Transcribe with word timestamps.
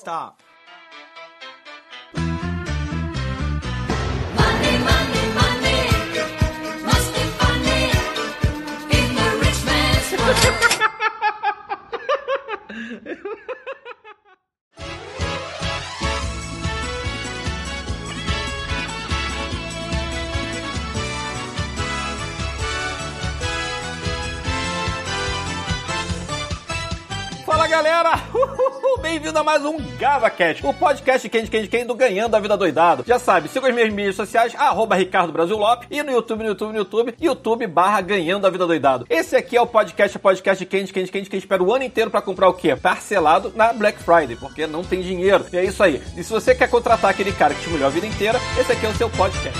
Stop. 0.00 0.40
Money, 0.40 0.49
bem-vindo 29.10 29.40
a 29.40 29.42
mais 29.42 29.64
um 29.64 29.76
GavaCast, 29.98 30.64
o 30.64 30.72
podcast 30.72 31.28
quem 31.28 31.44
quem 31.44 31.66
quem 31.66 31.84
do 31.84 31.96
Ganhando 31.96 32.36
a 32.36 32.38
Vida 32.38 32.56
Doidado. 32.56 33.02
Já 33.04 33.18
sabe, 33.18 33.48
siga 33.48 33.66
as 33.66 33.74
minhas 33.74 33.92
mídias 33.92 34.14
sociais, 34.14 34.54
arroba 34.54 34.94
Ricardo 34.94 35.32
Brasil 35.32 35.58
Lopes, 35.58 35.88
e 35.90 36.00
no 36.00 36.12
YouTube, 36.12 36.44
no 36.44 36.50
YouTube, 36.50 36.72
no 36.72 36.78
YouTube, 36.78 37.14
YouTube 37.20 37.66
barra 37.66 38.00
Ganhando 38.02 38.46
a 38.46 38.50
Vida 38.50 38.68
Doidado. 38.68 39.06
Esse 39.10 39.34
aqui 39.34 39.56
é 39.56 39.60
o 39.60 39.66
podcast, 39.66 40.16
podcast 40.16 40.64
de 40.64 40.70
quem 40.70 40.86
quem 40.86 41.06
quem 41.08 41.24
quem 41.24 41.38
espera 41.40 41.60
o 41.60 41.74
ano 41.74 41.82
inteiro 41.82 42.08
pra 42.08 42.22
comprar 42.22 42.48
o 42.48 42.54
quê? 42.54 42.76
Parcelado 42.76 43.52
na 43.56 43.72
Black 43.72 44.00
Friday, 44.00 44.36
porque 44.36 44.64
não 44.68 44.84
tem 44.84 45.02
dinheiro. 45.02 45.44
E 45.52 45.56
é 45.56 45.64
isso 45.64 45.82
aí. 45.82 46.00
E 46.16 46.22
se 46.22 46.30
você 46.30 46.54
quer 46.54 46.70
contratar 46.70 47.10
aquele 47.10 47.32
cara 47.32 47.52
que 47.52 47.62
te 47.62 47.68
humilhou 47.68 47.88
a 47.88 47.90
vida 47.90 48.06
inteira, 48.06 48.38
esse 48.60 48.70
aqui 48.70 48.86
é 48.86 48.90
o 48.90 48.94
seu 48.94 49.10
podcast. 49.10 49.58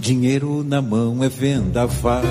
Dinheiro 0.00 0.64
na 0.64 0.80
mão 0.80 1.22
é 1.22 1.28
vendaval. 1.28 2.22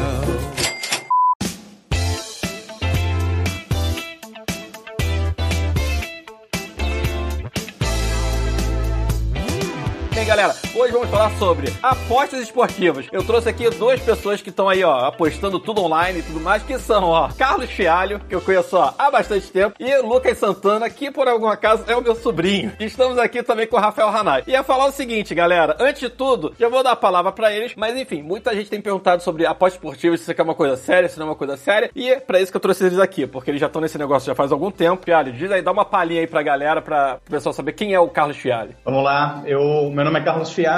Hoje 10.83 10.91
vamos 10.91 11.09
falar 11.09 11.29
sobre 11.37 11.71
apostas 11.81 12.41
esportivas. 12.41 13.07
Eu 13.09 13.23
trouxe 13.23 13.47
aqui 13.47 13.69
duas 13.69 14.01
pessoas 14.01 14.41
que 14.41 14.49
estão 14.49 14.67
aí, 14.67 14.83
ó, 14.83 15.05
apostando 15.05 15.57
tudo 15.57 15.81
online 15.81 16.19
e 16.19 16.23
tudo 16.23 16.41
mais, 16.41 16.61
que 16.61 16.77
são, 16.77 17.05
ó, 17.05 17.29
Carlos 17.37 17.69
Fialho, 17.69 18.19
que 18.27 18.35
eu 18.35 18.41
conheço 18.41 18.75
ó, 18.75 18.93
há 18.97 19.09
bastante 19.09 19.49
tempo, 19.49 19.75
e 19.79 19.97
Lucas 19.99 20.37
Santana, 20.37 20.89
que 20.89 21.09
por 21.09 21.29
algum 21.29 21.47
acaso 21.47 21.85
é 21.87 21.95
o 21.95 22.01
meu 22.01 22.15
sobrinho. 22.15 22.73
Estamos 22.81 23.17
aqui 23.17 23.41
também 23.41 23.65
com 23.65 23.77
o 23.77 23.79
Rafael 23.79 24.09
Hanai. 24.09 24.43
E 24.45 24.51
ia 24.51 24.61
falar 24.61 24.87
o 24.87 24.91
seguinte, 24.91 25.33
galera, 25.33 25.77
antes 25.79 26.01
de 26.01 26.09
tudo, 26.09 26.53
já 26.59 26.67
vou 26.67 26.83
dar 26.83 26.91
a 26.91 26.97
palavra 26.97 27.31
pra 27.31 27.53
eles, 27.53 27.73
mas 27.77 27.95
enfim, 27.95 28.21
muita 28.21 28.53
gente 28.53 28.69
tem 28.69 28.81
perguntado 28.81 29.23
sobre 29.23 29.45
apostas 29.45 29.75
esportivas, 29.75 30.19
se 30.19 30.23
isso 30.23 30.31
aqui 30.31 30.41
é 30.41 30.43
uma 30.43 30.55
coisa 30.55 30.75
séria, 30.75 31.07
se 31.07 31.17
não 31.17 31.27
é 31.27 31.29
uma 31.29 31.35
coisa 31.35 31.55
séria, 31.55 31.89
e 31.95 32.09
é 32.09 32.19
pra 32.19 32.41
isso 32.41 32.51
que 32.51 32.57
eu 32.57 32.61
trouxe 32.61 32.85
eles 32.85 32.99
aqui, 32.99 33.25
porque 33.25 33.51
eles 33.51 33.61
já 33.61 33.67
estão 33.67 33.81
nesse 33.81 33.97
negócio 33.97 34.27
já 34.27 34.35
faz 34.35 34.51
algum 34.51 34.69
tempo. 34.69 35.05
Fialho, 35.05 35.31
diz 35.31 35.49
aí, 35.49 35.61
dá 35.61 35.71
uma 35.71 35.85
palhinha 35.85 36.19
aí 36.19 36.27
pra 36.27 36.43
galera, 36.43 36.81
pra 36.81 37.19
o 37.25 37.31
pessoal 37.31 37.53
saber 37.53 37.71
quem 37.71 37.93
é 37.93 37.99
o 38.01 38.09
Carlos 38.09 38.35
Fialho. 38.35 38.75
Vamos 38.83 39.03
lá, 39.05 39.41
eu, 39.45 39.89
meu 39.89 40.03
nome 40.03 40.19
é 40.19 40.23
Carlos 40.23 40.51
Fialho, 40.51 40.72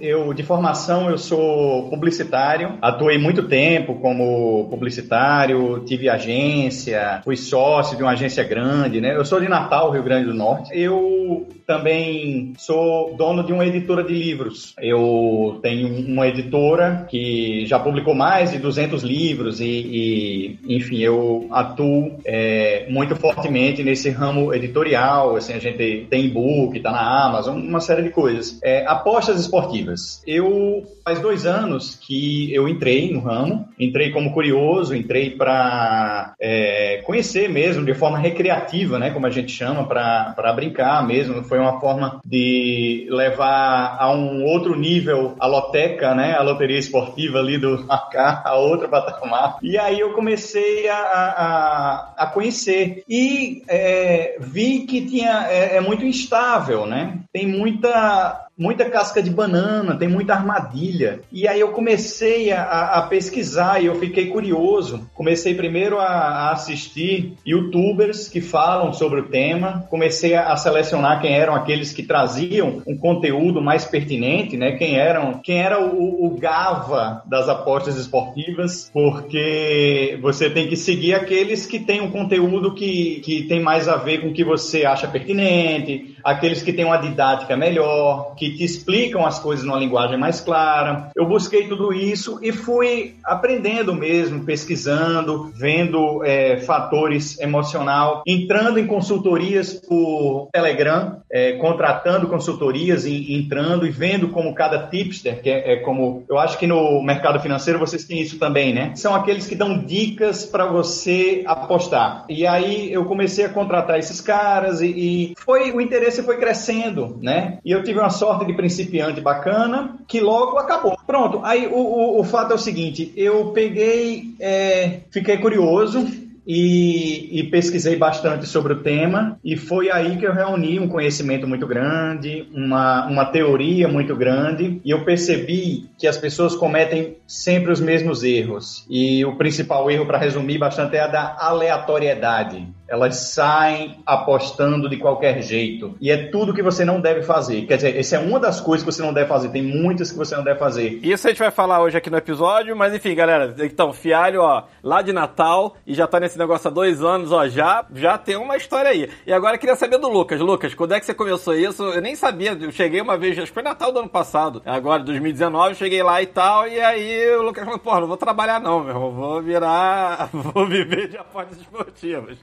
eu 0.00 0.32
de 0.32 0.42
formação 0.42 1.10
eu 1.10 1.18
sou 1.18 1.88
publicitário, 1.90 2.78
atuei 2.80 3.18
muito 3.18 3.42
tempo 3.44 3.94
como 3.96 4.68
publicitário, 4.68 5.84
tive 5.84 6.08
agência, 6.08 7.20
fui 7.24 7.36
sócio 7.36 7.96
de 7.96 8.02
uma 8.02 8.12
agência 8.12 8.44
grande, 8.44 9.00
né? 9.00 9.16
Eu 9.16 9.24
sou 9.24 9.40
de 9.40 9.48
Natal, 9.48 9.90
Rio 9.90 10.02
Grande 10.02 10.26
do 10.26 10.34
Norte. 10.34 10.70
Eu 10.72 11.27
também 11.66 12.54
sou 12.56 13.14
dono 13.16 13.44
de 13.44 13.52
uma 13.52 13.66
editora 13.66 14.02
de 14.02 14.14
livros. 14.14 14.74
Eu 14.80 15.58
tenho 15.62 15.88
uma 15.88 16.26
editora 16.26 17.06
que 17.10 17.66
já 17.66 17.78
publicou 17.78 18.14
mais 18.14 18.52
de 18.52 18.58
200 18.58 19.02
livros 19.02 19.60
e, 19.60 19.66
e, 19.66 20.58
enfim, 20.76 20.98
eu 20.98 21.46
atuo 21.50 22.18
é, 22.24 22.86
muito 22.88 23.14
fortemente 23.16 23.82
nesse 23.82 24.10
ramo 24.10 24.54
editorial. 24.54 25.36
Assim, 25.36 25.52
a 25.52 25.58
gente 25.58 26.06
tem 26.08 26.24
e-book, 26.24 26.76
está 26.76 26.90
na 26.90 27.26
Amazon, 27.26 27.60
uma 27.60 27.80
série 27.80 28.02
de 28.02 28.10
coisas. 28.10 28.58
É, 28.62 28.86
apostas 28.86 29.40
esportivas. 29.40 30.22
Eu 30.26 30.84
faz 31.04 31.20
dois 31.20 31.46
anos 31.46 31.94
que 31.94 32.52
eu 32.52 32.68
entrei 32.68 33.12
no 33.12 33.20
ramo, 33.20 33.68
entrei 33.78 34.10
como 34.10 34.32
curioso, 34.32 34.94
entrei 34.94 35.30
para 35.30 36.34
é, 36.40 37.02
conhecer 37.04 37.48
mesmo 37.48 37.84
de 37.84 37.94
forma 37.94 38.18
recreativa, 38.18 38.98
né, 38.98 39.10
como 39.10 39.26
a 39.26 39.30
gente 39.30 39.52
chama, 39.52 39.86
para 39.86 40.52
brincar 40.54 41.06
mesmo. 41.06 41.17
Foi 41.44 41.58
uma 41.58 41.80
forma 41.80 42.20
de 42.24 43.06
levar 43.10 43.96
a 43.98 44.12
um 44.12 44.44
outro 44.44 44.76
nível 44.76 45.34
a 45.38 45.46
loteca, 45.46 46.14
né, 46.14 46.34
a 46.34 46.42
loteria 46.42 46.78
esportiva 46.78 47.38
ali 47.38 47.58
do 47.58 47.84
AK, 47.88 48.16
a 48.44 48.56
outra 48.56 48.88
patamar. 48.88 49.58
E 49.62 49.78
aí 49.78 50.00
eu 50.00 50.12
comecei 50.12 50.88
a, 50.88 50.96
a, 50.96 52.14
a 52.16 52.26
conhecer 52.26 53.02
e 53.08 53.62
é, 53.68 54.36
vi 54.40 54.80
que 54.80 55.06
tinha 55.06 55.46
é, 55.48 55.76
é 55.76 55.80
muito 55.80 56.04
instável, 56.04 56.86
né? 56.86 57.18
Tem 57.32 57.46
muita 57.46 58.47
muita 58.58 58.90
casca 58.90 59.22
de 59.22 59.30
banana, 59.30 59.96
tem 59.96 60.08
muita 60.08 60.34
armadilha. 60.34 61.20
E 61.30 61.46
aí 61.46 61.60
eu 61.60 61.68
comecei 61.68 62.50
a, 62.50 62.98
a 62.98 63.02
pesquisar 63.02 63.80
e 63.80 63.86
eu 63.86 63.94
fiquei 64.00 64.26
curioso. 64.26 65.08
Comecei 65.14 65.54
primeiro 65.54 65.98
a, 66.00 66.06
a, 66.06 66.52
assistir 66.52 67.34
youtubers 67.46 68.28
que 68.28 68.40
falam 68.40 68.92
sobre 68.92 69.20
o 69.20 69.28
tema. 69.28 69.86
Comecei 69.88 70.34
a, 70.34 70.52
a, 70.52 70.56
selecionar 70.56 71.20
quem 71.20 71.32
eram 71.32 71.54
aqueles 71.54 71.92
que 71.92 72.02
traziam 72.02 72.82
um 72.86 72.96
conteúdo 72.96 73.62
mais 73.62 73.84
pertinente, 73.84 74.56
né? 74.56 74.72
Quem 74.72 74.96
eram, 74.96 75.40
quem 75.42 75.60
era 75.60 75.80
o, 75.80 76.26
o 76.26 76.30
GAVA 76.30 77.22
das 77.26 77.48
apostas 77.48 77.96
esportivas, 77.96 78.90
porque 78.92 80.18
você 80.20 80.50
tem 80.50 80.66
que 80.66 80.76
seguir 80.76 81.14
aqueles 81.14 81.64
que 81.64 81.78
têm 81.78 82.00
um 82.00 82.10
conteúdo 82.10 82.74
que, 82.74 83.20
que 83.20 83.42
tem 83.44 83.60
mais 83.60 83.88
a 83.88 83.96
ver 83.96 84.20
com 84.20 84.28
o 84.28 84.32
que 84.32 84.44
você 84.44 84.84
acha 84.84 85.06
pertinente, 85.06 86.16
aqueles 86.30 86.62
que 86.62 86.72
têm 86.72 86.84
uma 86.84 86.96
didática 86.96 87.56
melhor, 87.56 88.34
que 88.36 88.56
te 88.56 88.64
explicam 88.64 89.24
as 89.24 89.38
coisas 89.38 89.64
numa 89.64 89.78
linguagem 89.78 90.18
mais 90.18 90.40
clara. 90.40 91.10
Eu 91.16 91.26
busquei 91.26 91.66
tudo 91.68 91.92
isso 91.92 92.38
e 92.42 92.52
fui 92.52 93.14
aprendendo 93.24 93.94
mesmo, 93.94 94.44
pesquisando, 94.44 95.50
vendo 95.54 96.24
é, 96.24 96.58
fatores 96.58 97.38
emocional, 97.40 98.22
entrando 98.26 98.78
em 98.78 98.86
consultorias 98.86 99.72
por 99.72 100.48
Telegram, 100.52 101.22
é, 101.30 101.52
contratando 101.52 102.26
consultorias, 102.26 103.04
e, 103.04 103.34
entrando 103.34 103.86
e 103.86 103.90
vendo 103.90 104.28
como 104.28 104.54
cada 104.54 104.86
tipster, 104.88 105.42
que 105.42 105.50
é, 105.50 105.72
é, 105.72 105.76
como 105.76 106.24
eu 106.28 106.38
acho 106.38 106.58
que 106.58 106.66
no 106.66 107.02
mercado 107.02 107.40
financeiro 107.40 107.78
vocês 107.78 108.04
têm 108.04 108.20
isso 108.20 108.38
também, 108.38 108.72
né? 108.72 108.92
São 108.94 109.14
aqueles 109.14 109.46
que 109.46 109.54
dão 109.54 109.78
dicas 109.78 110.44
para 110.44 110.66
você 110.66 111.42
apostar. 111.46 112.24
E 112.28 112.46
aí 112.46 112.92
eu 112.92 113.04
comecei 113.04 113.44
a 113.44 113.48
contratar 113.48 113.98
esses 113.98 114.20
caras 114.20 114.80
e, 114.80 114.86
e 114.86 115.34
foi 115.38 115.70
o 115.72 115.80
interesse 115.80 116.17
foi 116.22 116.36
crescendo, 116.36 117.18
né? 117.20 117.58
E 117.64 117.70
eu 117.70 117.82
tive 117.82 117.98
uma 117.98 118.10
sorte 118.10 118.44
de 118.44 118.54
principiante 118.54 119.20
bacana 119.20 119.96
que 120.06 120.20
logo 120.20 120.58
acabou. 120.58 120.96
Pronto, 121.06 121.40
aí 121.44 121.66
o, 121.66 121.76
o, 121.76 122.20
o 122.20 122.24
fato 122.24 122.52
é 122.52 122.54
o 122.54 122.58
seguinte: 122.58 123.12
eu 123.16 123.46
peguei, 123.52 124.34
é, 124.40 125.00
fiquei 125.10 125.38
curioso, 125.38 126.06
e, 126.50 127.40
e, 127.40 127.42
pesquisei 127.50 127.94
bastante 127.94 128.46
sobre 128.46 128.72
o 128.72 128.82
tema 128.82 129.38
e 129.44 129.54
foi 129.54 129.90
aí 129.90 130.16
que 130.16 130.26
eu 130.26 130.32
reuni 130.32 130.80
um 130.80 130.88
conhecimento 130.88 131.46
muito 131.46 131.66
grande, 131.66 132.48
uma, 132.54 133.06
uma 133.06 133.26
teoria 133.26 133.86
muito 133.86 134.16
grande 134.16 134.80
e 134.82 134.90
eu 134.90 135.04
percebi 135.04 135.90
que 135.98 136.06
as 136.06 136.16
pessoas 136.16 136.56
cometem 136.56 137.18
sempre 137.26 137.70
os 137.70 137.82
mesmos 137.82 138.24
erros 138.24 138.86
e 138.88 139.22
o 139.26 139.36
principal 139.36 139.90
erro, 139.90 140.06
para 140.06 140.16
resumir 140.16 140.56
bastante, 140.56 140.96
é 140.96 141.00
a 141.00 141.06
da 141.06 141.36
aleatoriedade. 141.38 142.66
Elas 142.88 143.16
saem 143.16 144.02
apostando 144.06 144.88
de 144.88 144.96
qualquer 144.96 145.42
jeito. 145.42 145.94
E 146.00 146.10
é 146.10 146.28
tudo 146.28 146.54
que 146.54 146.62
você 146.62 146.84
não 146.84 147.00
deve 147.00 147.22
fazer. 147.22 147.66
Quer 147.66 147.76
dizer, 147.76 147.96
essa 147.96 148.16
é 148.16 148.18
uma 148.18 148.40
das 148.40 148.60
coisas 148.60 148.84
que 148.84 148.92
você 148.92 149.02
não 149.02 149.12
deve 149.12 149.28
fazer. 149.28 149.50
Tem 149.50 149.62
muitas 149.62 150.10
que 150.10 150.16
você 150.16 150.34
não 150.34 150.42
deve 150.42 150.58
fazer. 150.58 150.98
Isso 151.02 151.26
a 151.26 151.30
gente 151.30 151.38
vai 151.38 151.50
falar 151.50 151.82
hoje 151.82 151.96
aqui 151.96 152.08
no 152.08 152.16
episódio, 152.16 152.74
mas 152.74 152.94
enfim, 152.94 153.14
galera. 153.14 153.54
Então, 153.60 153.92
Fialho, 153.92 154.40
ó, 154.40 154.64
lá 154.82 155.02
de 155.02 155.12
Natal 155.12 155.76
e 155.86 155.94
já 155.94 156.06
tá 156.06 156.18
nesse 156.18 156.38
negócio 156.38 156.68
há 156.68 156.70
dois 156.70 157.02
anos, 157.02 157.30
ó, 157.30 157.46
já, 157.48 157.84
já 157.94 158.16
tem 158.16 158.36
uma 158.36 158.56
história 158.56 158.90
aí. 158.90 159.10
E 159.26 159.32
agora 159.32 159.56
eu 159.56 159.60
queria 159.60 159.76
saber 159.76 159.98
do 159.98 160.08
Lucas. 160.08 160.40
Lucas, 160.40 160.74
quando 160.74 160.94
é 160.94 161.00
que 161.00 161.06
você 161.06 161.14
começou 161.14 161.54
isso? 161.54 161.82
Eu 161.82 162.00
nem 162.00 162.16
sabia. 162.16 162.56
Eu 162.58 162.72
cheguei 162.72 163.00
uma 163.00 163.18
vez, 163.18 163.38
acho 163.38 163.48
que 163.48 163.54
foi 163.54 163.62
Natal 163.62 163.92
do 163.92 163.98
ano 163.98 164.08
passado. 164.08 164.62
Agora, 164.64 165.02
2019, 165.02 165.70
eu 165.70 165.74
cheguei 165.74 166.02
lá 166.02 166.22
e 166.22 166.26
tal. 166.26 166.66
E 166.66 166.80
aí 166.80 167.36
o 167.36 167.42
Lucas 167.42 167.64
falou, 167.64 167.78
porra, 167.78 168.00
não 168.00 168.08
vou 168.08 168.16
trabalhar 168.16 168.60
não, 168.60 168.80
meu 168.80 168.94
irmão. 168.94 169.12
Vou 169.12 169.42
virar. 169.42 170.28
Vou 170.38 170.66
viver 170.66 171.08
de 171.08 171.16
apostas 171.16 171.58
esportivas. 171.58 172.38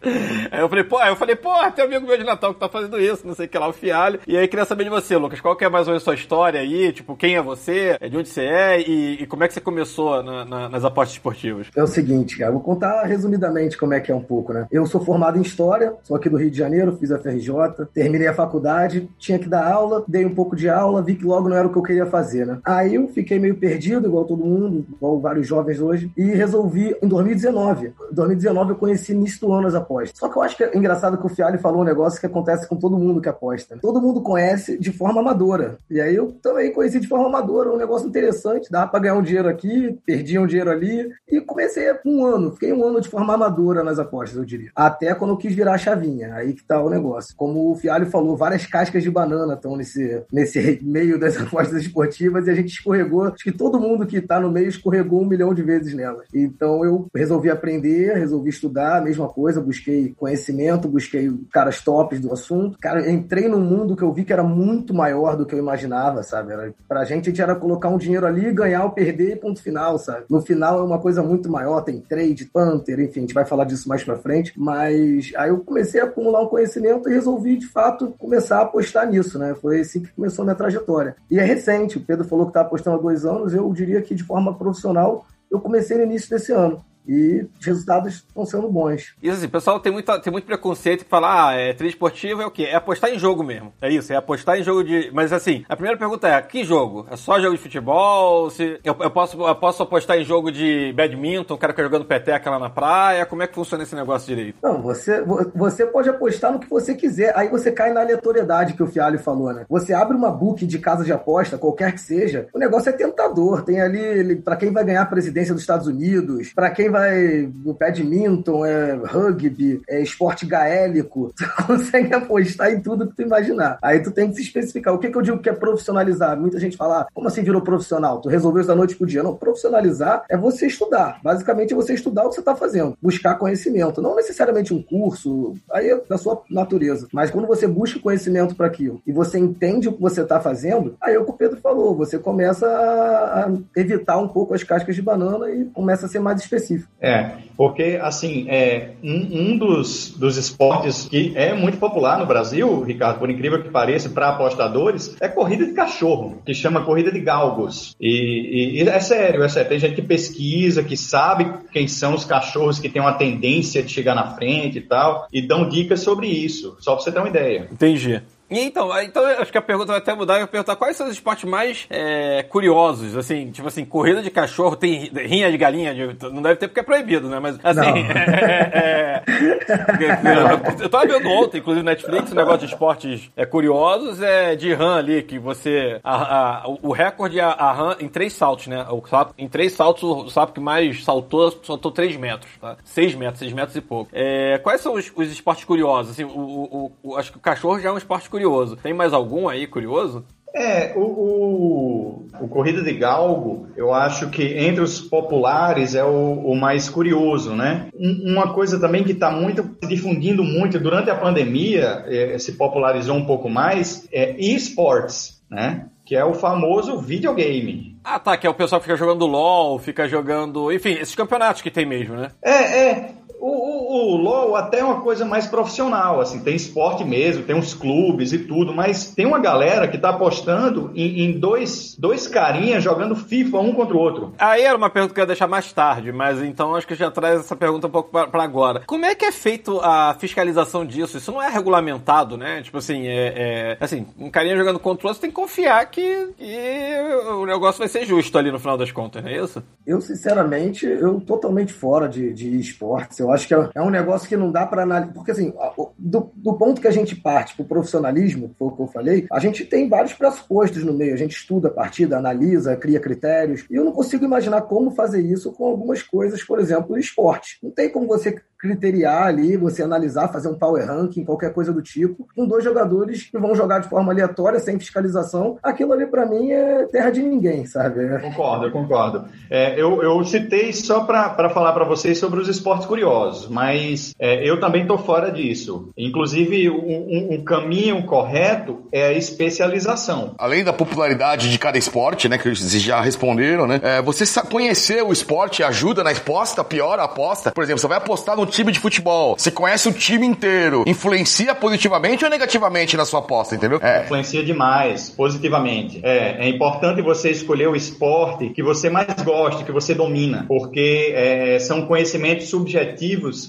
Aí 0.51 0.59
eu 0.59 0.69
falei, 0.69 0.83
pô, 0.83 0.97
aí 0.97 1.09
eu 1.09 1.15
falei, 1.15 1.35
pô, 1.35 1.51
tem 1.75 1.83
um 1.83 1.87
amigo 1.87 2.05
meu 2.05 2.17
de 2.17 2.23
Natal 2.23 2.53
que 2.53 2.59
tá 2.59 2.69
fazendo 2.69 2.99
isso, 2.99 3.25
não 3.25 3.33
sei 3.33 3.45
o 3.45 3.49
que 3.49 3.57
lá, 3.57 3.67
o 3.67 3.73
Fialho. 3.73 4.19
E 4.27 4.37
aí 4.37 4.47
queria 4.47 4.65
saber 4.65 4.85
de 4.85 4.89
você, 4.89 5.15
Lucas, 5.17 5.41
qual 5.41 5.55
que 5.55 5.65
é 5.65 5.69
mais 5.69 5.87
ou 5.87 5.91
menos 5.91 6.03
a 6.03 6.05
sua 6.05 6.15
história 6.15 6.59
aí? 6.59 6.91
Tipo, 6.91 7.15
quem 7.15 7.35
é 7.35 7.41
você? 7.41 7.97
De 7.99 8.17
onde 8.17 8.29
você 8.29 8.43
é? 8.43 8.81
E, 8.81 9.23
e 9.23 9.27
como 9.27 9.43
é 9.43 9.47
que 9.47 9.53
você 9.53 9.61
começou 9.61 10.21
na, 10.23 10.45
na, 10.45 10.69
nas 10.69 10.85
apostas 10.85 11.15
esportivas? 11.15 11.67
É 11.75 11.83
o 11.83 11.87
seguinte, 11.87 12.37
cara, 12.37 12.51
vou 12.51 12.61
contar 12.61 13.03
resumidamente 13.03 13.77
como 13.77 13.93
é 13.93 13.99
que 13.99 14.11
é 14.11 14.15
um 14.15 14.21
pouco, 14.21 14.53
né? 14.53 14.67
Eu 14.71 14.85
sou 14.85 15.03
formado 15.03 15.37
em 15.37 15.41
História, 15.41 15.93
sou 16.03 16.17
aqui 16.17 16.29
do 16.29 16.37
Rio 16.37 16.51
de 16.51 16.57
Janeiro, 16.57 16.97
fiz 16.97 17.11
a 17.11 17.19
FRJ, 17.19 17.85
terminei 17.93 18.27
a 18.27 18.33
faculdade, 18.33 19.09
tinha 19.17 19.39
que 19.39 19.47
dar 19.47 19.71
aula, 19.71 20.03
dei 20.07 20.25
um 20.25 20.33
pouco 20.33 20.55
de 20.55 20.69
aula, 20.69 21.01
vi 21.01 21.15
que 21.15 21.25
logo 21.25 21.49
não 21.49 21.55
era 21.55 21.67
o 21.67 21.71
que 21.71 21.77
eu 21.77 21.83
queria 21.83 22.05
fazer, 22.05 22.45
né? 22.45 22.59
Aí 22.63 22.95
eu 22.95 23.07
fiquei 23.07 23.39
meio 23.39 23.55
perdido, 23.55 24.07
igual 24.07 24.25
todo 24.25 24.43
mundo, 24.43 24.85
igual 24.95 25.19
vários 25.19 25.47
jovens 25.47 25.79
hoje, 25.79 26.11
e 26.17 26.23
resolvi, 26.23 26.95
em 27.01 27.07
2019, 27.07 27.87
em 27.87 28.15
2019 28.15 28.71
eu 28.71 28.75
conheci 28.75 29.11
início 29.11 29.51
ano 29.51 29.67
as 29.67 29.75
apostas. 29.75 30.19
Só 30.25 30.29
que 30.29 30.37
eu 30.37 30.41
acho 30.41 30.57
que 30.57 30.63
é 30.63 30.75
engraçado 30.75 31.19
que 31.19 31.25
o 31.25 31.29
Fialho 31.29 31.59
falou 31.59 31.81
um 31.81 31.85
negócio 31.85 32.19
que 32.19 32.25
acontece 32.25 32.67
com 32.67 32.75
todo 32.75 32.97
mundo 32.97 33.21
que 33.21 33.29
aposta. 33.29 33.75
né? 33.75 33.81
Todo 33.81 34.01
mundo 34.01 34.21
conhece 34.21 34.75
de 34.75 34.91
forma 34.91 35.21
amadora. 35.21 35.77
E 35.87 36.01
aí 36.01 36.15
eu 36.15 36.31
também 36.41 36.73
conheci 36.73 36.99
de 36.99 37.07
forma 37.07 37.27
amadora, 37.27 37.71
um 37.71 37.77
negócio 37.77 38.07
interessante, 38.07 38.71
dava 38.71 38.89
pra 38.89 38.99
ganhar 38.99 39.13
um 39.13 39.21
dinheiro 39.21 39.47
aqui, 39.47 39.95
perdia 40.03 40.41
um 40.41 40.47
dinheiro 40.47 40.71
ali, 40.71 41.07
e 41.29 41.39
comecei 41.41 41.93
um 42.03 42.25
ano, 42.25 42.51
fiquei 42.53 42.73
um 42.73 42.83
ano 42.83 42.99
de 42.99 43.07
forma 43.07 43.35
amadora 43.35 43.83
nas 43.83 43.99
apostas, 43.99 44.35
eu 44.35 44.45
diria. 44.45 44.71
Até 44.75 45.13
quando 45.13 45.31
eu 45.31 45.37
quis 45.37 45.53
virar 45.53 45.75
a 45.75 45.77
chavinha, 45.77 46.33
aí 46.33 46.53
que 46.53 46.63
tá 46.63 46.81
o 46.81 46.89
negócio. 46.89 47.35
Como 47.35 47.71
o 47.71 47.75
Fialho 47.75 48.07
falou, 48.07 48.35
várias 48.35 48.65
cascas 48.65 49.03
de 49.03 49.11
banana 49.11 49.53
estão 49.53 49.75
nesse, 49.77 50.23
nesse 50.33 50.79
meio 50.81 51.19
das 51.19 51.37
apostas 51.39 51.83
esportivas 51.83 52.47
e 52.47 52.49
a 52.49 52.55
gente 52.55 52.69
escorregou, 52.69 53.25
acho 53.25 53.43
que 53.43 53.51
todo 53.51 53.79
mundo 53.79 54.07
que 54.07 54.19
tá 54.21 54.39
no 54.39 54.49
meio 54.49 54.69
escorregou 54.69 55.21
um 55.21 55.27
milhão 55.27 55.53
de 55.53 55.61
vezes 55.61 55.93
nelas. 55.93 56.25
Então 56.33 56.83
eu 56.83 57.05
resolvi 57.13 57.51
aprender, 57.51 58.17
resolvi 58.17 58.49
estudar, 58.49 58.97
a 58.97 59.01
mesma 59.01 59.29
coisa, 59.29 59.61
busquei 59.61 60.14
conhecimento, 60.17 60.87
busquei 60.87 61.31
caras 61.51 61.81
tops 61.81 62.19
do 62.19 62.31
assunto. 62.31 62.77
Cara, 62.79 63.09
entrei 63.09 63.47
num 63.47 63.59
mundo 63.59 63.95
que 63.95 64.03
eu 64.03 64.13
vi 64.13 64.23
que 64.23 64.33
era 64.33 64.43
muito 64.43 64.93
maior 64.93 65.35
do 65.35 65.45
que 65.45 65.53
eu 65.53 65.59
imaginava, 65.59 66.23
sabe? 66.23 66.53
Era, 66.53 66.73
pra 66.87 67.05
gente, 67.05 67.29
a 67.29 67.31
gente 67.31 67.41
era 67.41 67.55
colocar 67.55 67.89
um 67.89 67.97
dinheiro 67.97 68.25
ali, 68.25 68.51
ganhar 68.51 68.83
ou 68.83 68.91
perder, 68.91 69.33
e 69.33 69.35
ponto 69.35 69.61
final, 69.61 69.97
sabe? 69.97 70.25
No 70.29 70.41
final 70.41 70.79
é 70.79 70.83
uma 70.83 70.99
coisa 70.99 71.21
muito 71.21 71.49
maior, 71.49 71.81
tem 71.81 71.99
trade, 71.99 72.45
Panther, 72.45 72.99
enfim, 72.99 73.19
a 73.19 73.21
gente 73.21 73.33
vai 73.33 73.45
falar 73.45 73.65
disso 73.65 73.87
mais 73.89 74.03
pra 74.03 74.17
frente. 74.17 74.53
Mas 74.57 75.31
aí 75.35 75.49
eu 75.49 75.59
comecei 75.59 76.01
a 76.01 76.05
acumular 76.05 76.41
um 76.41 76.47
conhecimento 76.47 77.09
e 77.09 77.13
resolvi, 77.13 77.57
de 77.57 77.67
fato, 77.67 78.13
começar 78.17 78.59
a 78.59 78.61
apostar 78.63 79.09
nisso, 79.09 79.37
né? 79.37 79.55
Foi 79.61 79.81
assim 79.81 80.01
que 80.01 80.11
começou 80.13 80.43
a 80.43 80.45
minha 80.45 80.55
trajetória. 80.55 81.15
E 81.29 81.39
é 81.39 81.43
recente, 81.43 81.97
o 81.97 82.01
Pedro 82.01 82.25
falou 82.25 82.47
que 82.47 82.53
tá 82.53 82.61
apostando 82.61 82.97
há 82.97 83.01
dois 83.01 83.25
anos, 83.25 83.53
eu 83.53 83.71
diria 83.73 84.01
que 84.01 84.15
de 84.15 84.23
forma 84.23 84.57
profissional 84.57 85.25
eu 85.51 85.59
comecei 85.59 85.97
no 85.97 86.03
início 86.03 86.29
desse 86.29 86.51
ano. 86.51 86.83
E 87.07 87.45
os 87.59 87.65
resultados 87.65 88.13
estão 88.15 88.45
sendo 88.45 88.69
bons. 88.69 89.13
Isso 89.21 89.37
assim, 89.37 89.47
pessoal 89.47 89.79
tem, 89.79 89.91
muita, 89.91 90.19
tem 90.19 90.31
muito 90.31 90.45
preconceito 90.45 91.03
que 91.03 91.09
fala, 91.09 91.49
ah, 91.49 91.53
é 91.53 91.73
trade 91.73 91.93
esportivo 91.93 92.41
é 92.41 92.45
o 92.45 92.51
quê? 92.51 92.63
É 92.63 92.75
apostar 92.75 93.11
em 93.11 93.19
jogo 93.19 93.43
mesmo. 93.43 93.73
É 93.81 93.91
isso, 93.91 94.11
é 94.11 94.15
apostar 94.15 94.59
em 94.59 94.63
jogo 94.63 94.83
de. 94.83 95.11
Mas 95.13 95.31
assim, 95.31 95.63
a 95.69 95.75
primeira 95.75 95.97
pergunta 95.97 96.27
é: 96.27 96.41
que 96.41 96.63
jogo? 96.63 97.05
É 97.09 97.15
só 97.15 97.39
jogo 97.39 97.55
de 97.55 97.61
futebol? 97.61 98.49
Se 98.49 98.79
eu, 98.83 98.95
eu 98.99 99.11
posso, 99.11 99.39
eu 99.41 99.55
posso 99.55 99.83
apostar 99.83 100.17
em 100.17 100.23
jogo 100.23 100.51
de 100.51 100.93
badminton, 100.93 101.53
o 101.53 101.57
cara 101.57 101.73
que 101.73 101.77
tá 101.77 101.83
jogando 101.83 102.05
peteca 102.05 102.49
lá 102.49 102.59
na 102.59 102.69
praia? 102.69 103.25
Como 103.25 103.43
é 103.43 103.47
que 103.47 103.55
funciona 103.55 103.83
esse 103.83 103.95
negócio 103.95 104.27
direito? 104.27 104.57
Não, 104.63 104.81
você, 104.81 105.21
vo- 105.21 105.51
você 105.55 105.85
pode 105.85 106.09
apostar 106.09 106.51
no 106.51 106.59
que 106.59 106.69
você 106.69 106.95
quiser. 106.95 107.33
Aí 107.37 107.49
você 107.49 107.71
cai 107.71 107.93
na 107.93 108.01
aleatoriedade 108.01 108.73
que 108.73 108.83
o 108.83 108.87
Fialho 108.87 109.19
falou, 109.19 109.53
né? 109.53 109.65
Você 109.69 109.93
abre 109.93 110.15
uma 110.15 110.31
book 110.31 110.65
de 110.65 110.79
casa 110.79 111.03
de 111.03 111.11
aposta, 111.13 111.57
qualquer 111.57 111.91
que 111.93 112.01
seja, 112.01 112.47
o 112.53 112.59
negócio 112.59 112.89
é 112.89 112.93
tentador. 112.93 113.63
Tem 113.63 113.81
ali, 113.81 114.35
pra 114.37 114.55
quem 114.55 114.71
vai 114.71 114.83
ganhar 114.83 115.01
a 115.03 115.05
presidência 115.05 115.53
dos 115.53 115.61
Estados 115.63 115.87
Unidos, 115.87 116.51
pra 116.53 116.69
quem 116.71 116.89
vai 116.95 117.51
badminton, 117.79 118.65
é 118.65 118.93
rugby, 118.93 119.81
é 119.89 120.01
esporte 120.01 120.45
gaélico, 120.45 121.33
tu 121.35 121.65
consegue 121.67 122.13
apostar 122.13 122.71
em 122.71 122.79
tudo 122.79 123.07
que 123.07 123.15
tu 123.15 123.21
imaginar. 123.21 123.77
Aí 123.81 124.01
tu 124.01 124.11
tem 124.11 124.29
que 124.29 124.35
se 124.35 124.43
especificar. 124.43 124.93
O 124.93 124.97
que, 124.97 125.09
que 125.09 125.17
eu 125.17 125.21
digo 125.21 125.39
que 125.39 125.49
é 125.49 125.53
profissionalizar? 125.53 126.39
Muita 126.39 126.59
gente 126.59 126.77
fala, 126.77 127.01
ah, 127.01 127.07
como 127.13 127.27
assim 127.27 127.43
virou 127.43 127.61
profissional? 127.61 128.21
Tu 128.21 128.29
resolveu 128.29 128.61
isso 128.61 128.69
da 128.69 128.75
noite 128.75 128.95
pro 128.95 129.05
dia. 129.05 129.21
Não, 129.21 129.35
profissionalizar 129.35 130.23
é 130.29 130.37
você 130.37 130.67
estudar. 130.67 131.19
Basicamente 131.21 131.73
é 131.73 131.75
você 131.75 131.93
estudar 131.93 132.23
o 132.23 132.29
que 132.29 132.35
você 132.35 132.41
tá 132.41 132.55
fazendo, 132.55 132.97
buscar 133.01 133.35
conhecimento. 133.35 134.01
Não 134.01 134.15
necessariamente 134.15 134.73
um 134.73 134.81
curso, 134.81 135.53
aí 135.71 135.89
é 135.89 136.01
da 136.07 136.17
sua 136.17 136.41
natureza. 136.49 137.07
Mas 137.11 137.29
quando 137.29 137.47
você 137.47 137.67
busca 137.67 137.99
conhecimento 137.99 138.55
para 138.55 138.67
aquilo 138.67 139.01
e 139.05 139.11
você 139.11 139.37
entende 139.37 139.89
o 139.89 139.93
que 139.93 140.01
você 140.01 140.23
tá 140.23 140.39
fazendo, 140.39 140.95
aí 141.01 141.15
é 141.15 141.19
o 141.19 141.25
que 141.25 141.31
o 141.31 141.33
Pedro 141.33 141.59
falou, 141.59 141.95
você 141.95 142.17
começa 142.17 142.65
a 142.67 143.51
evitar 143.75 144.17
um 144.17 144.27
pouco 144.27 144.53
as 144.53 144.63
cascas 144.63 144.95
de 144.95 145.01
banana 145.01 145.49
e 145.49 145.65
começa 145.65 146.05
a 146.05 146.09
ser 146.09 146.19
mais 146.19 146.39
específico. 146.39 146.84
É, 146.99 147.31
porque, 147.57 147.99
assim, 148.01 148.47
é, 148.49 148.91
um, 149.03 149.51
um 149.51 149.57
dos, 149.57 150.09
dos 150.17 150.37
esportes 150.37 151.05
que 151.05 151.33
é 151.35 151.53
muito 151.53 151.77
popular 151.77 152.17
no 152.19 152.25
Brasil, 152.25 152.81
Ricardo, 152.83 153.19
por 153.19 153.29
incrível 153.29 153.61
que 153.61 153.69
pareça, 153.69 154.09
para 154.09 154.29
apostadores, 154.29 155.15
é 155.21 155.27
corrida 155.27 155.65
de 155.65 155.73
cachorro, 155.73 156.41
que 156.45 156.53
chama 156.53 156.83
corrida 156.83 157.11
de 157.11 157.19
galgos. 157.19 157.95
E, 157.99 158.09
e- 158.09 158.83
e 158.83 158.89
é 158.89 158.99
sério, 158.99 159.43
é 159.43 159.47
sério. 159.49 159.69
Tem 159.69 159.79
gente 159.79 159.95
que 159.95 160.01
pesquisa, 160.01 160.83
que 160.83 160.97
sabe 160.97 161.51
quem 161.71 161.87
são 161.87 162.13
os 162.13 162.25
cachorros 162.25 162.79
que 162.79 162.89
têm 162.89 163.01
uma 163.01 163.13
tendência 163.13 163.81
de 163.83 163.91
chegar 163.91 164.15
na 164.15 164.35
frente 164.35 164.79
e 164.79 164.81
tal, 164.81 165.27
e 165.31 165.41
dão 165.41 165.67
dicas 165.69 166.01
sobre 166.01 166.27
isso, 166.27 166.75
só 166.79 166.93
para 166.95 167.03
você 167.03 167.11
ter 167.11 167.19
uma 167.19 167.29
ideia. 167.29 167.67
Entendi. 167.71 168.21
E 168.49 168.59
então, 168.59 168.89
então, 169.01 169.25
acho 169.25 169.51
que 169.51 169.57
a 169.57 169.61
pergunta 169.61 169.87
vai 169.87 169.97
até 169.97 170.13
mudar. 170.13 170.35
Eu 170.35 170.39
vou 170.41 170.47
perguntar 170.47 170.75
quais 170.75 170.95
são 170.95 171.07
os 171.07 171.13
esportes 171.13 171.49
mais 171.49 171.87
é, 171.89 172.43
curiosos, 172.43 173.17
assim, 173.17 173.49
tipo 173.51 173.67
assim, 173.67 173.83
corrida 173.83 174.21
de 174.21 174.29
cachorro, 174.29 174.75
tem 174.75 175.09
rinha 175.15 175.49
de 175.51 175.57
galinha, 175.57 175.93
de- 175.95 176.29
não 176.29 176.41
deve 176.43 176.55
ter 176.57 176.67
porque 176.67 176.79
é 176.79 176.83
proibido, 176.83 177.27
né? 177.27 177.39
Mas, 177.39 177.57
assim, 177.63 177.79
Não. 177.79 177.95
é, 177.97 179.23
é, 179.25 180.83
eu 180.83 180.89
tava 180.89 181.05
vendo 181.07 181.27
ontem, 181.29 181.57
inclusive, 181.57 181.83
no 181.83 181.89
Netflix, 181.89 182.31
um 182.31 182.35
negócio 182.35 182.59
de 182.59 182.65
esportes 182.73 183.31
é, 183.35 183.45
curiosos 183.45 184.21
é 184.21 184.55
de 184.55 184.73
rã 184.73 184.97
ali, 184.97 185.23
que 185.23 185.39
você, 185.39 185.99
a- 186.03 186.63
a- 186.63 186.67
o- 186.83 186.91
recorde 186.91 187.39
é 187.39 187.43
a, 187.43 187.71
rã 187.71 187.95
em 187.99 188.07
três 188.07 188.33
saltos, 188.33 188.67
né? 188.67 188.85
O 188.89 189.05
sapo, 189.07 189.33
em 189.37 189.47
três 189.47 189.73
saltos, 189.73 190.03
o 190.03 190.29
sapo 190.29 190.53
que 190.53 190.59
mais 190.59 191.03
saltou, 191.03 191.51
saltou 191.63 191.91
três 191.91 192.15
metros, 192.15 192.51
tá? 192.59 192.77
Seis 192.83 193.13
metros, 193.15 193.39
seis 193.39 193.51
metros 193.53 193.75
e 193.75 193.81
pouco. 193.81 194.09
É, 194.13 194.59
quais 194.59 194.81
são 194.81 194.93
os, 194.93 195.11
os 195.15 195.31
esportes 195.31 195.65
curiosos? 195.65 196.11
Assim, 196.11 196.23
o, 196.23 196.29
o- 196.29 196.91
o- 197.03 197.15
acho 197.17 197.31
que 197.31 197.37
o 197.37 197.41
cachorro 197.41 197.79
já 197.79 197.89
é 197.89 197.91
um 197.91 197.97
esporte 197.97 198.29
curioso. 198.29 198.34
Tem 198.75 198.93
mais 198.93 199.13
algum 199.13 199.47
aí 199.47 199.65
curioso? 199.67 200.23
É, 200.57 200.93
o, 200.95 201.01
o, 201.01 202.27
o 202.41 202.47
Corrida 202.47 202.81
de 202.81 202.93
Galgo, 202.93 203.67
eu 203.75 203.93
acho 203.93 204.29
que 204.29 204.41
entre 204.57 204.81
os 204.81 205.01
populares 205.01 205.95
é 205.95 206.03
o, 206.05 206.07
o 206.45 206.55
mais 206.55 206.87
curioso, 206.89 207.53
né? 207.53 207.87
Um- 207.93 208.31
uma 208.33 208.53
coisa 208.53 208.79
também 208.79 209.03
que 209.03 209.11
está 209.11 209.29
muito 209.29 209.63
se 209.83 209.89
difundindo 209.89 210.43
muito 210.45 210.79
durante 210.79 211.09
a 211.09 211.15
pandemia, 211.15 212.05
eh, 212.07 212.37
se 212.39 212.53
popularizou 212.53 213.17
um 213.17 213.25
pouco 213.25 213.49
mais, 213.49 214.07
é 214.13 214.33
esports, 214.39 215.41
né? 215.51 215.87
Que 216.05 216.15
é 216.15 216.23
o 216.23 216.33
famoso 216.33 216.99
videogame. 216.99 217.97
Ah, 218.03 218.19
tá, 218.19 218.37
que 218.37 218.45
é 218.47 218.49
o 218.49 218.53
pessoal 218.53 218.79
que 218.79 218.85
fica 218.85 218.97
jogando 218.97 219.25
LOL, 219.25 219.79
fica 219.79 220.07
jogando. 220.07 220.71
Enfim, 220.71 220.91
esses 220.91 221.15
campeonatos 221.15 221.61
que 221.61 221.71
tem 221.71 221.85
mesmo, 221.85 222.15
né? 222.15 222.31
É, 222.41 222.51
é. 222.89 223.09
O, 223.39 223.47
o, 223.47 224.13
o 224.13 224.17
LoL 224.17 224.55
até 224.55 224.79
é 224.79 224.83
uma 224.83 225.01
coisa 225.01 225.25
mais 225.25 225.45
profissional, 225.47 226.19
assim, 226.21 226.39
tem 226.39 226.55
esporte 226.55 227.03
mesmo, 227.03 227.43
tem 227.43 227.55
uns 227.55 227.73
clubes 227.73 228.33
e 228.33 228.39
tudo, 228.39 228.73
mas 228.73 229.13
tem 229.13 229.25
uma 229.25 229.39
galera 229.39 229.87
que 229.87 229.97
tá 229.97 230.09
apostando 230.09 230.91
em, 230.95 231.23
em 231.25 231.39
dois, 231.39 231.95
dois 231.97 232.27
carinhas 232.27 232.83
jogando 232.83 233.15
FIFA 233.15 233.59
um 233.59 233.73
contra 233.73 233.95
o 233.95 233.99
outro. 233.99 234.33
Aí 234.37 234.61
era 234.63 234.77
uma 234.77 234.89
pergunta 234.89 235.13
que 235.13 235.19
eu 235.19 235.23
ia 235.23 235.27
deixar 235.27 235.47
mais 235.47 235.71
tarde, 235.71 236.11
mas 236.11 236.41
então 236.41 236.75
acho 236.75 236.87
que 236.87 236.95
já 236.95 237.11
traz 237.11 237.39
essa 237.41 237.55
pergunta 237.55 237.87
um 237.87 237.91
pouco 237.91 238.09
pra, 238.11 238.27
pra 238.27 238.43
agora. 238.43 238.83
Como 238.85 239.05
é 239.05 239.13
que 239.15 239.25
é 239.25 239.31
feito 239.31 239.79
a 239.81 240.15
fiscalização 240.19 240.85
disso? 240.85 241.17
Isso 241.17 241.31
não 241.31 241.41
é 241.41 241.49
regulamentado, 241.49 242.37
né? 242.37 242.61
Tipo 242.61 242.77
assim, 242.77 243.07
é, 243.07 243.33
é- 243.35 243.77
assim, 243.79 244.07
um 244.17 244.29
carinha 244.29 244.55
jogando 244.57 244.79
contra 244.79 245.05
o 245.05 245.09
outro, 245.09 245.15
você 245.15 245.21
tem 245.21 245.29
que 245.29 245.35
confiar 245.35 245.85
que, 245.89 246.29
que 246.37 246.95
o 247.31 247.45
negócio 247.45 247.79
vai 247.79 247.87
ser 247.87 248.05
justo 248.05 248.37
ali 248.37 248.51
no 248.51 248.59
final 248.59 248.77
das 248.77 248.91
contas, 248.91 249.23
não 249.23 249.29
é 249.29 249.37
isso? 249.37 249.61
Eu, 249.85 250.01
sinceramente, 250.01 250.85
eu 250.85 251.19
totalmente 251.19 251.71
fora 251.73 252.07
de, 252.07 252.33
de 252.33 252.59
esportes. 252.59 253.19
Eu 253.19 253.31
acho 253.35 253.47
que 253.47 253.53
é, 253.53 253.69
é 253.75 253.81
um 253.81 253.89
negócio 253.89 254.27
que 254.27 254.35
não 254.37 254.51
dá 254.51 254.65
para 254.65 254.83
analisar. 254.83 255.13
Porque, 255.13 255.31
assim, 255.31 255.53
o- 255.77 255.89
do, 255.97 256.31
do 256.35 256.53
ponto 256.53 256.81
que 256.81 256.87
a 256.87 256.91
gente 256.91 257.15
parte 257.15 257.55
pro 257.55 257.65
profissionalismo, 257.65 258.49
que 258.49 258.55
foi 258.57 258.67
o 258.67 258.71
que 258.71 258.81
eu 258.81 258.87
falei, 258.87 259.27
a 259.31 259.39
gente 259.39 259.63
tem 259.65 259.87
vários 259.87 260.13
pressupostos 260.13 260.83
no 260.83 260.93
meio. 260.93 261.13
A 261.13 261.17
gente 261.17 261.35
estuda 261.35 261.67
a 261.67 261.71
partida, 261.71 262.17
analisa, 262.17 262.75
cria 262.75 262.99
critérios. 262.99 263.65
E 263.69 263.75
eu 263.75 263.83
não 263.85 263.91
consigo 263.91 264.25
imaginar 264.25 264.61
como 264.63 264.91
fazer 264.91 265.21
isso 265.21 265.51
com 265.51 265.65
algumas 265.67 266.01
coisas, 266.01 266.43
por 266.43 266.59
exemplo, 266.59 266.97
esporte. 266.97 267.57
Não 267.61 267.69
tem 267.71 267.89
como 267.89 268.07
você 268.07 268.35
criteriar 268.57 269.25
ali, 269.27 269.55
você 269.57 269.83
analisar, 269.83 270.29
fazer 270.29 270.47
um 270.47 270.57
power 270.57 270.87
ranking, 270.87 271.23
qualquer 271.23 271.53
coisa 271.53 271.71
do 271.71 271.81
tipo, 271.83 272.27
com 272.35 272.47
dois 272.47 272.63
jogadores 272.63 273.23
que 273.29 273.37
vão 273.37 273.53
jogar 273.53 273.79
de 273.79 273.87
forma 273.89 274.11
aleatória, 274.11 274.59
sem 274.59 274.79
fiscalização. 274.79 275.57
Aquilo 275.61 275.93
ali, 275.93 276.07
para 276.07 276.25
mim, 276.25 276.49
é 276.51 276.85
terra 276.85 277.11
de 277.11 277.21
ninguém, 277.21 277.65
sabe? 277.67 278.03
É- 278.05 278.17
Concordo, 278.19 278.65
eu 278.65 278.71
concordo. 278.71 279.25
É, 279.51 279.79
eu, 279.79 280.01
eu 280.01 280.23
citei 280.23 280.73
só 280.73 281.03
para 281.03 281.49
falar 281.49 281.73
para 281.73 281.83
vocês 281.85 282.17
sobre 282.17 282.39
os 282.39 282.47
esportes 282.47 282.87
curiosos, 282.87 283.14
mas 283.49 284.13
é, 284.19 284.47
eu 284.47 284.59
também 284.59 284.81
estou 284.83 284.97
fora 284.97 285.31
disso. 285.31 285.89
Inclusive, 285.97 286.69
um, 286.69 287.33
um- 287.33 287.45
caminho 287.45 288.03
correto 288.03 288.87
é 288.91 289.07
a 289.07 289.13
especialização. 289.13 290.33
Além 290.37 290.63
da 290.63 290.73
popularidade 290.73 291.49
de 291.51 291.59
cada 291.59 291.77
esporte, 291.77 292.27
né, 292.27 292.37
que 292.37 292.49
vocês 292.49 292.81
já 292.81 292.99
responderam, 292.99 293.67
né? 293.67 293.79
é, 293.83 294.01
você 294.01 294.25
conhecer 294.49 295.03
o 295.03 295.11
esporte 295.11 295.63
ajuda 295.63 296.03
na 296.03 296.11
aposta, 296.11 296.63
piora 296.63 297.03
a 297.03 297.05
aposta. 297.05 297.51
Por 297.51 297.63
exemplo, 297.63 297.79
você 297.79 297.87
vai 297.87 297.97
apostar 297.97 298.35
no 298.35 298.45
time 298.45 298.71
de 298.71 298.79
futebol, 298.79 299.35
você 299.37 299.51
conhece 299.51 299.87
o 299.87 299.93
time 299.93 300.25
inteiro, 300.25 300.83
influencia 300.87 301.53
positivamente 301.53 302.23
ou 302.23 302.29
negativamente 302.29 302.97
na 302.97 303.05
sua 303.05 303.19
aposta, 303.19 303.55
entendeu? 303.55 303.79
É. 303.81 304.03
Influencia 304.03 304.43
demais, 304.43 305.09
positivamente. 305.09 305.99
É, 306.03 306.45
é 306.45 306.49
importante 306.49 307.01
você 307.01 307.29
escolher 307.29 307.67
o 307.67 307.75
esporte 307.75 308.49
que 308.49 308.63
você 308.63 308.89
mais 308.89 309.21
gosta, 309.23 309.63
que 309.63 309.71
você 309.71 309.93
domina, 309.93 310.45
porque 310.47 311.13
é, 311.15 311.59
são 311.59 311.85
conhecimentos 311.85 312.49
subjetivos 312.49 313.04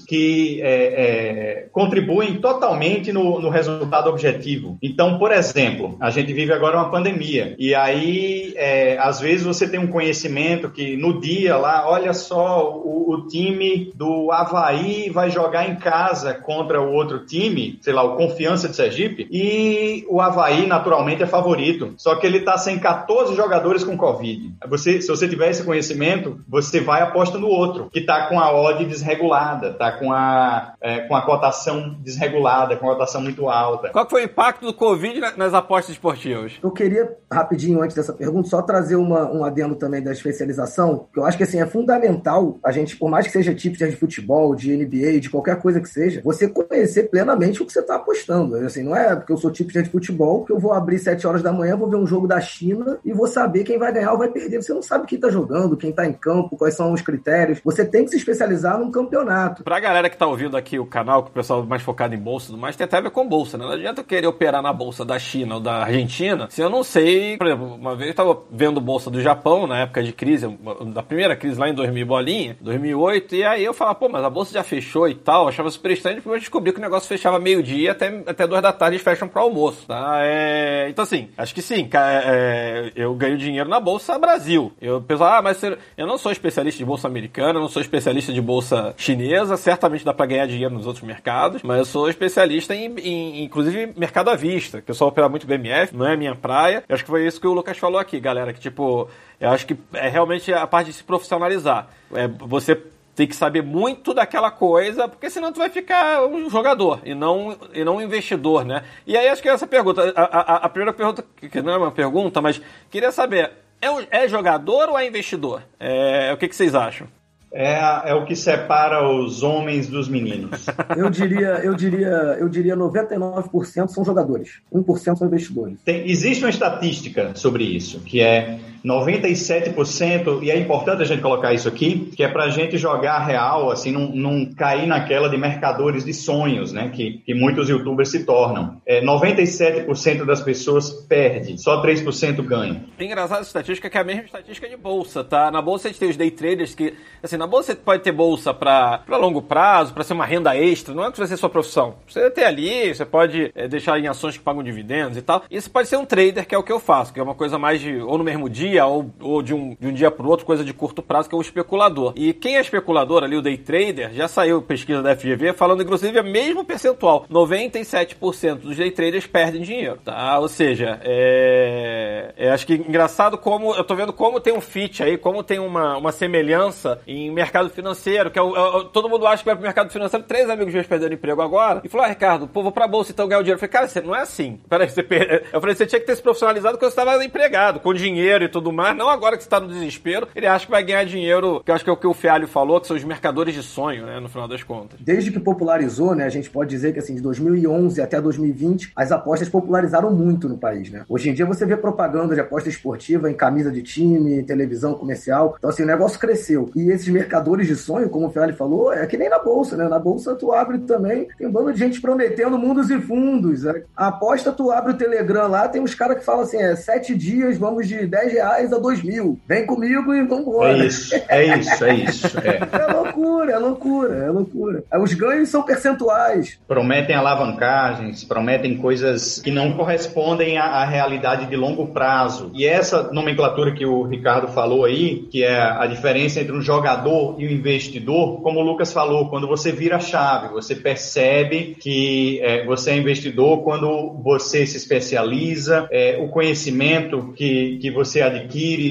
que 0.07 0.61
é, 0.61 0.71
é, 0.71 1.67
contribuem 1.71 2.39
totalmente 2.39 3.11
no, 3.11 3.39
no 3.39 3.49
resultado 3.49 4.09
objetivo. 4.09 4.77
Então, 4.81 5.17
por 5.17 5.31
exemplo, 5.31 5.97
a 5.99 6.09
gente 6.09 6.33
vive 6.33 6.53
agora 6.53 6.77
uma 6.77 6.91
pandemia, 6.91 7.55
e 7.57 7.73
aí, 7.73 8.53
é, 8.55 8.97
às 8.99 9.19
vezes, 9.19 9.45
você 9.45 9.67
tem 9.67 9.79
um 9.79 9.87
conhecimento 9.87 10.69
que 10.69 10.95
no 10.97 11.19
dia 11.19 11.57
lá, 11.57 11.89
olha 11.89 12.13
só, 12.13 12.71
o, 12.71 13.13
o 13.13 13.27
time 13.27 13.91
do 13.95 14.31
Havaí 14.31 15.09
vai 15.09 15.29
jogar 15.29 15.69
em 15.69 15.75
casa 15.75 16.33
contra 16.33 16.81
o 16.81 16.93
outro 16.93 17.25
time, 17.25 17.77
sei 17.81 17.93
lá, 17.93 18.03
o 18.03 18.15
Confiança 18.15 18.67
de 18.67 18.75
Sergipe, 18.75 19.27
e 19.31 20.05
o 20.09 20.21
Havaí, 20.21 20.65
naturalmente, 20.65 21.23
é 21.23 21.27
favorito. 21.27 21.93
Só 21.97 22.15
que 22.15 22.25
ele 22.25 22.41
tá 22.41 22.57
sem 22.57 22.77
14 22.79 23.35
jogadores 23.35 23.83
com 23.83 23.97
Covid. 23.97 24.53
Você, 24.67 25.01
se 25.01 25.07
você 25.07 25.27
tiver 25.27 25.49
esse 25.49 25.63
conhecimento, 25.63 26.39
você 26.47 26.79
vai 26.79 27.01
aposta 27.01 27.37
no 27.37 27.47
outro, 27.47 27.89
que 27.91 28.01
tá 28.01 28.27
com 28.27 28.39
a 28.39 28.51
odd 28.51 28.85
desregulada, 28.85 29.46
tá 29.55 29.91
com 29.93 30.11
a, 30.11 30.73
é, 30.81 31.01
com 31.01 31.15
a 31.15 31.21
cotação 31.25 31.95
desregulada, 32.01 32.75
com 32.75 32.89
a 32.89 32.93
cotação 32.93 33.21
muito 33.21 33.49
alta. 33.49 33.89
Qual 33.89 34.09
foi 34.09 34.21
o 34.23 34.25
impacto 34.25 34.65
do 34.65 34.73
Covid 34.73 35.19
na- 35.19 35.37
nas 35.37 35.53
apostas 35.53 35.93
esportivas? 35.95 36.53
Eu 36.61 36.71
queria, 36.71 37.15
rapidinho, 37.31 37.81
antes 37.81 37.95
dessa 37.95 38.13
pergunta, 38.13 38.47
só 38.49 38.61
trazer 38.61 38.95
uma, 38.95 39.31
um 39.31 39.43
adendo 39.43 39.75
também 39.75 40.01
da 40.01 40.11
especialização, 40.11 41.07
que 41.13 41.19
eu 41.19 41.25
acho 41.25 41.37
que 41.37 41.43
assim, 41.43 41.59
é 41.61 41.65
fundamental 41.65 42.57
a 42.63 42.71
gente, 42.71 42.95
por 42.95 43.09
mais 43.09 43.25
que 43.25 43.31
seja 43.31 43.53
tipo 43.53 43.77
de 43.77 43.95
futebol, 43.95 44.55
de 44.55 44.71
NBA, 44.75 45.19
de 45.19 45.29
qualquer 45.29 45.59
coisa 45.61 45.79
que 45.79 45.89
seja, 45.89 46.21
você 46.23 46.47
conhecer 46.47 47.09
plenamente 47.09 47.61
o 47.61 47.65
que 47.65 47.71
você 47.71 47.79
está 47.79 47.95
apostando. 47.95 48.55
Assim, 48.57 48.83
não 48.83 48.95
é 48.95 49.15
porque 49.15 49.31
eu 49.31 49.37
sou 49.37 49.51
tipo 49.51 49.71
de 49.71 49.83
futebol 49.85 50.43
que 50.45 50.51
eu 50.51 50.59
vou 50.59 50.73
abrir 50.73 50.99
7 50.99 51.25
horas 51.27 51.41
da 51.41 51.51
manhã, 51.51 51.75
vou 51.75 51.89
ver 51.89 51.97
um 51.97 52.07
jogo 52.07 52.27
da 52.27 52.39
China 52.39 52.99
e 53.03 53.13
vou 53.13 53.27
saber 53.27 53.63
quem 53.63 53.77
vai 53.77 53.91
ganhar 53.91 54.11
ou 54.11 54.17
vai 54.17 54.29
perder. 54.29 54.61
Você 54.61 54.73
não 54.73 54.81
sabe 54.81 55.05
quem 55.05 55.17
está 55.17 55.29
jogando, 55.29 55.77
quem 55.77 55.89
está 55.91 56.05
em 56.05 56.13
campo, 56.13 56.57
quais 56.57 56.75
são 56.75 56.91
os 56.91 57.01
critérios. 57.01 57.59
Você 57.63 57.85
tem 57.85 58.03
que 58.03 58.11
se 58.11 58.17
especializar 58.17 58.77
num 58.77 58.91
campeonato. 58.91 59.17
Pra 59.63 59.79
galera 59.79 60.09
que 60.09 60.17
tá 60.17 60.25
ouvindo 60.27 60.55
aqui 60.57 60.79
o 60.79 60.85
canal, 60.85 61.23
que 61.23 61.29
o 61.29 61.33
pessoal 61.33 61.61
é 61.61 61.65
mais 61.65 61.81
focado 61.81 62.13
em 62.15 62.17
bolsa 62.19 62.45
e 62.45 62.49
tudo 62.51 62.59
mais, 62.59 62.75
tem 62.75 62.85
até 62.85 62.97
a 62.97 63.01
ver 63.01 63.11
com 63.11 63.27
bolsa, 63.27 63.57
né? 63.57 63.65
Não 63.65 63.71
adianta 63.73 64.01
eu 64.01 64.05
querer 64.05 64.27
operar 64.27 64.61
na 64.61 64.71
bolsa 64.73 65.03
da 65.05 65.17
China 65.19 65.55
ou 65.55 65.61
da 65.61 65.83
Argentina 65.83 66.47
se 66.49 66.61
eu 66.61 66.69
não 66.69 66.83
sei. 66.83 67.37
Por 67.37 67.47
exemplo, 67.47 67.75
uma 67.75 67.95
vez 67.95 68.09
eu 68.09 68.15
tava 68.15 68.37
vendo 68.51 68.79
bolsa 68.81 69.09
do 69.09 69.21
Japão 69.21 69.67
na 69.67 69.79
época 69.79 70.03
de 70.03 70.13
crise, 70.13 70.47
da 70.93 71.03
primeira 71.03 71.35
crise 71.35 71.59
lá 71.59 71.69
em 71.69 71.73
2000 71.73 72.05
bolinha, 72.05 72.57
2008, 72.61 73.35
e 73.35 73.43
aí 73.43 73.63
eu 73.63 73.73
falava, 73.73 73.95
pô, 73.95 74.09
mas 74.09 74.23
a 74.23 74.29
bolsa 74.29 74.53
já 74.53 74.63
fechou 74.63 75.07
e 75.07 75.15
tal, 75.15 75.43
eu 75.43 75.49
achava 75.49 75.69
super 75.69 75.91
estranho, 75.91 76.17
depois 76.17 76.35
eu 76.35 76.39
descobri 76.39 76.71
que 76.71 76.79
o 76.79 76.81
negócio 76.81 77.07
fechava 77.07 77.39
meio-dia 77.39 77.91
até, 77.91 78.23
até 78.25 78.47
duas 78.47 78.61
da 78.61 78.71
tarde 78.73 78.97
fecham 78.99 79.27
pro 79.27 79.41
almoço, 79.41 79.85
tá? 79.87 80.19
É, 80.21 80.87
então 80.89 81.03
assim, 81.03 81.29
acho 81.37 81.53
que 81.53 81.61
sim, 81.61 81.85
ca- 81.87 82.21
é, 82.23 82.91
eu 82.95 83.13
ganho 83.15 83.37
dinheiro 83.37 83.69
na 83.69 83.79
bolsa 83.79 84.17
Brasil. 84.17 84.71
Eu 84.81 85.01
penso, 85.01 85.23
ah, 85.23 85.41
mas 85.41 85.61
eu 85.63 86.07
não 86.07 86.17
sou 86.17 86.31
especialista 86.31 86.77
de 86.77 86.85
bolsa 86.85 87.07
americana, 87.07 87.59
não 87.59 87.67
sou 87.69 87.81
especialista 87.81 88.31
de 88.33 88.41
bolsa 88.41 88.93
chinesa, 88.97 89.26
certamente 89.57 90.03
dá 90.05 90.13
pra 90.13 90.25
ganhar 90.25 90.45
dinheiro 90.47 90.73
nos 90.73 90.85
outros 90.87 91.03
mercados, 91.03 91.61
mas 91.63 91.77
eu 91.79 91.85
sou 91.85 92.09
especialista 92.09 92.75
em, 92.75 92.93
em- 92.99 93.43
inclusive, 93.43 93.93
mercado 93.97 94.29
à 94.29 94.35
vista, 94.35 94.81
que 94.81 94.89
eu 94.91 94.95
só 94.95 95.07
opero 95.07 95.29
muito 95.29 95.47
BMF, 95.47 95.95
não 95.95 96.07
é 96.07 96.15
minha 96.15 96.35
praia. 96.35 96.83
Eu 96.87 96.93
acho 96.95 97.03
que 97.03 97.09
foi 97.09 97.25
isso 97.25 97.39
que 97.41 97.47
o 97.47 97.53
Lucas 97.53 97.77
falou 97.77 97.99
aqui, 97.99 98.19
galera, 98.19 98.53
que 98.53 98.59
tipo, 98.59 99.07
eu 99.39 99.49
acho 99.49 99.65
que 99.65 99.75
é 99.93 100.07
realmente 100.07 100.53
a 100.53 100.65
parte 100.67 100.87
de 100.87 100.93
se 100.93 101.03
profissionalizar. 101.03 101.87
É, 102.13 102.27
você 102.27 102.75
tem 103.15 103.25
que 103.27 103.35
saber 103.35 103.63
muito 103.63 104.13
daquela 104.13 104.51
coisa, 104.51 105.07
porque 105.07 105.27
senão 105.29 105.51
tu 105.51 105.57
vai 105.57 105.69
ficar 105.71 106.23
um 106.27 106.47
jogador 106.51 106.99
e 107.03 107.15
não, 107.15 107.57
e 107.73 107.83
não 107.83 107.95
um 107.95 108.01
investidor, 108.01 108.63
né? 108.63 108.83
E 109.07 109.17
aí 109.17 109.27
acho 109.27 109.41
que 109.41 109.49
essa 109.49 109.65
pergunta, 109.65 110.13
a, 110.15 110.21
a- 110.21 110.55
a 110.57 110.69
primeira 110.69 110.93
pergunta, 110.93 111.25
que 111.51 111.61
não 111.61 111.73
é 111.73 111.77
uma 111.77 111.91
pergunta, 111.91 112.39
mas 112.41 112.61
queria 112.91 113.11
saber, 113.11 113.51
é, 113.81 114.23
é 114.23 114.27
jogador 114.27 114.89
ou 114.89 114.99
é 114.99 115.07
investidor? 115.07 115.63
É, 115.79 116.31
o 116.31 116.37
que, 116.37 116.47
que 116.47 116.55
vocês 116.55 116.75
acham? 116.75 117.07
É, 117.51 118.09
é 118.09 118.13
o 118.13 118.25
que 118.25 118.35
separa 118.35 119.07
os 119.09 119.41
homens 119.41 119.87
dos 119.87 120.07
meninos. 120.09 120.65
Eu 120.97 121.09
diria, 121.09 121.59
eu 121.63 121.75
diria, 121.75 122.07
eu 122.39 122.49
diria 122.49 122.75
99% 122.75 123.87
são 123.89 124.03
jogadores, 124.03 124.59
1% 124.73 125.15
são 125.17 125.27
investidores. 125.27 125.79
Tem- 125.83 126.09
existe 126.09 126.43
uma 126.43 126.49
estatística 126.49 127.33
sobre 127.35 127.63
isso, 127.63 127.99
que 128.01 128.19
é 128.21 128.59
97%, 128.87 130.41
e 130.41 130.49
é 130.49 130.57
importante 130.57 131.01
a 131.01 131.05
gente 131.05 131.21
colocar 131.21 131.53
isso 131.53 131.67
aqui, 131.67 132.11
que 132.15 132.23
é 132.23 132.27
pra 132.27 132.49
gente 132.49 132.77
jogar 132.77 133.19
real, 133.19 133.69
assim, 133.69 133.91
não, 133.91 134.07
não 134.07 134.45
cair 134.53 134.87
naquela 134.87 135.29
de 135.29 135.37
mercadores 135.37 136.05
de 136.05 136.13
sonhos, 136.13 136.71
né, 136.71 136.89
que, 136.93 137.21
que 137.25 137.33
muitos 137.33 137.67
youtubers 137.69 138.09
se 138.09 138.25
tornam. 138.25 138.81
É, 138.85 139.03
97% 139.03 140.25
das 140.25 140.41
pessoas 140.41 140.89
perde, 140.89 141.61
só 141.61 141.81
3% 141.83 142.41
ganha. 142.43 142.85
Engraçado 142.99 143.41
essa 143.41 143.49
estatística 143.49 143.89
que 143.89 143.97
é 143.97 144.01
a 144.01 144.03
mesma 144.03 144.23
estatística 144.23 144.69
de 144.69 144.77
bolsa, 144.77 145.23
tá? 145.23 145.51
Na 145.51 145.61
bolsa 145.61 145.87
a 145.87 145.91
gente 145.91 145.99
tem 145.99 146.09
os 146.09 146.17
day 146.17 146.31
traders 146.31 146.73
que, 146.73 146.93
assim, 147.21 147.37
na 147.37 147.47
bolsa 147.47 147.73
você 147.73 147.75
pode 147.75 148.03
ter 148.03 148.11
bolsa 148.11 148.53
pra 148.53 149.03
longo 149.09 149.41
prazo, 149.41 149.93
pra 149.93 150.03
ser 150.03 150.13
uma 150.13 150.25
renda 150.25 150.55
extra, 150.55 150.93
não 150.93 151.05
é 151.05 151.11
que 151.11 151.17
vai 151.17 151.27
ser 151.27 151.37
sua 151.37 151.49
profissão. 151.49 151.95
Você 152.07 152.29
tem 152.31 152.45
ali, 152.45 152.93
você 152.93 153.05
pode 153.05 153.51
é, 153.55 153.67
deixar 153.67 153.99
em 153.99 154.07
ações 154.07 154.37
que 154.37 154.43
pagam 154.43 154.63
dividendos 154.63 155.17
e 155.17 155.21
tal. 155.21 155.43
Você 155.51 155.69
pode 155.69 155.87
ser 155.87 155.97
um 155.97 156.05
trader, 156.05 156.47
que 156.47 156.55
é 156.55 156.57
o 156.57 156.63
que 156.63 156.71
eu 156.71 156.79
faço, 156.79 157.13
que 157.13 157.19
é 157.19 157.23
uma 157.23 157.35
coisa 157.35 157.57
mais 157.57 157.81
de, 157.81 157.97
ou 157.97 158.17
no 158.17 158.23
mesmo 158.23 158.49
dia, 158.49 158.76
ou, 158.85 159.09
ou 159.21 159.41
de, 159.41 159.53
um, 159.53 159.75
de 159.79 159.87
um 159.87 159.93
dia 159.93 160.11
pro 160.11 160.27
outro, 160.29 160.45
coisa 160.45 160.63
de 160.63 160.73
curto 160.73 161.01
prazo, 161.01 161.29
que 161.29 161.35
é 161.35 161.37
o 161.37 161.41
especulador. 161.41 162.13
E 162.15 162.33
quem 162.33 162.57
é 162.57 162.61
especulador 162.61 163.23
ali, 163.23 163.35
o 163.35 163.41
day 163.41 163.57
trader, 163.57 164.13
já 164.13 164.27
saiu 164.27 164.61
pesquisa 164.61 165.01
da 165.01 165.15
FGV 165.15 165.53
falando, 165.53 165.81
inclusive, 165.83 166.17
é 166.17 166.23
mesmo 166.23 166.63
percentual. 166.63 167.25
97% 167.29 168.55
dos 168.55 168.75
day 168.77 168.91
traders 168.91 169.25
perdem 169.27 169.61
dinheiro, 169.61 169.97
tá? 170.03 170.39
Ou 170.39 170.47
seja, 170.47 170.99
é, 171.03 172.33
é, 172.37 172.49
acho 172.51 172.65
que 172.65 172.73
engraçado 172.75 173.37
como, 173.37 173.73
eu 173.75 173.83
tô 173.83 173.95
vendo 173.95 174.13
como 174.13 174.39
tem 174.39 174.53
um 174.53 174.61
fit 174.61 175.01
aí, 175.03 175.17
como 175.17 175.43
tem 175.43 175.59
uma, 175.59 175.97
uma 175.97 176.11
semelhança 176.11 176.99
em 177.07 177.31
mercado 177.31 177.69
financeiro, 177.69 178.29
que 178.31 178.39
é 178.39 178.41
o, 178.41 178.55
é 178.55 178.77
o- 178.77 178.83
todo 178.85 179.09
mundo 179.09 179.25
acha 179.27 179.41
que 179.43 179.45
vai 179.45 179.55
pro 179.55 179.63
mercado 179.63 179.91
financeiro, 179.91 180.25
três 180.25 180.49
amigos 180.49 180.73
meus 180.73 180.87
perderam 180.87 181.13
emprego 181.13 181.41
agora, 181.41 181.81
e 181.83 181.89
falou, 181.89 182.05
ah, 182.05 182.09
Ricardo, 182.09 182.47
pô, 182.47 182.61
vou 182.63 182.71
pra 182.71 182.87
bolsa 182.87 183.11
então 183.11 183.27
ganhar 183.27 183.39
o 183.39 183.43
dinheiro. 183.43 183.57
Eu 183.57 183.59
falei, 183.59 183.71
cara, 183.71 183.87
você 183.87 184.01
não 184.01 184.15
é 184.15 184.21
assim. 184.21 184.59
Peraí, 184.69 184.89
você 184.89 185.03
per... 185.03 185.45
Eu 185.51 185.59
falei, 185.59 185.75
você 185.75 185.85
tinha 185.85 185.99
que 185.99 186.05
ter 186.05 186.15
se 186.15 186.21
profissionalizado 186.21 186.77
quando 186.77 186.91
você 186.91 186.99
estava 186.99 187.23
empregado, 187.23 187.79
com 187.79 187.93
dinheiro 187.93 188.43
e 188.43 188.49
tudo 188.49 188.66
mais, 188.71 188.95
não 188.97 189.09
agora 189.09 189.37
que 189.37 189.43
você 189.43 189.49
tá 189.49 189.59
no 189.59 189.67
desespero, 189.67 190.27
ele 190.35 190.47
acha 190.47 190.65
que 190.65 190.71
vai 190.71 190.83
ganhar 190.83 191.03
dinheiro, 191.05 191.61
que 191.63 191.71
eu 191.71 191.75
acho 191.75 191.83
que 191.83 191.89
é 191.89 191.93
o 191.93 191.97
que 191.97 192.07
o 192.07 192.13
Fialho 192.13 192.47
falou, 192.47 192.79
que 192.79 192.87
são 192.87 192.95
os 192.95 193.03
mercadores 193.03 193.53
de 193.53 193.63
sonho, 193.63 194.05
né, 194.05 194.19
no 194.19 194.29
final 194.29 194.47
das 194.47 194.63
contas. 194.63 194.99
Desde 194.99 195.31
que 195.31 195.39
popularizou, 195.39 196.15
né, 196.15 196.25
a 196.25 196.29
gente 196.29 196.49
pode 196.49 196.69
dizer 196.69 196.93
que 196.93 196.99
assim, 196.99 197.15
de 197.15 197.21
2011 197.21 198.01
até 198.01 198.19
2020, 198.21 198.91
as 198.95 199.11
apostas 199.11 199.49
popularizaram 199.49 200.11
muito 200.11 200.47
no 200.49 200.57
país, 200.57 200.89
né? 200.89 201.03
Hoje 201.09 201.29
em 201.29 201.33
dia 201.33 201.45
você 201.45 201.65
vê 201.65 201.75
propaganda 201.77 202.33
de 202.35 202.41
aposta 202.41 202.69
esportiva 202.69 203.29
em 203.29 203.33
camisa 203.33 203.71
de 203.71 203.81
time, 203.81 204.43
televisão 204.43 204.93
comercial. 204.93 205.55
Então 205.57 205.69
assim, 205.69 205.83
o 205.83 205.87
negócio 205.87 206.19
cresceu. 206.19 206.69
E 206.75 206.89
esses 206.91 207.07
mercadores 207.07 207.67
de 207.67 207.75
sonho, 207.75 208.09
como 208.09 208.27
o 208.27 208.29
Fiali 208.29 208.53
falou, 208.53 208.93
é 208.93 209.05
que 209.05 209.17
nem 209.17 209.29
na 209.29 209.39
bolsa, 209.39 209.75
né? 209.77 209.87
Na 209.87 209.99
bolsa 209.99 210.35
tu 210.35 210.51
abre 210.51 210.79
também, 210.79 211.27
tem 211.37 211.47
um 211.47 211.51
bando 211.51 211.73
de 211.73 211.79
gente 211.79 212.01
prometendo 212.01 212.57
mundos 212.57 212.89
e 212.89 212.99
fundos. 212.99 213.63
né? 213.63 213.83
A 213.95 214.07
aposta 214.07 214.51
tu 214.51 214.71
abre 214.71 214.93
o 214.93 214.97
Telegram 214.97 215.47
lá, 215.47 215.67
tem 215.67 215.81
uns 215.81 215.95
caras 215.95 216.17
que 216.17 216.25
falam 216.25 216.41
assim, 216.41 216.57
é 216.57 216.75
sete 216.75 217.15
dias, 217.15 217.57
vamos 217.57 217.87
de 217.87 218.05
10 218.05 218.33
reais 218.33 218.46
a 218.47 218.77
2 218.77 219.03
mil. 219.03 219.39
Vem 219.47 219.65
comigo 219.65 220.13
e 220.13 220.23
vambora. 220.23 220.71
É 220.71 220.85
isso, 220.85 221.15
é 221.27 221.57
isso, 221.57 221.85
é 221.85 221.95
isso. 221.95 222.39
é. 222.39 222.57
É 222.77 222.93
loucura, 222.93 223.51
é 223.51 223.57
loucura, 223.57 224.15
é 224.15 224.29
loucura. 224.29 224.83
Os 225.01 225.13
ganhos 225.13 225.49
são 225.49 225.63
percentuais. 225.63 226.59
Prometem 226.67 227.15
alavancagens, 227.15 228.23
prometem 228.23 228.77
coisas 228.77 229.41
que 229.41 229.51
não 229.51 229.73
correspondem 229.73 230.57
à, 230.57 230.65
à 230.65 230.85
realidade 230.85 231.45
de 231.45 231.55
longo 231.55 231.87
prazo. 231.87 232.51
E 232.53 232.65
essa 232.65 233.11
nomenclatura 233.11 233.73
que 233.73 233.85
o 233.85 234.03
Ricardo 234.03 234.47
falou 234.47 234.85
aí, 234.85 235.27
que 235.31 235.43
é 235.43 235.59
a 235.59 235.85
diferença 235.85 236.39
entre 236.39 236.53
um 236.53 236.61
jogador 236.61 237.35
e 237.39 237.47
um 237.47 237.51
investidor, 237.51 238.41
como 238.41 238.59
o 238.59 238.63
Lucas 238.63 238.91
falou, 238.91 239.29
quando 239.29 239.47
você 239.47 239.71
vira 239.71 239.97
a 239.97 239.99
chave, 239.99 240.49
você 240.49 240.75
percebe 240.75 241.75
que 241.79 242.39
é, 242.41 242.65
você 242.65 242.91
é 242.91 242.97
investidor 242.97 243.63
quando 243.63 244.13
você 244.23 244.65
se 244.65 244.77
especializa, 244.77 245.87
é, 245.91 246.17
o 246.21 246.29
conhecimento 246.29 247.33
que, 247.35 247.77
que 247.81 247.91
você 247.91 248.21
adquire 248.21 248.36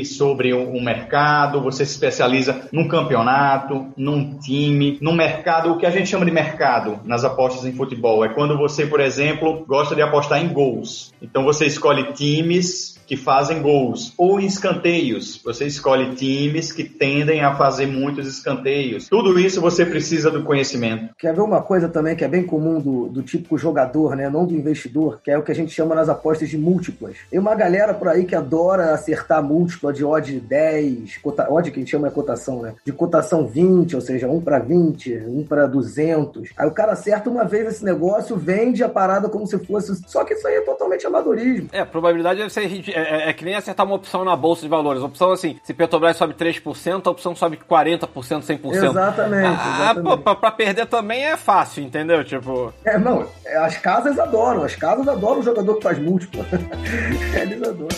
sobre 0.05 0.53
um, 0.53 0.77
um 0.77 0.83
mercado, 0.83 1.61
você 1.61 1.85
se 1.85 1.93
especializa 1.93 2.69
num 2.73 2.89
campeonato, 2.89 3.87
num 3.97 4.39
time, 4.39 4.99
num 5.01 5.15
mercado, 5.15 5.73
o 5.73 5.79
que 5.79 5.87
a 5.87 5.91
gente 5.91 6.09
chama 6.09 6.25
de 6.25 6.31
mercado 6.31 7.01
nas 7.05 7.25
apostas 7.25 7.65
em 7.65 7.73
futebol. 7.73 8.25
É 8.25 8.29
quando 8.29 8.57
você, 8.57 8.87
por 8.87 9.01
exemplo, 9.01 9.65
gosta 9.67 9.95
de 9.95 10.03
apostar 10.03 10.43
em 10.43 10.49
gols. 10.49 11.13
Então 11.21 11.45
você 11.45 11.67
escolhe 11.67 12.13
times 12.13 12.96
que 13.07 13.17
fazem 13.17 13.63
gols 13.63 14.13
ou 14.19 14.41
em 14.41 14.47
escanteios. 14.47 15.41
Você 15.45 15.67
escolhe 15.67 16.15
times 16.15 16.73
que 16.73 16.85
tendem 16.85 17.43
a 17.43 17.55
fazer 17.55 17.87
muitos 17.87 18.27
escanteios. 18.27 19.09
Tudo 19.09 19.39
isso 19.39 19.61
você 19.61 19.87
precisa 19.87 20.31
do 20.31 20.43
conhecimento. 20.43 21.15
Quer 21.19 21.35
ver 21.35 21.43
uma 21.43 21.63
coisa 21.63 21.89
também 21.89 22.17
que 22.17 22.25
é 22.25 22.29
bem 22.29 22.45
comum 22.45 22.81
do, 22.81 23.09
do 23.09 23.23
típico 23.23 23.57
jogador, 23.57 24.17
né? 24.17 24.29
Não 24.29 24.47
do 24.47 24.55
investidor, 24.55 25.21
que 25.23 25.31
é 25.31 25.39
o 25.39 25.43
que 25.43 25.53
a 25.53 25.55
gente 25.55 25.73
chama 25.73 25.95
nas 25.95 26.09
apostas 26.09 26.49
de 26.49 26.59
múltiplas. 26.59 27.17
Tem 27.31 27.39
uma 27.39 27.55
galera 27.55 27.95
por 27.95 28.09
aí 28.09 28.25
que 28.25 28.35
adora 28.35 28.93
acertar 28.93 29.43
múltipla 29.43 29.93
de 29.93 30.05
odd 30.05 30.41
10, 30.41 31.19
cota, 31.19 31.51
odd 31.51 31.71
que 31.71 31.79
a 31.79 31.81
gente 31.81 31.91
chama 31.91 32.09
é 32.09 32.11
cotação, 32.11 32.63
né? 32.63 32.75
De 32.85 32.93
cotação 32.93 33.47
20, 33.47 33.95
ou 33.95 34.01
seja, 34.01 34.29
1 34.29 34.41
para 34.41 34.59
20, 34.59 35.25
1 35.27 35.45
para 35.45 35.67
200. 35.67 36.51
Aí 36.57 36.67
o 36.67 36.73
cara 36.73 36.93
acerta 36.93 37.31
uma 37.31 37.45
vez 37.45 37.67
esse 37.67 37.85
negócio, 37.85 38.37
vende 38.37 38.83
a 38.83 38.89
parada 38.89 39.29
como 39.29 39.47
se 39.47 39.59
fosse. 39.59 39.97
Só 40.07 40.25
que 40.25 40.35
isso 40.35 40.47
aí 40.47 40.57
é 40.57 40.61
totalmente 40.61 41.07
amadorismo. 41.07 41.69
É, 41.73 41.81
a 41.81 41.87
probabilidade 41.87 42.39
deve 42.39 42.53
ser 42.53 42.67
ridícula. 42.67 42.96
É, 42.97 43.01
é- 43.27 43.29
é 43.29 43.33
que 43.35 43.45
nem 43.45 43.55
acertar 43.55 43.85
uma 43.85 43.95
opção 43.95 44.25
na 44.25 44.35
bolsa 44.35 44.63
de 44.63 44.69
valores. 44.69 45.03
A 45.03 45.05
opção 45.05 45.31
assim, 45.31 45.59
se 45.63 45.75
Petrobras 45.75 46.17
sobe 46.17 46.33
3%, 46.33 47.07
a 47.07 47.11
opção 47.11 47.37
sobe 47.37 47.59
40%, 47.59 48.43
100%. 48.43 48.73
Exatamente, 48.87 49.47
Ah, 49.47 49.75
exatamente. 49.83 50.23
pô, 50.23 50.35
pra, 50.35 50.51
perder 50.51 50.87
também 50.87 51.25
é 51.27 51.37
fácil, 51.37 51.83
entendeu? 51.85 52.25
Tipo, 52.25 52.73
É, 52.87 52.97
não, 52.99 53.27
as 53.59 53.77
casas 53.77 54.19
adoram, 54.19 54.63
as 54.65 54.75
casas 54.75 55.07
adoram 55.07 55.41
o 55.41 55.43
jogador 55.43 55.75
que 55.75 55.83
faz 55.83 55.99
múltipla. 55.99 56.47
Eles 57.39 57.63
adoram. 57.63 57.89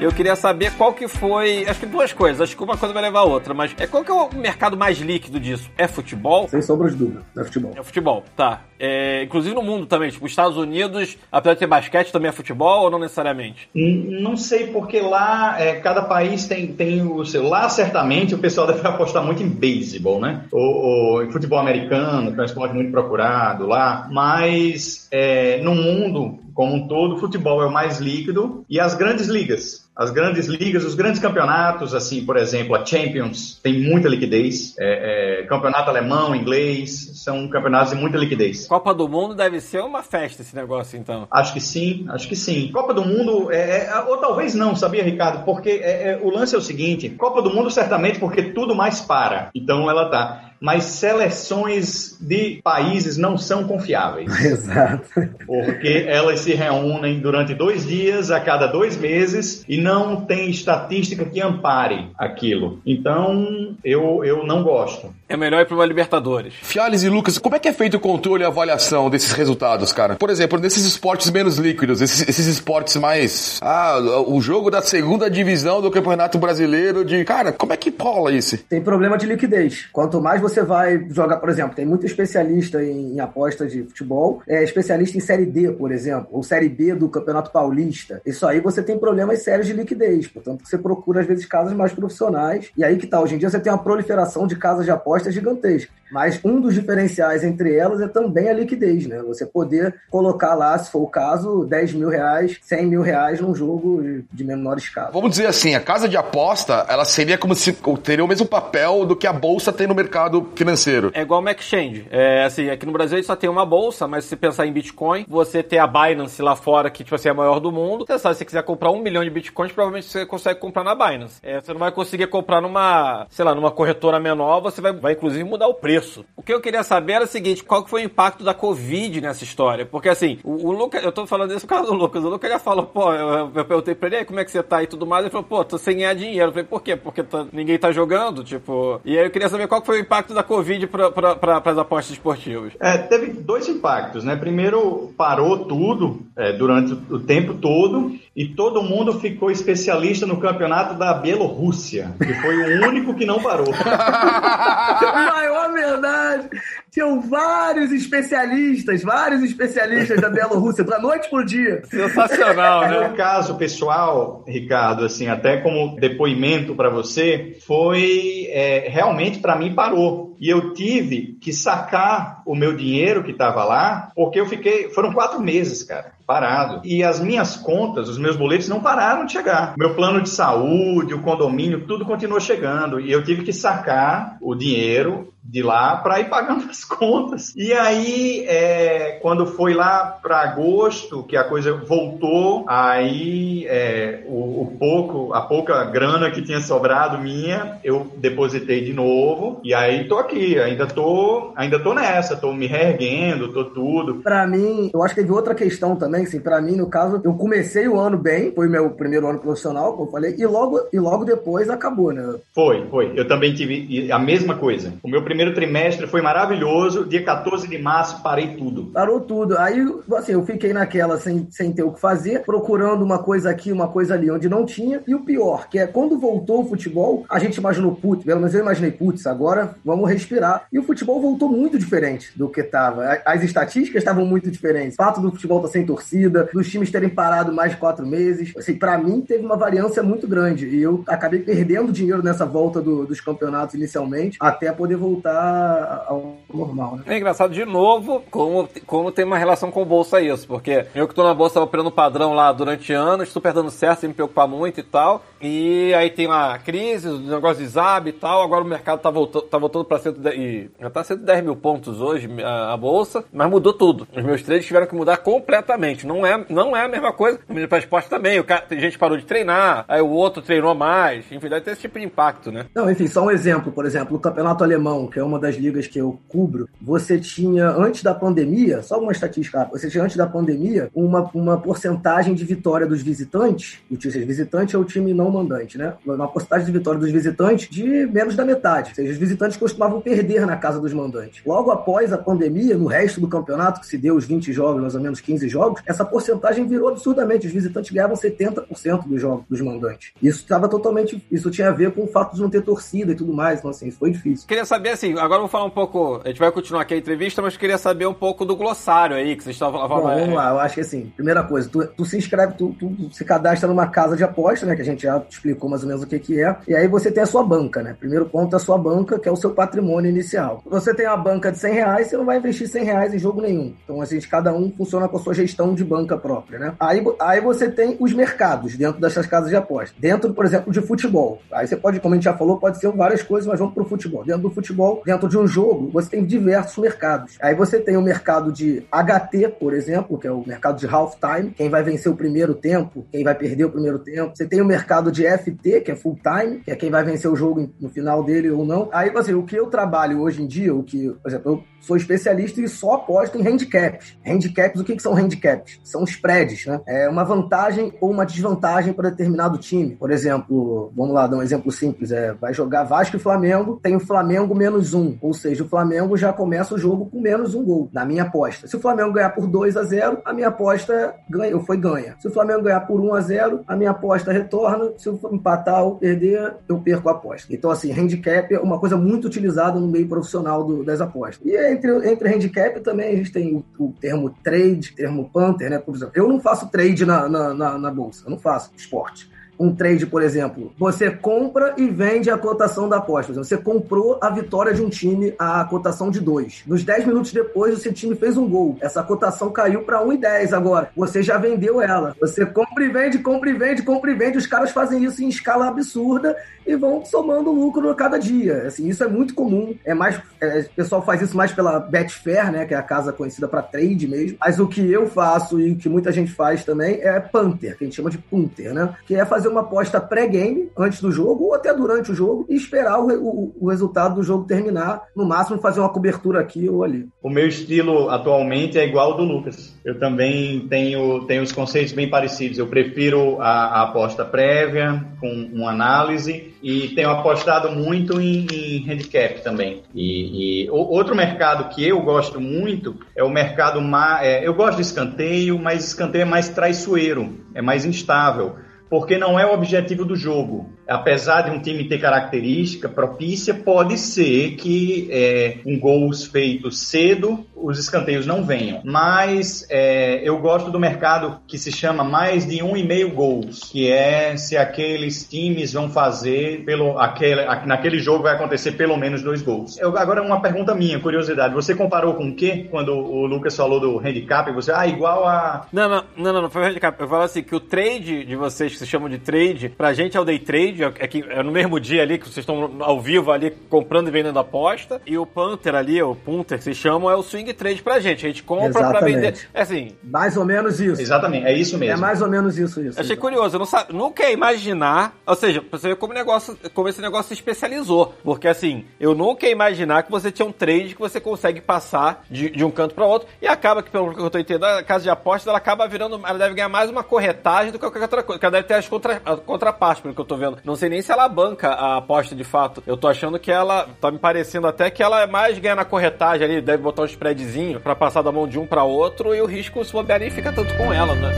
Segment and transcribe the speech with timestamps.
[0.00, 1.66] Eu queria saber qual que foi.
[1.68, 4.02] Acho que duas coisas, acho que uma coisa vai levar a outra, mas é qual
[4.02, 5.70] que é o mercado mais líquido disso?
[5.76, 6.48] É futebol?
[6.48, 7.72] Sem sombra de dúvida, é futebol.
[7.76, 8.62] É futebol, tá.
[8.78, 12.32] É, inclusive no mundo também, tipo, os Estados Unidos, apesar de ter basquete, também é
[12.32, 13.68] futebol ou não necessariamente?
[13.74, 17.46] Não sei porque lá é, cada país tem, tem o seu.
[17.46, 20.44] Lá certamente o pessoal deve apostar muito em beisebol, né?
[20.50, 24.08] Ou, ou em futebol americano, que é um esporte muito procurado lá.
[24.10, 28.94] Mas é, no mundo como um todo, o futebol é o mais líquido e as
[28.94, 29.89] grandes ligas.
[30.00, 34.74] As grandes ligas, os grandes campeonatos, assim, por exemplo, a Champions tem muita liquidez.
[34.78, 38.66] É, é, campeonato alemão, inglês, são campeonatos de muita liquidez.
[38.66, 41.28] Copa do Mundo deve ser uma festa esse negócio, então.
[41.30, 42.70] Acho que sim, acho que sim.
[42.72, 45.44] Copa do Mundo, é, é, ou talvez não, sabia, Ricardo?
[45.44, 49.02] Porque é, é, o lance é o seguinte: Copa do Mundo, certamente, porque tudo mais
[49.02, 49.50] para.
[49.54, 50.49] Então ela tá.
[50.60, 54.28] Mas seleções de países não são confiáveis.
[54.44, 55.08] Exato.
[55.46, 61.24] Porque elas se reúnem durante dois dias, a cada dois meses, e não tem estatística
[61.24, 62.80] que ampare aquilo.
[62.84, 65.14] Então, eu, eu não gosto.
[65.30, 66.54] É melhor ir pra uma Libertadores.
[66.60, 70.16] Fiales e Lucas, como é que é feito o controle e avaliação desses resultados, cara?
[70.16, 73.60] Por exemplo, nesses esportes menos líquidos, esses, esses esportes mais.
[73.62, 73.96] Ah,
[74.26, 77.24] o jogo da segunda divisão do Campeonato Brasileiro de.
[77.24, 78.58] Cara, como é que rola isso?
[78.68, 79.88] Tem problema de liquidez.
[79.92, 84.42] Quanto mais você vai jogar, por exemplo, tem muito especialista em, em apostas de futebol,
[84.48, 88.20] é especialista em Série D, por exemplo, ou Série B do Campeonato Paulista.
[88.26, 90.26] Isso aí você tem problemas sérios de liquidez.
[90.26, 92.72] Portanto, você procura, às vezes, casas mais profissionais.
[92.76, 95.34] E aí que tá, hoje em dia você tem uma proliferação de casas de apostas
[95.34, 95.99] gigantescas.
[96.10, 99.22] Mas um dos diferenciais entre elas é também a liquidez, né?
[99.22, 103.54] Você poder colocar lá, se for o caso, 10 mil reais, 100 mil reais num
[103.54, 104.02] jogo
[104.32, 105.10] de- menor escala.
[105.12, 109.04] Vamos dizer assim, a casa de aposta, ela seria como se teria o mesmo papel
[109.06, 111.10] do que a bolsa tem no mercado financeiro.
[111.14, 112.06] É igual uma exchange.
[112.10, 114.66] É, assim, aqui no Brasil a gente só tem uma bolsa, mas se você pensar
[114.66, 117.70] em Bitcoin, você tem a Binance lá fora, que tipo assim, é a maior do
[117.70, 118.04] mundo.
[118.06, 120.94] Você sabe, se você quiser comprar um milhão de Bitcoins, provavelmente você consegue comprar na
[120.94, 121.38] Binance.
[121.42, 125.12] É, você não vai conseguir comprar numa, sei lá, numa corretora menor, você vai, vai
[125.12, 125.99] inclusive mudar o preço.
[126.36, 129.20] O que eu queria saber era o seguinte, qual que foi o impacto da Covid
[129.20, 129.84] nessa história?
[129.86, 132.50] Porque assim, o, o Lucas, eu tô falando isso por causa do Lucas, o Lucas
[132.50, 134.82] já falou, pô, eu, eu perguntei pra ele, "E aí, como é que você tá
[134.82, 136.48] e tudo mais, ele falou, pô, tô sem ganhar dinheiro.
[136.48, 136.96] Eu falei, por quê?
[136.96, 139.00] Porque tá- ninguém tá jogando, tipo...
[139.04, 141.60] E aí eu queria saber qual que foi o impacto da Covid pra, pra, pra,
[141.60, 142.72] pras apostas esportivas.
[142.80, 144.36] É, teve dois impactos, né?
[144.36, 150.94] Primeiro, parou tudo é, durante o tempo todo e todo mundo ficou especialista no campeonato
[150.94, 153.66] da Bielorrússia, que foi o único que não parou.
[155.34, 156.48] Maior verdade.
[156.90, 161.82] Tinham vários especialistas, vários especialistas da Bielorrússia, da noite pro dia.
[161.84, 163.00] Sensacional, No né?
[163.00, 169.74] meu caso pessoal, Ricardo, assim, até como depoimento para você, foi é, realmente para mim
[169.74, 170.36] parou.
[170.40, 174.88] E eu tive que sacar o meu dinheiro que estava lá, porque eu fiquei.
[174.88, 176.80] Foram quatro meses, cara, parado.
[176.84, 179.74] E as minhas contas, os meus boletos não pararam de chegar.
[179.76, 183.00] Meu plano de saúde, o condomínio, tudo continuou chegando.
[183.00, 187.54] E eu tive que sacar o dinheiro de lá para ir pagando as contas.
[187.56, 194.62] E aí, é, quando foi lá para agosto, que a coisa voltou, aí é, o,
[194.62, 199.60] o pouco, a pouca grana que tinha sobrado minha, eu depositei de novo.
[199.64, 204.16] E aí tô aqui, ainda tô, ainda tô nessa, tô me reerguendo, tô tudo.
[204.16, 207.34] Pra mim, eu acho que teve outra questão também, assim, pra mim, no caso, eu
[207.34, 210.98] comecei o ano bem, foi meu primeiro ano profissional, como eu falei, e logo, e
[210.98, 212.34] logo depois acabou, né?
[212.54, 213.12] Foi, foi.
[213.16, 214.92] Eu também tive a mesma coisa.
[215.02, 218.86] O meu primeiro trimestre foi curioso, dia 14 de março parei tudo.
[218.92, 219.56] Parou tudo.
[219.58, 219.84] Aí,
[220.16, 223.88] assim, eu fiquei naquela sem, sem ter o que fazer, procurando uma coisa aqui, uma
[223.88, 225.02] coisa ali, onde não tinha.
[225.06, 228.54] E o pior, que é quando voltou o futebol, a gente imaginou, putz, pelo menos
[228.54, 230.64] eu imaginei, putz, agora vamos respirar.
[230.72, 233.04] E o futebol voltou muito diferente do que estava.
[233.04, 234.94] A- As estatísticas estavam muito diferentes.
[234.94, 236.09] O fato do futebol estar sem torcida,
[236.52, 238.52] dos times terem parado mais de quatro meses.
[238.56, 240.66] Assim, pra mim, teve uma variância muito grande.
[240.66, 246.36] E eu acabei perdendo dinheiro nessa volta do- dos campeonatos inicialmente, até poder voltar ao
[246.52, 247.02] normal, né?
[247.06, 251.14] É engraçado de novo como, como tem uma relação com bolsa isso, porque eu que
[251.14, 254.80] tô na bolsa operando padrão lá durante anos, super dando certo, sem me preocupar muito
[254.80, 255.22] e tal.
[255.40, 258.42] E aí tem lá a crise, o negócio de ZAB e tal.
[258.42, 262.00] Agora o mercado tá voltando, tá voltando pra 110, e já tá 110 mil pontos
[262.00, 264.06] hoje a, a bolsa, mas mudou tudo.
[264.14, 266.06] Os meus trades tiveram que mudar completamente.
[266.06, 267.38] Não é, não é a mesma coisa.
[267.68, 268.38] Para esporte também.
[268.38, 271.24] O cara, gente parou de treinar, aí o outro treinou mais.
[271.30, 272.66] Enfim, deve ter esse tipo de impacto, né?
[272.74, 275.86] Não, enfim, só um exemplo, por exemplo, o Campeonato Alemão, que é uma das ligas
[275.86, 280.26] que eu cubro, você tinha, antes da pandemia, só uma estatística, você tinha antes da
[280.26, 285.29] pandemia uma, uma porcentagem de vitória dos visitantes, o time, visitante é o time não
[285.30, 285.94] mandante, né?
[286.06, 290.00] Uma porcentagem de vitória dos visitantes de menos da metade, ou seja, os visitantes costumavam
[290.00, 291.42] perder na casa dos mandantes.
[291.44, 294.94] Logo após a pandemia, no resto do campeonato, que se deu os 20 jogos, mais
[294.94, 299.60] ou menos 15 jogos, essa porcentagem virou absurdamente, os visitantes ganhavam 70% dos jogos dos
[299.60, 300.12] mandantes.
[300.22, 303.14] Isso estava totalmente, isso tinha a ver com o fato de não ter torcida e
[303.14, 304.46] tudo mais, então assim, isso foi difícil.
[304.46, 306.20] Queria saber assim, agora eu vou falar um pouco.
[306.24, 309.36] A gente vai continuar aqui a entrevista, mas queria saber um pouco do glossário aí
[309.36, 310.20] que vocês estavam Bom, falando.
[310.20, 313.24] vamos lá, eu acho que assim, primeira coisa, tu, tu se inscreve, tu, tu se
[313.24, 314.74] cadastra numa casa de aposta, né?
[314.74, 316.56] Que a gente já explicou mais ou menos o que, que é.
[316.66, 317.96] E aí você tem a sua banca, né?
[317.98, 320.62] Primeiro ponto é a sua banca, que é o seu patrimônio inicial.
[320.66, 323.40] Você tem uma banca de 100 reais, você não vai investir 100 reais em jogo
[323.40, 323.74] nenhum.
[323.84, 326.74] Então, assim, cada um funciona com a sua gestão de banca própria, né?
[326.78, 329.94] Aí, aí você tem os mercados dentro dessas casas de aposta.
[329.98, 331.40] Dentro, por exemplo, de futebol.
[331.52, 333.84] Aí você pode, como a gente já falou, pode ser várias coisas, mas vamos pro
[333.84, 334.24] futebol.
[334.24, 337.36] Dentro do futebol, dentro de um jogo, você tem diversos mercados.
[337.40, 341.50] Aí você tem o mercado de HT, por exemplo, que é o mercado de halftime,
[341.50, 344.32] quem vai vencer o primeiro tempo, quem vai perder o primeiro tempo.
[344.34, 347.30] Você tem o mercado de FT, que é full time, que é quem vai vencer
[347.30, 348.88] o jogo no final dele ou não.
[348.92, 351.96] Aí, assim, o que eu trabalho hoje em dia, o que, por exemplo, eu sou
[351.96, 354.16] especialista e só aposto em handicaps.
[354.26, 355.80] Handicaps, o que, que são handicaps?
[355.84, 356.80] São spreads, né?
[356.86, 359.96] É uma vantagem ou uma desvantagem para determinado time.
[359.96, 362.12] Por exemplo, vamos lá, dar um exemplo simples.
[362.12, 365.16] É, vai jogar Vasco e Flamengo, tem o Flamengo menos um.
[365.20, 368.66] Ou seja, o Flamengo já começa o jogo com menos um gol, na minha aposta.
[368.66, 372.14] Se o Flamengo ganhar por 2 a 0 a minha aposta ganha, foi ganha.
[372.18, 374.92] Se o Flamengo ganhar por 1 a 0 a minha aposta retorna.
[374.96, 377.52] Se eu empatar ou perder, eu perco a aposta.
[377.52, 381.40] Então, assim, handicap é uma coisa muito utilizada no meio profissional do- das apostas.
[381.44, 385.78] E entre, entre handicap também a gente tem o, o termo trade, termo punter, né?
[385.78, 389.30] Por exemplo, eu não faço trade na, na, na, na bolsa, eu não faço esporte
[389.60, 393.34] um trade, por exemplo, você compra e vende a cotação da aposta.
[393.34, 396.62] Você comprou a vitória de um time a cotação de 2.
[396.66, 398.78] Nos 10 minutos depois, o seu time fez um gol.
[398.80, 400.90] Essa cotação caiu para 1,10 agora.
[400.96, 402.16] Você já vendeu ela.
[402.18, 404.38] Você compra e vende, compra e vende, compra e vende.
[404.38, 406.34] Os caras fazem isso em escala absurda
[406.70, 408.64] e vão somando lucro a cada dia.
[408.66, 409.74] Assim, isso é muito comum.
[409.84, 413.12] É mais, é, o pessoal faz isso mais pela Betfair, né, que é a casa
[413.12, 414.36] conhecida para trade mesmo.
[414.40, 417.84] Mas o que eu faço e o que muita gente faz também é punter, que
[417.84, 421.44] a gente chama de punter, né, que é fazer uma aposta pré-game antes do jogo
[421.44, 425.02] ou até durante o jogo e esperar o, o- o resultado do jogo terminar.
[425.16, 427.08] No máximo fazer uma cobertura aqui ou ali.
[427.22, 429.74] O meu estilo atualmente é igual ao do Lucas.
[429.84, 432.58] Eu também tenho, tenho os conceitos bem parecidos.
[432.58, 438.90] Eu prefiro a, a aposta prévia, com uma análise, e tenho apostado muito em, em
[438.90, 439.82] handicap também.
[439.94, 443.80] E, e outro mercado que eu gosto muito é o mercado.
[443.80, 448.56] ma- é, eu gosto de escanteio, mas escanteio é mais traiçoeiro, é mais instável.
[448.88, 450.68] Porque não é o objetivo do jogo.
[450.90, 457.46] Apesar de um time ter característica propícia, pode ser que é, um gols feito cedo,
[457.54, 458.80] os escanteios não venham.
[458.84, 463.60] Mas é, eu gosto do mercado que se chama mais de um e meio gols,
[463.70, 469.22] que é se aqueles times vão fazer pelo aquele, naquele jogo vai acontecer pelo menos
[469.22, 469.78] dois gols.
[469.78, 471.54] Eu, agora uma pergunta minha, curiosidade.
[471.54, 474.50] Você comparou com o quê quando o Lucas falou do handicap?
[474.52, 476.98] Você ah igual a Não, não, não, não, não foi o handicap.
[477.00, 480.16] Eu falo assim que o trade de vocês, que se chamam de trade, pra gente
[480.16, 483.00] é o day trade, é, que é no mesmo dia ali que vocês estão ao
[483.00, 485.00] vivo ali comprando e vendendo aposta.
[485.06, 488.24] E o Panther ali, o Punter que se chamam, é o swing trade pra gente.
[488.24, 489.14] A gente compra pra Exatamente.
[489.14, 489.48] vender.
[489.54, 491.00] É assim, Mais ou menos isso.
[491.00, 492.00] Exatamente, é isso É mesmo.
[492.00, 492.80] mais ou menos isso.
[492.82, 496.12] isso Achei curioso, eu não sa- nunca ia imaginar, ou seja, pra você ver como,
[496.12, 498.14] negócio, como esse negócio se especializou.
[498.22, 502.24] Porque assim, eu nunca ia imaginar que você tinha um trade que você consegue passar
[502.30, 504.82] de, de um canto para outro e acaba que, pelo que eu tô entendendo, a
[504.82, 508.02] casa de apostas ela acaba virando, ela deve ganhar mais uma corretagem do que qualquer
[508.02, 508.38] outra coisa.
[508.38, 510.58] Porque ela deve ter as contra, a pelo que eu tô vendo.
[510.64, 512.82] Não sei nem se ela banca a aposta de fato.
[512.86, 515.84] Eu tô achando que ela, tá me parecendo até que ela é mais ganha na
[515.84, 519.40] corretagem ali, deve botar um spreadzinho pra passar da mão de um pra outro e
[519.40, 521.30] o risco, se bobear, nem fica tanto com ela, né?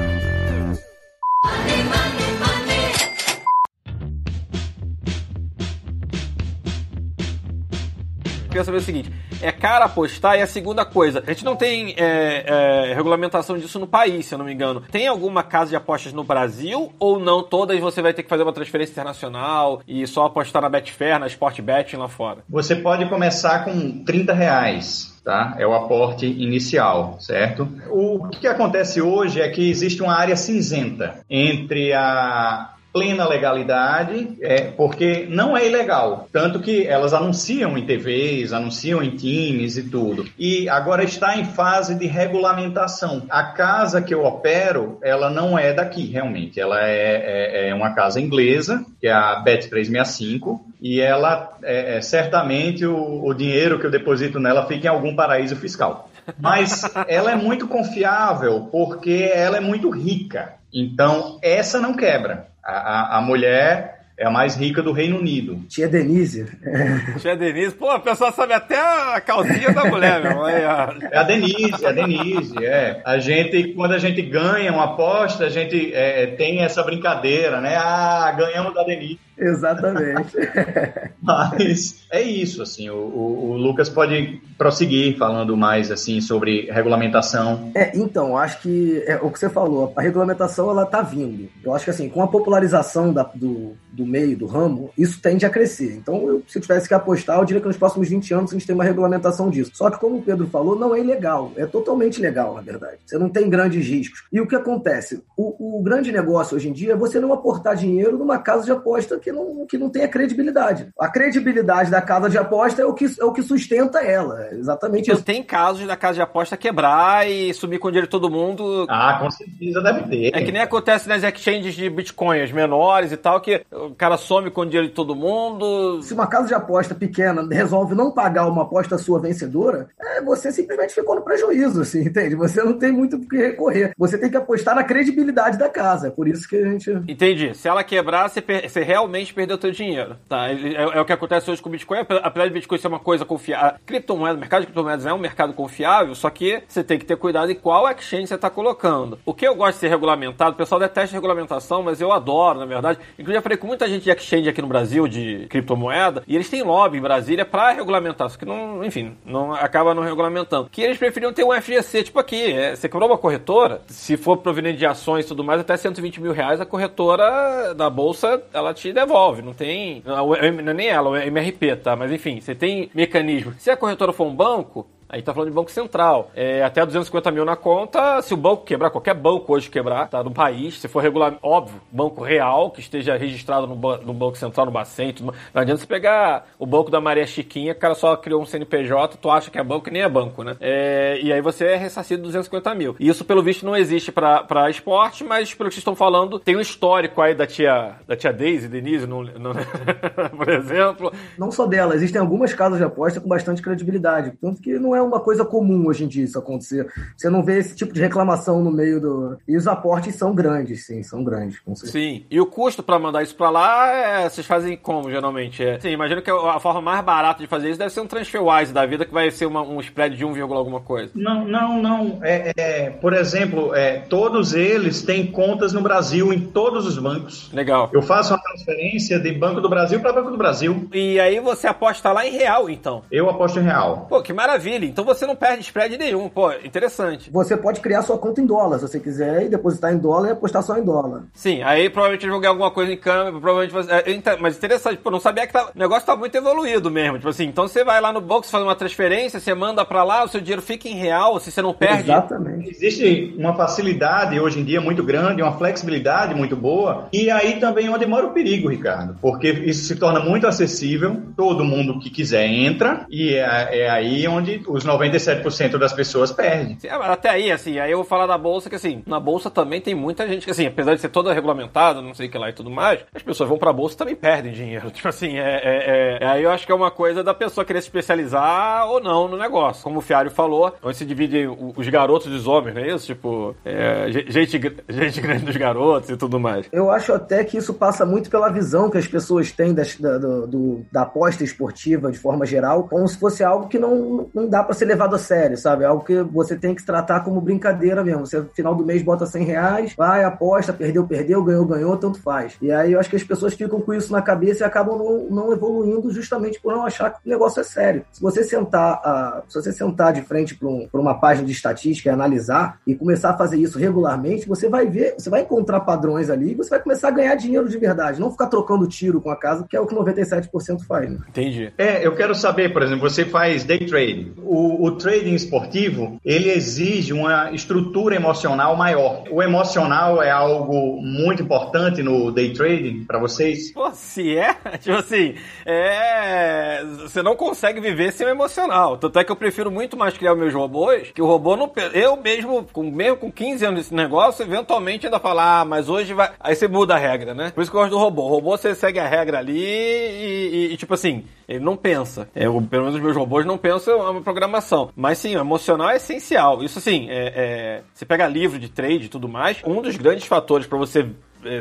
[8.53, 9.11] Queria saber o seguinte:
[9.41, 10.39] é caro apostar?
[10.39, 14.35] E a segunda coisa, a gente não tem é, é, regulamentação disso no país, se
[14.35, 14.83] eu não me engano.
[14.91, 17.43] Tem alguma casa de apostas no Brasil ou não?
[17.43, 21.27] Todas você vai ter que fazer uma transferência internacional e só apostar na Betfair, na
[21.27, 22.45] Sportbet lá fora?
[22.49, 25.13] Você pode começar com 30 reais.
[25.25, 25.55] Tá?
[25.57, 27.69] É o aporte inicial, certo?
[27.89, 34.63] O que acontece hoje é que existe uma área cinzenta entre a plena legalidade, é,
[34.63, 36.29] porque não é ilegal.
[36.33, 40.27] Tanto que elas anunciam em TVs, anunciam em times e tudo.
[40.39, 43.23] E agora está em fase de regulamentação.
[43.31, 46.61] A casa que eu opero, ela não é daqui, realmente.
[46.61, 52.01] Ela é, é- é uma casa inglesa, que é a Bet365, e ela, é, é,
[52.01, 56.11] certamente, o, o dinheiro que eu deposito nela fica em algum paraíso fiscal.
[56.39, 60.55] Mas ela é muito confiável porque ela é muito rica.
[60.73, 62.52] Então, essa não quebra.
[62.65, 65.65] A, a, a mulher é a mais rica do Reino Unido.
[65.69, 66.47] Tia Denise.
[67.19, 70.39] Tia Denise, pô, a pessoa sabe até a calcinha da mulher, meu.
[70.39, 70.49] Ó.
[70.49, 73.03] É a Denise, é a Denise, é.
[73.05, 77.77] A gente, quando a gente ganha uma aposta, a gente é, tem essa brincadeira, né?
[77.77, 79.19] Ah, ganhamos da Denise.
[79.39, 80.37] Exatamente.
[81.23, 87.71] Mas é isso, assim, o, o- o Lucas pode prosseguir falando mais, assim, sobre regulamentação.
[87.75, 91.49] É, então, acho que é o que você falou, a regulamentação ela tá vindo.
[91.63, 95.47] Eu acho que assim, com a popularização da- do, do meio, do ramo, isso tende
[95.47, 95.95] a crescer.
[95.97, 98.55] Então, eu, se eu tivesse que apostar, eu diria que nos próximos 20 anos a
[98.55, 99.71] gente tem uma regulamentação disso.
[99.75, 101.53] Só que, como o Pedro falou, não é ilegal.
[101.57, 102.99] É totalmente legal, na verdade.
[103.07, 104.25] Você não tem grandes riscos.
[104.33, 105.23] E o que acontece?
[105.37, 108.73] O, o grande negócio hoje em dia é você não aportar dinheiro numa casa de
[108.73, 110.89] aposta que não, que não tenha credibilidade.
[110.99, 114.43] A credibilidade da casa de aposta é o que, é o que sustenta ela.
[114.47, 115.25] É exatamente Tipo, isso.
[115.25, 118.87] tem casos da casa de aposta quebrar e sumir com o dinheiro de todo mundo.
[118.89, 120.37] Ah, com certeza deve ter.
[120.37, 124.17] É que nem acontece nas exchanges de Bitcoin, as menores e tal, que o cara
[124.17, 126.03] some com o dinheiro de todo mundo.
[126.03, 130.51] Se uma casa de aposta pequena resolve não pagar uma aposta sua vencedora, é, você
[130.53, 132.35] simplesmente ficou no prejuízo, assim, entende?
[132.35, 133.93] Você não tem muito o que recorrer.
[133.97, 136.09] Você tem que apostar na credibilidade da casa.
[136.09, 136.91] É por isso que a gente.
[137.09, 137.55] Entendi.
[137.55, 140.17] Se ela quebrar, você, per- você realmente perdeu teu dinheiro.
[140.29, 140.51] Tá?
[140.51, 141.99] É, é o que acontece hoje com o Bitcoin.
[142.23, 143.79] Apesar de Bitcoin ser uma coisa confiável.
[143.85, 147.51] Criptomoeda, mercado de criptomoedas é um mercado confiável, só que você tem que ter cuidado
[147.51, 149.19] em qual exchange você está colocando.
[149.25, 152.67] O que eu gosto de ser regulamentado, o pessoal detesta regulamentação, mas eu adoro, na
[152.67, 152.99] verdade.
[153.15, 156.49] Inclusive, eu falei com muita gente de exchange aqui no Brasil, de criptomoeda, e eles
[156.49, 158.31] têm lobby em Brasília para regulamentar.
[158.31, 160.69] Só que não, enfim, não acaba não regulamentando.
[160.71, 162.53] Que eles preferiam ter um FGC, tipo aqui.
[162.53, 166.21] é, você quebrou uma corretora, se for proveniente de ações e tudo mais, até 120
[166.21, 169.43] mil reais, a corretora da bolsa ela te devolve.
[169.43, 170.03] Não tem.
[170.05, 171.97] Não, é nem ela, o MRP, tá?
[171.97, 173.55] Mas enfim, você tem mecanismo.
[173.59, 174.87] Se a corretora for um banco.
[175.13, 176.31] Aí tá falando de Banco Central.
[176.35, 180.25] É, até 250 mil na conta, se o banco quebrar, qualquer banco hoje quebrar, tá?
[180.25, 184.65] No país, se for regular, óbvio, banco real, que esteja registrado no, no Banco Central,
[184.65, 187.95] no Bacen, tudo não adianta você pegar o banco da Maria Chiquinha, que o cara
[187.95, 190.57] só criou um CNPJ, tu acha que é banco nem é banco, né?
[190.61, 192.97] É, e aí você é ressarcido 250 mil.
[192.99, 196.57] E isso, pelo visto, não existe pra esporte, mas pelo que vocês estão falando, tem
[196.57, 199.07] um histórico aí da tia, da tia Daisy, Denise,
[200.37, 201.13] por exemplo.
[201.37, 204.33] Não só dela, existem algumas casas de aposta com bastante credibilidade.
[204.41, 206.87] Tanto que não é uma coisa comum hoje em dia isso acontecer.
[207.17, 209.39] Você não vê esse tipo de reclamação no meio do.
[209.47, 211.93] E os aportes são grandes, sim, são grandes, com certeza.
[211.93, 212.25] Sim.
[212.31, 215.63] E o custo pra mandar isso pra lá, é, vocês fazem como, geralmente?
[215.63, 218.73] É, sim, imagino que a forma mais barata de fazer isso deve ser um TransferWise
[218.73, 221.11] da vida, que vai ser uma- um spread de 1, alguma coisa.
[221.15, 222.19] Não, não, não.
[222.23, 227.51] É, é, por exemplo, é, todos eles têm contas no Brasil, em todos os bancos.
[227.53, 227.91] Legal.
[227.93, 230.89] Eu faço uma transferência de Banco do Brasil para Banco do Brasil.
[230.93, 233.03] E aí você aposta lá em real, então.
[233.11, 234.07] Eu aposto em real.
[234.09, 234.85] Pô, que maravilha.
[234.93, 236.29] Então você não perde spread nenhum.
[236.29, 237.31] Pô, interessante.
[237.31, 240.33] Você pode criar sua conta em dólar, se você quiser, e depositar em dólar e
[240.33, 241.23] apostar só em dólar.
[241.33, 243.91] Sim, aí provavelmente eu joguei alguma coisa em câmbio, provavelmente você...
[243.91, 247.17] é, mas interessante, pô, não sabia que tá- o negócio tá muito evoluído mesmo.
[247.17, 250.05] Tipo assim, então você vai lá no banco, você faz uma transferência, você manda pra
[250.05, 252.11] lá, o seu dinheiro fica em real, se você não perde...
[252.11, 252.71] Exatamente.
[252.71, 257.09] Existe uma facilidade hoje em dia muito grande, uma flexibilidade muito boa.
[257.13, 259.17] E aí também é onde mora o perigo, Ricardo.
[259.21, 264.27] Porque isso se torna muito acessível, todo mundo que quiser entra, e é, é aí
[264.29, 266.79] onde os os 97% das pessoas perdem.
[266.79, 269.81] Sim, Até aí, assim, aí eu vou falar da bolsa, que assim, na bolsa também
[269.81, 272.49] tem muita gente que, assim, apesar de ser toda regulamentada, não sei o que lá
[272.51, 274.91] e tudo mais, as pessoas vão pra bolsa e também perdem dinheiro.
[274.93, 277.81] Tipo assim, é, é, é- Aí eu acho que é uma coisa da pessoa querer
[277.81, 279.83] se especializar ou não no negócio.
[279.83, 283.07] Como o Fiário falou, onde se divide os garotos dos homens, não é isso?
[283.07, 286.67] Tipo, é, ge- gente, gente grande dos garotos e tudo mais.
[286.73, 290.19] Eu acho até que isso passa muito pela visão que as pessoas têm das- da,
[290.19, 294.49] do- do- da aposta esportiva de forma geral, como se fosse algo que não, não
[294.49, 295.85] dá pra ser levado a sério, sabe?
[295.85, 298.27] Algo que você tem que tratar como brincadeira mesmo.
[298.27, 302.21] Você, no final do mês, bota 100 reais, vai, aposta, perdeu, perdeu, ganhou, ganhou, tanto
[302.21, 302.57] faz.
[302.61, 305.27] E aí eu acho que as pessoas ficam com isso na cabeça e acabam não,
[305.31, 308.05] não evoluindo justamente por não achar que o negócio é sério.
[308.13, 312.09] Se você sentar, ah, se você sentar de frente para um, uma página de estatística
[312.09, 316.31] e analisar e começar a fazer isso regularmente, você vai ver, você vai encontrar padrões
[316.31, 318.21] ali e você vai começar a ganhar dinheiro de verdade.
[318.21, 321.19] Não ficar trocando tiro com a casa, que é o que 97% faz, né?
[321.29, 321.73] Entendi.
[321.79, 324.35] É, eu quero saber, por exemplo, você faz day trading.
[324.55, 329.25] O, o trading esportivo, ele exige uma estrutura emocional maior.
[329.31, 333.73] O emocional é algo muito importante no day trading para vocês?
[333.75, 335.35] Pô, se é, tipo assim,
[335.65, 336.85] é.
[337.01, 338.97] Você não consegue viver sem o emocional.
[338.97, 341.71] Tanto é que eu prefiro muito mais criar meus robôs, que o robô não.
[341.93, 346.13] Eu mesmo, com, mesmo com 15 anos desse negócio, eventualmente ainda falar, ah, mas hoje
[346.15, 346.31] vai.
[346.41, 347.51] Aí você muda a regra, né?
[347.55, 348.23] Por isso que eu gosto do robô.
[348.25, 352.29] O robô você segue a regra ali e, e- e, tipo assim, ele não pensa.
[352.35, 354.91] É, o- pelo menos os meus robôs não pensam é uma programação.
[354.97, 356.63] Mas sim, o emocional é essencial.
[356.65, 360.27] Isso assim, é, é- você pega livro de trade e tudo mais, um dos grandes
[360.27, 361.07] fatores para você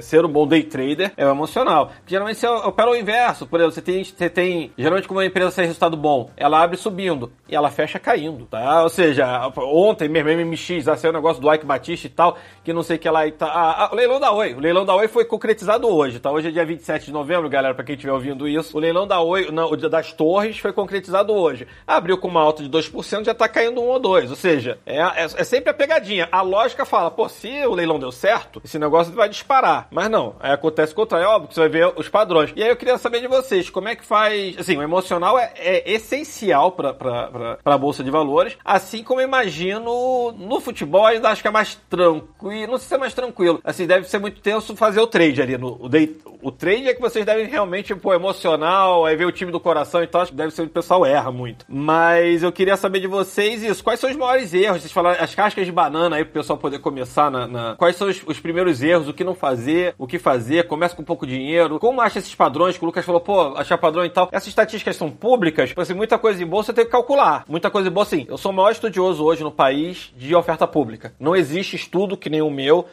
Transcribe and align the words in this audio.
ser 0.01 0.25
um 0.25 0.29
bom 0.29 0.47
day 0.47 0.63
trader 0.63 1.11
é 1.17 1.23
emocional. 1.23 1.87
Porque, 1.87 2.11
geralmente 2.11 2.39
você 2.39 2.47
opera 2.47 2.89
o 2.89 2.95
inverso. 2.95 3.45
Por 3.45 3.59
exemplo, 3.59 3.73
você 3.73 3.81
tem, 3.81 4.03
você 4.03 4.29
tem. 4.29 4.71
Geralmente, 4.77 5.07
como 5.07 5.19
uma 5.19 5.25
empresa 5.25 5.55
tem 5.55 5.65
resultado 5.65 5.97
bom, 5.97 6.29
ela 6.37 6.61
abre 6.61 6.77
subindo 6.77 7.31
e 7.47 7.55
ela 7.55 7.69
fecha 7.69 7.99
caindo, 7.99 8.45
tá? 8.45 8.83
Ou 8.83 8.89
seja, 8.89 9.51
ontem 9.57 10.07
mesmo, 10.07 10.29
MMX, 10.29 10.85
já 10.85 10.95
saiu 10.95 11.11
o 11.11 11.15
negócio 11.15 11.41
do 11.41 11.53
Ike 11.53 11.65
Batista 11.65 12.07
e 12.07 12.09
tal, 12.09 12.37
que 12.63 12.73
não 12.73 12.83
sei 12.83 12.97
o 12.97 12.99
que 12.99 13.09
lá 13.09 13.27
e 13.27 13.31
tá. 13.31 13.47
Ah, 13.47 13.85
ah, 13.85 13.89
o 13.91 13.95
leilão 13.95 14.19
da 14.19 14.31
Oi. 14.31 14.53
O 14.53 14.59
leilão 14.59 14.85
da 14.85 14.95
Oi 14.95 15.07
foi 15.07 15.25
concretizado 15.25 15.87
hoje, 15.87 16.19
tá? 16.19 16.31
Hoje 16.31 16.49
é 16.49 16.51
dia 16.51 16.65
27 16.65 17.05
de 17.05 17.11
novembro, 17.11 17.49
galera, 17.49 17.73
pra 17.73 17.83
quem 17.83 17.95
estiver 17.95 18.13
ouvindo 18.13 18.47
isso. 18.47 18.77
O 18.77 18.79
leilão 18.79 19.07
da 19.07 19.19
Oi, 19.21 19.49
não, 19.51 19.71
das 19.75 20.13
torres, 20.13 20.59
foi 20.59 20.71
concretizado 20.71 21.33
hoje. 21.33 21.67
Abriu 21.85 22.17
com 22.17 22.27
uma 22.27 22.41
alta 22.41 22.63
de 22.63 22.69
2%, 22.69 23.25
já 23.25 23.33
tá 23.33 23.47
caindo 23.47 23.81
um 23.81 23.87
ou 23.87 23.99
dois. 23.99 24.29
Ou 24.29 24.35
seja, 24.35 24.79
é, 24.85 24.99
é, 24.99 25.23
é 25.23 25.43
sempre 25.43 25.69
a 25.69 25.73
pegadinha. 25.73 26.27
A 26.31 26.41
lógica 26.41 26.85
fala, 26.85 27.11
pô, 27.11 27.27
se 27.27 27.65
o 27.65 27.73
leilão 27.73 27.99
deu 27.99 28.11
certo, 28.11 28.61
esse 28.63 28.77
negócio 28.79 29.13
vai 29.13 29.29
disparar. 29.29 29.70
Mas 29.91 30.09
não, 30.09 30.35
aí 30.39 30.51
acontece 30.51 30.93
o 30.93 30.95
contrário, 30.95 31.25
é 31.25 31.27
óbvio 31.29 31.47
que 31.49 31.53
você 31.55 31.59
vai 31.61 31.69
ver 31.69 31.93
os 31.95 32.07
padrões. 32.09 32.51
E 32.55 32.63
aí 32.63 32.69
eu 32.69 32.75
queria 32.75 32.97
saber 32.97 33.21
de 33.21 33.27
vocês, 33.27 33.69
como 33.69 33.87
é 33.87 33.95
que 33.95 34.05
faz. 34.05 34.57
Assim, 34.57 34.77
o 34.77 34.81
emocional 34.83 35.37
é, 35.37 35.51
é 35.55 35.91
essencial 35.91 36.71
pra, 36.71 36.93
pra 36.93 37.77
Bolsa 37.77 38.03
de 38.03 38.11
Valores, 38.11 38.57
assim 38.63 39.03
como 39.03 39.21
eu 39.21 39.27
imagino 39.27 40.31
no 40.33 40.59
futebol, 40.59 41.05
ainda 41.05 41.29
acho 41.29 41.41
que 41.41 41.47
é 41.47 41.51
mais 41.51 41.75
tranquilo. 41.89 42.71
Não 42.71 42.77
sei 42.77 42.87
se 42.87 42.95
é 42.95 42.97
mais 42.97 43.13
tranquilo. 43.13 43.59
Assim, 43.63 43.85
deve 43.85 44.07
ser 44.07 44.19
muito 44.19 44.41
tenso 44.41 44.75
fazer 44.75 44.99
o 44.99 45.07
trade 45.07 45.41
ali. 45.41 45.57
No, 45.57 45.73
o, 45.73 45.89
o 46.41 46.51
trade 46.51 46.87
é 46.89 46.93
que 46.93 47.01
vocês 47.01 47.25
devem 47.25 47.45
realmente, 47.45 47.93
pô, 47.95 48.13
emocional, 48.13 49.05
aí 49.05 49.15
ver 49.15 49.25
o 49.25 49.31
time 49.31 49.51
do 49.51 49.59
coração 49.59 50.01
e 50.03 50.07
tal. 50.07 50.21
Acho 50.21 50.31
que 50.31 50.37
deve 50.37 50.51
ser 50.51 50.63
o 50.63 50.69
pessoal 50.69 51.05
erra 51.05 51.31
muito. 51.31 51.65
Mas 51.67 52.43
eu 52.43 52.51
queria 52.51 52.77
saber 52.77 52.99
de 52.99 53.07
vocês 53.07 53.63
isso. 53.63 53.83
Quais 53.83 53.99
são 53.99 54.09
os 54.09 54.15
maiores 54.15 54.53
erros? 54.53 54.81
Vocês 54.81 54.91
falaram 54.91 55.23
as 55.23 55.33
cascas 55.35 55.65
de 55.65 55.71
banana 55.71 56.15
aí 56.15 56.23
pro 56.23 56.33
pessoal 56.33 56.57
poder 56.57 56.79
começar 56.79 57.29
na. 57.29 57.47
na- 57.47 57.75
Quais 57.75 57.95
são 57.95 58.07
os, 58.09 58.21
os 58.25 58.39
primeiros 58.39 58.81
erros? 58.81 59.07
O 59.07 59.13
que 59.13 59.23
não 59.23 59.35
fazer? 59.35 59.60
O 59.97 60.07
que 60.07 60.17
fazer? 60.19 60.67
Começa 60.67 60.95
com 60.95 61.03
pouco 61.03 61.25
dinheiro. 61.27 61.79
Como 61.79 62.01
acha 62.01 62.19
esses 62.19 62.33
padrões? 62.35 62.77
Que 62.77 62.83
o 62.83 62.87
Lucas 62.87 63.05
falou, 63.05 63.21
pô, 63.21 63.55
achar 63.57 63.77
padrão 63.77 64.05
e 64.05 64.09
tal. 64.09 64.29
Essas 64.31 64.47
estatísticas 64.49 64.95
são 64.95 65.09
públicas. 65.09 65.69
Tipo 65.69 65.81
assim, 65.81 65.93
muita 65.93 66.17
coisa 66.17 66.41
em 66.41 66.45
bolsa 66.45 66.73
tem 66.73 66.85
que 66.85 66.91
calcular. 66.91 67.43
Muita 67.47 67.69
coisa 67.69 67.89
em 67.89 67.91
bolsa, 67.91 68.15
assim. 68.15 68.25
Eu 68.27 68.37
sou 68.37 68.51
o 68.51 68.55
maior 68.55 68.71
estudioso 68.71 69.23
hoje 69.23 69.43
no 69.43 69.51
país 69.51 70.11
de 70.17 70.33
oferta 70.35 70.65
pública. 70.67 71.13
Não 71.19 71.35
existe 71.35 71.75
estudo 71.75 72.17
que 72.17 72.29
nem 72.29 72.41
o 72.41 72.49
meu. 72.49 72.85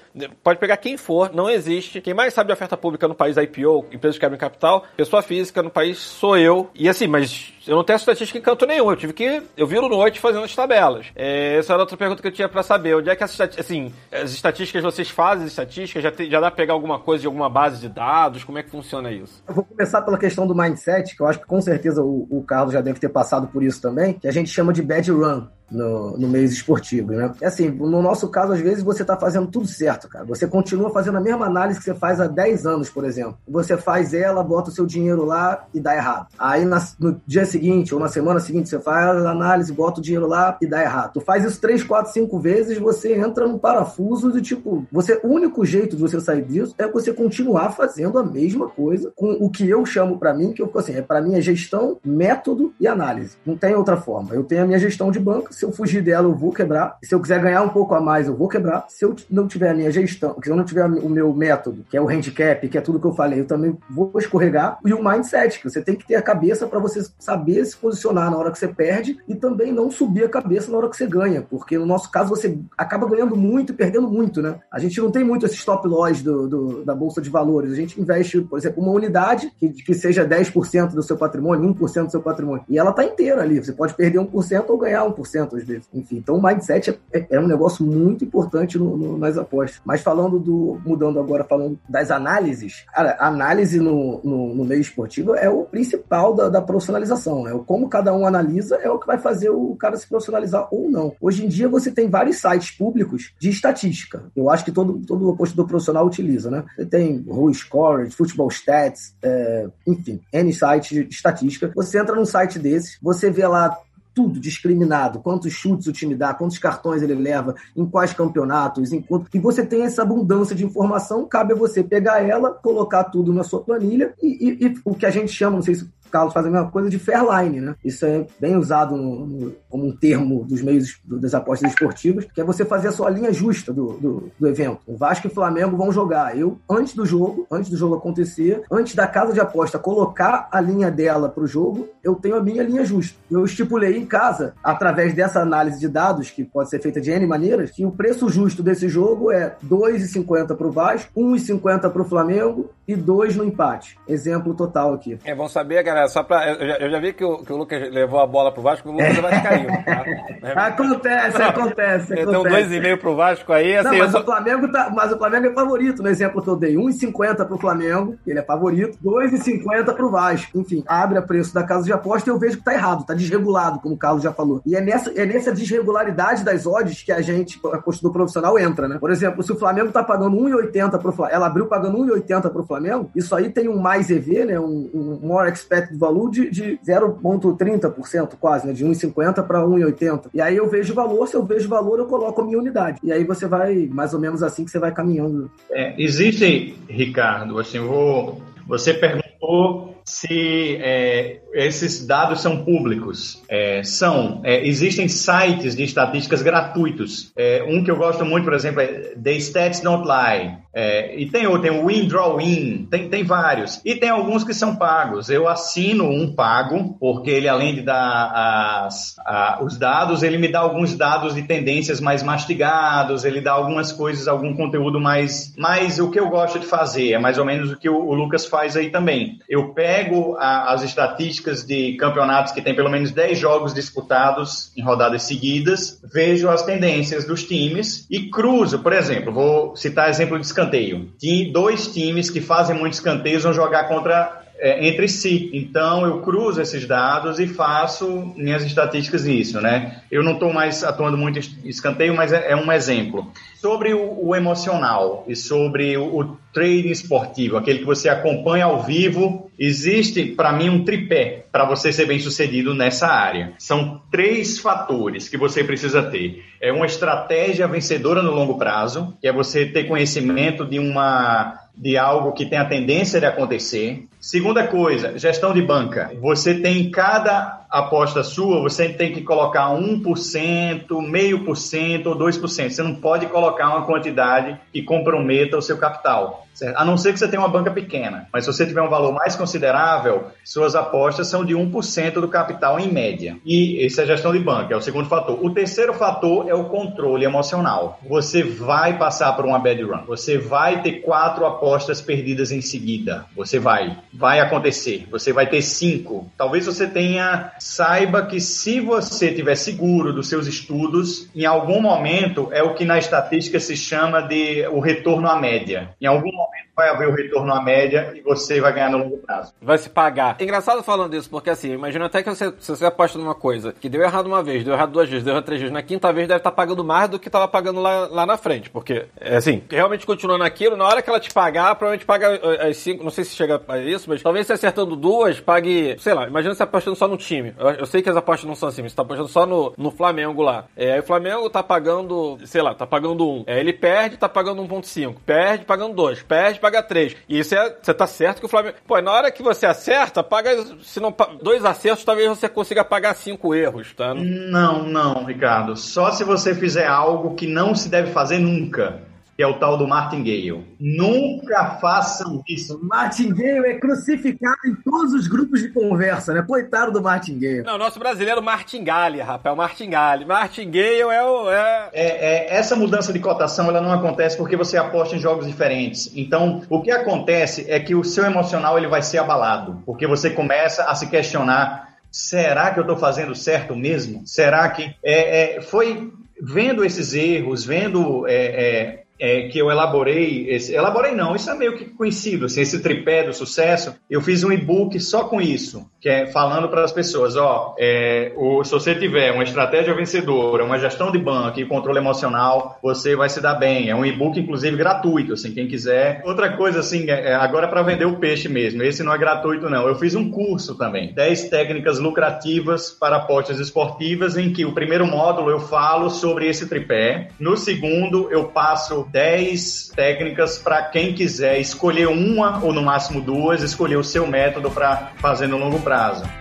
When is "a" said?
24.26-24.32, 31.18-31.20, 39.24-39.30, 48.18-48.24, 54.62-54.66, 57.92-58.00, 59.70-59.74, 66.14-66.22, 70.24-70.28, 74.70-74.78, 77.72-77.74, 121.52-121.56, 125.06-125.10, 126.46-126.50, 132.88-132.92, 140.50-140.60, 142.36-142.42, 158.20-158.26, 171.18-171.22, 177.12-177.20, 177.72-177.76, 192.40-192.44, 219.26-219.58, 230.38-230.72, 272.58-272.64, 286.76-286.84, 294.04-294.06, 333.66-333.78, 380.82-380.96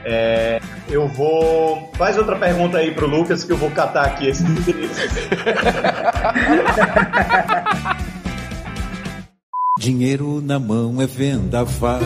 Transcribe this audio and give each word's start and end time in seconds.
É, 0.04 0.60
eu 0.90 1.08
vou. 1.08 1.92
Faz 1.98 2.18
outra 2.18 2.36
pergunta 2.36 2.78
aí 2.78 2.92
pro 2.92 3.08
Lucas 3.08 3.44
que 3.44 3.52
eu 3.52 3.58
vou 3.58 3.72
catar 3.72 4.06
aqui 4.06 4.28
esse. 4.28 4.44
Dinheiro 9.80 10.42
na 10.42 10.60
mão 10.60 11.02
é 11.02 11.06
vendaval. 11.06 12.02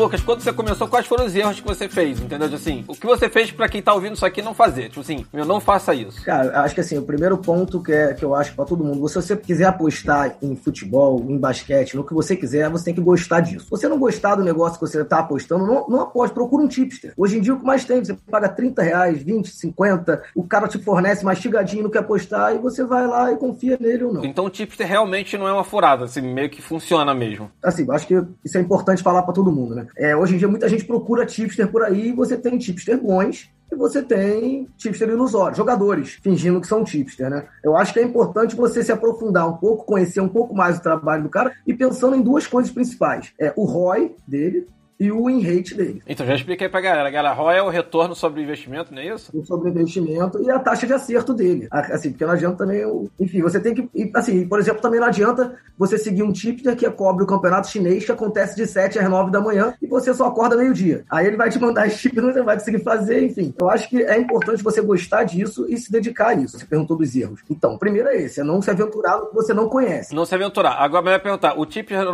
Lucas, 0.00 0.22
quando 0.22 0.40
você 0.40 0.50
começou, 0.50 0.88
quais 0.88 1.06
foram 1.06 1.26
os 1.26 1.36
erros 1.36 1.60
que 1.60 1.66
você 1.66 1.86
fez? 1.86 2.18
Entendeu? 2.20 2.48
Assim, 2.52 2.84
o 2.88 2.94
que 2.94 3.06
você 3.06 3.28
fez 3.28 3.50
pra 3.50 3.68
quem 3.68 3.82
tá 3.82 3.92
ouvindo 3.92 4.14
isso 4.14 4.24
aqui 4.24 4.40
não 4.40 4.54
fazer? 4.54 4.88
Tipo 4.88 5.00
assim, 5.00 5.26
meu, 5.30 5.44
não 5.44 5.60
faça 5.60 5.94
isso. 5.94 6.24
Cara, 6.24 6.62
acho 6.62 6.74
que 6.74 6.80
assim, 6.80 6.96
o 6.96 7.02
primeiro 7.02 7.36
ponto 7.36 7.82
que, 7.82 7.92
é, 7.92 8.14
que 8.14 8.24
eu 8.24 8.34
acho 8.34 8.54
pra 8.54 8.64
todo 8.64 8.82
mundo, 8.82 9.06
se 9.08 9.14
você 9.14 9.36
quiser 9.36 9.66
apostar 9.66 10.36
em 10.40 10.56
futebol, 10.56 11.22
em 11.28 11.36
basquete, 11.36 11.96
no 11.96 12.04
que 12.04 12.14
você 12.14 12.34
quiser, 12.34 12.70
você 12.70 12.86
tem 12.86 12.94
que 12.94 13.00
gostar 13.00 13.40
disso. 13.40 13.64
Se 13.64 13.70
você 13.70 13.88
não 13.88 13.98
gostar 13.98 14.36
do 14.36 14.42
negócio 14.42 14.78
que 14.78 14.86
você 14.86 15.04
tá 15.04 15.18
apostando, 15.18 15.66
não, 15.66 15.86
não 15.86 16.00
aposte, 16.00 16.32
procura 16.32 16.62
um 16.62 16.68
tipster. 16.68 17.12
Hoje 17.14 17.36
em 17.36 17.42
dia 17.42 17.52
o 17.52 17.58
que 17.58 17.66
mais 17.66 17.84
tem, 17.84 18.02
você 18.02 18.14
paga 18.30 18.48
30 18.48 18.82
reais, 18.82 19.22
20, 19.22 19.50
50, 19.50 20.22
o 20.34 20.44
cara 20.44 20.66
te 20.66 20.78
fornece 20.78 21.24
mastigadinho 21.24 21.82
no 21.82 21.90
que 21.90 21.98
apostar 21.98 22.54
e 22.54 22.58
você 22.58 22.84
vai 22.84 23.06
lá 23.06 23.30
e 23.32 23.36
confia 23.36 23.76
nele 23.78 24.04
ou 24.04 24.14
não. 24.14 24.24
Então 24.24 24.46
o 24.46 24.50
tipster 24.50 24.86
realmente 24.86 25.36
não 25.36 25.46
é 25.46 25.52
uma 25.52 25.64
furada, 25.64 26.06
assim, 26.06 26.22
meio 26.22 26.48
que 26.48 26.62
funciona 26.62 27.14
mesmo. 27.14 27.50
Assim, 27.62 27.86
acho 27.90 28.06
que 28.06 28.22
isso 28.42 28.56
é 28.56 28.60
importante 28.60 29.02
falar 29.02 29.22
pra 29.22 29.34
todo 29.34 29.52
mundo, 29.52 29.74
né? 29.74 29.86
É, 29.96 30.16
hoje 30.16 30.34
em 30.34 30.38
dia 30.38 30.48
muita 30.48 30.68
gente 30.68 30.84
procura 30.84 31.26
tipster 31.26 31.68
por 31.68 31.82
aí 31.82 32.08
e 32.08 32.12
você 32.12 32.36
tem 32.36 32.58
tipster 32.58 33.00
bons 33.00 33.50
e 33.72 33.76
você 33.76 34.02
tem 34.02 34.68
tipster 34.76 35.08
ilusório, 35.08 35.56
jogadores 35.56 36.18
fingindo 36.22 36.60
que 36.60 36.66
são 36.66 36.82
tipster, 36.82 37.30
né? 37.30 37.46
Eu 37.62 37.76
acho 37.76 37.92
que 37.92 38.00
é 38.00 38.02
importante 38.02 38.56
você 38.56 38.82
se 38.82 38.90
aprofundar 38.90 39.48
um 39.48 39.56
pouco, 39.56 39.84
conhecer 39.84 40.20
um 40.20 40.28
pouco 40.28 40.54
mais 40.54 40.78
o 40.78 40.82
trabalho 40.82 41.22
do 41.22 41.28
cara 41.28 41.52
e 41.66 41.72
pensando 41.72 42.16
em 42.16 42.22
duas 42.22 42.46
coisas 42.46 42.72
principais. 42.72 43.32
É 43.38 43.52
o 43.56 43.64
ROI 43.64 44.14
dele 44.26 44.66
e 45.00 45.10
o 45.10 45.26
win 45.26 45.40
rate 45.42 45.74
dele. 45.74 46.02
Então 46.06 46.26
já 46.26 46.34
expliquei 46.34 46.68
pra 46.68 46.80
galera. 46.80 47.10
Galera, 47.10 47.34
ROI 47.34 47.56
é 47.56 47.62
o 47.62 47.68
retorno 47.70 48.14
sobre 48.14 48.40
o 48.40 48.44
investimento, 48.44 48.94
não 48.94 49.00
é 49.00 49.06
isso? 49.14 49.30
o 49.34 49.42
sobreinvestimento 49.44 50.42
e 50.42 50.50
a 50.50 50.58
taxa 50.58 50.86
de 50.86 50.92
acerto 50.92 51.32
dele. 51.32 51.66
Assim, 51.70 52.10
porque 52.10 52.24
não 52.26 52.32
adianta 52.34 52.58
também. 52.58 52.84
o- 52.84 53.08
Enfim, 53.18 53.40
você 53.40 53.58
tem 53.58 53.74
que. 53.74 53.88
Assim, 54.14 54.46
por 54.46 54.58
exemplo, 54.58 54.82
também 54.82 55.00
não 55.00 55.06
adianta 55.06 55.56
você 55.78 55.96
seguir 55.96 56.22
um 56.22 56.32
tipster 56.32 56.76
que 56.76 56.88
cobre 56.90 57.24
o 57.24 57.26
campeonato 57.26 57.68
chinês 57.68 58.04
que 58.04 58.12
acontece 58.12 58.54
de 58.54 58.66
7 58.66 58.98
às 58.98 59.08
9 59.08 59.30
da 59.30 59.40
manhã 59.40 59.72
e 59.80 59.86
você 59.86 60.12
só 60.12 60.26
acorda 60.26 60.56
meio-dia. 60.56 61.04
Aí 61.10 61.26
ele 61.26 61.36
vai 61.36 61.48
te 61.48 61.58
mandar 61.58 61.86
esse 61.86 61.98
chip 61.98 62.16
e 62.16 62.20
você 62.20 62.38
não 62.38 62.44
vai 62.44 62.58
conseguir 62.58 62.80
fazer, 62.80 63.24
enfim. 63.24 63.54
Eu 63.58 63.70
acho 63.70 63.88
que 63.88 64.02
é 64.02 64.18
importante 64.18 64.62
você 64.62 64.80
gostar 64.82 65.24
disso 65.24 65.64
e 65.68 65.78
se 65.78 65.90
dedicar 65.90 66.28
a 66.28 66.34
isso. 66.34 66.58
Você 66.58 66.66
perguntou 66.66 66.96
dos 66.96 67.14
erros. 67.16 67.40
Então, 67.48 67.74
o 67.74 67.78
primeiro 67.78 68.08
é 68.08 68.16
esse, 68.22 68.40
é 68.40 68.44
não 68.44 68.60
se 68.60 68.70
aventurar 68.70 69.16
no 69.18 69.26
que 69.28 69.34
você 69.34 69.54
não 69.54 69.68
conhece. 69.68 70.14
Não 70.14 70.26
se 70.26 70.34
aventurar. 70.34 70.72
Agora, 70.78 71.06
eu 71.06 71.12
ia 71.12 71.18
perguntar, 71.20 71.58
o 71.58 71.66